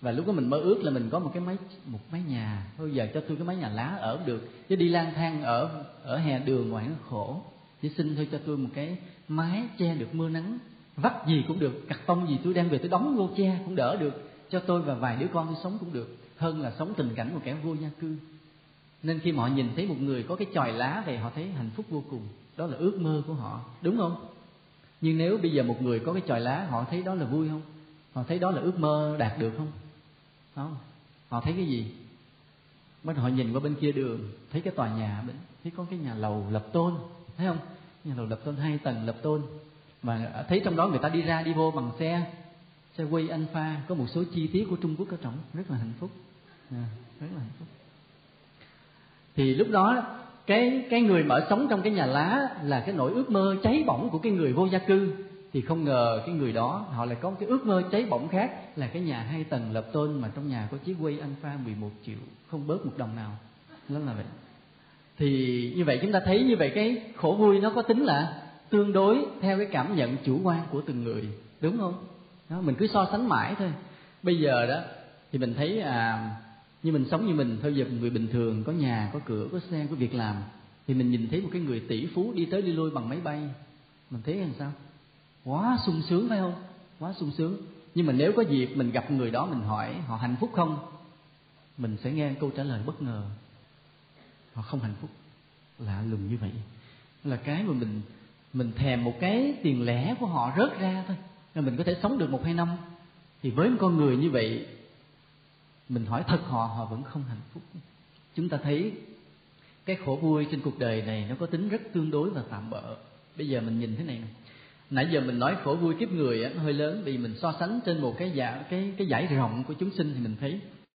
Và 0.00 0.12
lúc 0.12 0.26
đó 0.26 0.32
mình 0.32 0.50
mơ 0.50 0.58
ước 0.58 0.82
là 0.82 0.90
mình 0.90 1.08
có 1.10 1.18
một 1.18 1.30
cái 1.34 1.42
máy, 1.42 1.56
một 1.86 1.98
mái 2.12 2.22
nhà. 2.28 2.66
Thôi 2.78 2.90
giờ 2.94 3.08
cho 3.14 3.20
tôi 3.28 3.36
cái 3.36 3.46
mái 3.46 3.56
nhà 3.56 3.68
lá 3.68 3.96
ở 4.00 4.22
được. 4.26 4.48
Chứ 4.68 4.76
đi 4.76 4.88
lang 4.88 5.12
thang 5.14 5.42
ở 5.42 5.84
ở 6.02 6.16
hè 6.18 6.38
đường 6.38 6.68
ngoài 6.68 6.86
nó 6.88 6.94
khổ. 7.08 7.42
Chỉ 7.82 7.88
xin 7.96 8.16
thôi 8.16 8.28
cho 8.32 8.38
tôi 8.46 8.56
một 8.56 8.68
cái 8.74 8.96
mái 9.28 9.62
che 9.78 9.94
được 9.94 10.14
mưa 10.14 10.28
nắng. 10.28 10.58
Vắt 10.96 11.12
gì 11.26 11.44
cũng 11.48 11.58
được 11.58 11.88
cặt 11.88 12.00
tông 12.06 12.28
gì 12.28 12.38
tôi 12.44 12.54
đem 12.54 12.68
về 12.68 12.78
tôi 12.78 12.88
đóng 12.88 13.16
vô 13.16 13.30
che 13.36 13.60
cũng 13.64 13.76
đỡ 13.76 13.96
được 13.96 14.29
cho 14.50 14.60
tôi 14.60 14.82
và 14.82 14.94
vài 14.94 15.16
đứa 15.16 15.26
con 15.32 15.46
tôi 15.46 15.56
sống 15.62 15.76
cũng 15.80 15.92
được, 15.92 16.16
hơn 16.36 16.60
là 16.60 16.72
sống 16.78 16.94
tình 16.96 17.14
cảnh 17.14 17.34
một 17.34 17.40
kẻ 17.44 17.56
vô 17.64 17.74
gia 17.74 17.88
cư. 18.00 18.16
Nên 19.02 19.18
khi 19.18 19.32
mà 19.32 19.42
họ 19.42 19.48
nhìn 19.48 19.68
thấy 19.76 19.86
một 19.86 20.00
người 20.00 20.22
có 20.22 20.36
cái 20.36 20.46
chòi 20.54 20.72
lá 20.72 21.02
về 21.06 21.18
họ 21.18 21.30
thấy 21.34 21.48
hạnh 21.48 21.70
phúc 21.76 21.86
vô 21.90 22.02
cùng. 22.10 22.22
Đó 22.56 22.66
là 22.66 22.76
ước 22.76 23.00
mơ 23.00 23.22
của 23.26 23.34
họ, 23.34 23.60
đúng 23.82 23.96
không? 23.96 24.26
Nhưng 25.00 25.18
nếu 25.18 25.38
bây 25.38 25.52
giờ 25.52 25.62
một 25.62 25.82
người 25.82 26.00
có 26.00 26.12
cái 26.12 26.22
chòi 26.28 26.40
lá, 26.40 26.66
họ 26.70 26.84
thấy 26.90 27.02
đó 27.02 27.14
là 27.14 27.24
vui 27.24 27.48
không? 27.48 27.62
Họ 28.12 28.22
thấy 28.28 28.38
đó 28.38 28.50
là 28.50 28.60
ước 28.60 28.78
mơ 28.78 29.16
đạt 29.18 29.38
được 29.38 29.52
không? 29.56 29.72
Không. 30.54 30.76
Họ 31.28 31.40
thấy 31.40 31.52
cái 31.52 31.66
gì? 31.66 31.92
Bắt 33.02 33.16
họ 33.16 33.28
nhìn 33.28 33.52
qua 33.52 33.60
bên 33.60 33.74
kia 33.74 33.92
đường, 33.92 34.28
thấy 34.52 34.60
cái 34.60 34.72
tòa 34.76 34.96
nhà 34.96 35.22
bên, 35.26 35.36
thấy 35.62 35.72
có 35.76 35.86
cái 35.90 35.98
nhà 35.98 36.14
lầu 36.14 36.46
lập 36.50 36.66
tôn, 36.72 36.94
thấy 37.36 37.46
không? 37.46 37.58
Nhà 38.04 38.14
lầu 38.16 38.26
lập 38.26 38.40
tôn, 38.44 38.56
hai 38.56 38.78
tầng 38.78 39.06
lập 39.06 39.16
tôn. 39.22 39.42
Mà 40.02 40.44
thấy 40.48 40.60
trong 40.64 40.76
đó 40.76 40.88
người 40.88 40.98
ta 40.98 41.08
đi 41.08 41.22
ra, 41.22 41.42
đi 41.42 41.52
vô 41.52 41.70
bằng 41.70 41.90
xe 41.98 42.32
xe 43.00 43.06
quay 43.10 43.28
alpha 43.28 43.76
có 43.88 43.94
một 43.94 44.06
số 44.08 44.24
chi 44.34 44.46
tiết 44.46 44.66
của 44.70 44.76
trung 44.76 44.94
quốc 44.98 45.08
ở 45.10 45.16
trọng 45.22 45.38
rất 45.54 45.70
là 45.70 45.76
hạnh 45.76 45.92
phúc. 46.00 46.10
À, 46.70 46.84
rất 47.20 47.26
là 47.34 47.38
hạnh 47.38 47.54
phúc. 47.58 47.68
Thì 49.36 49.54
lúc 49.54 49.68
đó 49.70 50.02
cái 50.46 50.86
cái 50.90 51.00
người 51.00 51.22
mà 51.22 51.34
ở 51.34 51.46
sống 51.50 51.66
trong 51.70 51.82
cái 51.82 51.92
nhà 51.92 52.06
lá 52.06 52.48
là 52.64 52.80
cái 52.80 52.94
nỗi 52.94 53.12
ước 53.12 53.30
mơ 53.30 53.56
cháy 53.62 53.84
bỏng 53.86 54.10
của 54.10 54.18
cái 54.18 54.32
người 54.32 54.52
vô 54.52 54.66
gia 54.66 54.78
cư. 54.78 55.12
Thì 55.52 55.60
không 55.60 55.84
ngờ 55.84 56.22
cái 56.26 56.34
người 56.34 56.52
đó 56.52 56.86
họ 56.90 57.04
lại 57.04 57.16
có 57.20 57.30
cái 57.40 57.48
ước 57.48 57.66
mơ 57.66 57.82
cháy 57.92 58.06
bỏng 58.10 58.28
khác 58.28 58.78
là 58.78 58.86
cái 58.86 59.02
nhà 59.02 59.22
hai 59.22 59.44
tầng 59.44 59.72
lập 59.72 59.86
tôn 59.92 60.20
mà 60.20 60.30
trong 60.34 60.48
nhà 60.48 60.68
có 60.70 60.76
chiếc 60.84 60.96
quay 61.00 61.18
alpha 61.18 61.58
11 61.64 61.90
triệu 62.06 62.18
không 62.46 62.66
bớt 62.66 62.86
một 62.86 62.92
đồng 62.96 63.16
nào. 63.16 63.30
Đó 63.88 63.98
là 63.98 64.12
vậy. 64.12 64.24
Thì 65.18 65.72
như 65.76 65.84
vậy 65.84 65.98
chúng 66.02 66.12
ta 66.12 66.20
thấy 66.24 66.42
như 66.42 66.56
vậy 66.56 66.72
cái 66.74 67.02
khổ 67.16 67.36
vui 67.38 67.60
nó 67.60 67.70
có 67.70 67.82
tính 67.82 68.04
là 68.04 68.42
tương 68.70 68.92
đối 68.92 69.26
theo 69.40 69.58
cái 69.58 69.66
cảm 69.66 69.96
nhận 69.96 70.16
chủ 70.24 70.40
quan 70.42 70.60
của 70.70 70.80
từng 70.86 71.04
người 71.04 71.28
đúng 71.60 71.78
không? 71.78 71.94
Đó, 72.50 72.60
mình 72.60 72.74
cứ 72.78 72.86
so 72.86 73.08
sánh 73.12 73.28
mãi 73.28 73.54
thôi. 73.58 73.72
Bây 74.22 74.38
giờ 74.38 74.66
đó 74.66 74.80
thì 75.32 75.38
mình 75.38 75.54
thấy 75.54 75.80
à 75.80 76.36
như 76.82 76.92
mình 76.92 77.04
sống 77.10 77.26
như 77.26 77.34
mình 77.34 77.58
thôi 77.62 77.74
giờ 77.74 77.84
người 78.00 78.10
bình 78.10 78.28
thường 78.32 78.64
có 78.64 78.72
nhà 78.72 79.10
có 79.12 79.20
cửa 79.24 79.48
có 79.52 79.60
xe 79.70 79.86
có 79.90 79.96
việc 79.96 80.14
làm 80.14 80.36
thì 80.86 80.94
mình 80.94 81.10
nhìn 81.10 81.28
thấy 81.30 81.40
một 81.40 81.48
cái 81.52 81.62
người 81.62 81.80
tỷ 81.88 82.06
phú 82.14 82.32
đi 82.34 82.46
tới 82.46 82.62
đi 82.62 82.72
lui 82.72 82.90
bằng 82.90 83.08
máy 83.08 83.20
bay. 83.20 83.48
Mình 84.10 84.22
thấy 84.24 84.34
làm 84.34 84.52
sao? 84.58 84.72
Quá 85.44 85.78
sung 85.86 86.02
sướng 86.08 86.28
phải 86.28 86.38
không? 86.38 86.54
Quá 86.98 87.12
sung 87.12 87.30
sướng. 87.38 87.56
Nhưng 87.94 88.06
mà 88.06 88.12
nếu 88.12 88.32
có 88.36 88.42
dịp 88.42 88.66
mình 88.74 88.90
gặp 88.90 89.10
người 89.10 89.30
đó 89.30 89.46
mình 89.46 89.60
hỏi 89.60 89.94
họ 90.06 90.16
hạnh 90.16 90.36
phúc 90.40 90.50
không 90.54 90.78
mình 91.78 91.96
sẽ 92.04 92.12
nghe 92.12 92.34
câu 92.40 92.50
trả 92.56 92.62
lời 92.62 92.82
bất 92.86 93.02
ngờ. 93.02 93.22
Họ 94.54 94.62
không 94.62 94.80
hạnh 94.80 94.94
phúc. 95.00 95.10
Lạ 95.78 96.02
lùng 96.10 96.28
như 96.28 96.36
vậy. 96.40 96.52
Là 97.24 97.36
cái 97.36 97.62
mà 97.62 97.72
mình 97.72 98.00
mình 98.52 98.72
thèm 98.76 99.04
một 99.04 99.14
cái 99.20 99.54
tiền 99.62 99.82
lẻ 99.82 100.14
của 100.20 100.26
họ 100.26 100.52
rớt 100.56 100.80
ra 100.80 101.04
thôi 101.06 101.16
nên 101.54 101.64
mình 101.64 101.76
có 101.76 101.84
thể 101.84 101.96
sống 102.02 102.18
được 102.18 102.30
một 102.30 102.44
hai 102.44 102.54
năm. 102.54 102.68
Thì 103.42 103.50
với 103.50 103.68
một 103.68 103.76
con 103.80 103.96
người 103.96 104.16
như 104.16 104.30
vậy 104.30 104.66
mình 105.88 106.06
hỏi 106.06 106.24
thật 106.26 106.40
họ 106.44 106.64
họ 106.64 106.84
vẫn 106.84 107.02
không 107.02 107.24
hạnh 107.28 107.40
phúc. 107.52 107.62
Chúng 108.34 108.48
ta 108.48 108.56
thấy 108.62 108.92
cái 109.84 109.96
khổ 110.04 110.18
vui 110.22 110.46
trên 110.50 110.60
cuộc 110.60 110.78
đời 110.78 111.02
này 111.02 111.26
nó 111.28 111.34
có 111.40 111.46
tính 111.46 111.68
rất 111.68 111.82
tương 111.92 112.10
đối 112.10 112.30
và 112.30 112.42
tạm 112.50 112.70
bợ 112.70 112.96
bây 113.36 113.48
giờ 113.48 113.60
mình 113.60 113.80
nhìn 113.80 113.96
thế 113.96 114.04
này. 114.04 114.18
Này 114.18 114.28
nãy 114.90 115.08
giờ 115.10 115.20
mình 115.20 115.38
nói 115.38 115.56
khổ 115.64 115.74
vui 115.74 115.94
kiếp 115.94 116.12
người 116.12 116.44
á, 116.44 116.50
nó 116.54 116.62
hơi 116.62 116.72
lớn. 116.72 117.02
Vì 117.04 117.18
mình 117.18 117.34
so 117.42 117.54
sánh 117.60 117.80
trên 117.86 118.00
một 118.00 118.14
cái 118.18 118.30
giải 118.30 118.64
cái 118.70 118.92
cái 118.98 119.06
giải 119.06 119.26
rộng 119.26 119.64
của 119.64 119.74
chúng 119.74 119.90
sinh 119.90 120.12
thì 120.14 120.20
mình 120.20 120.36
thấy 120.40 120.60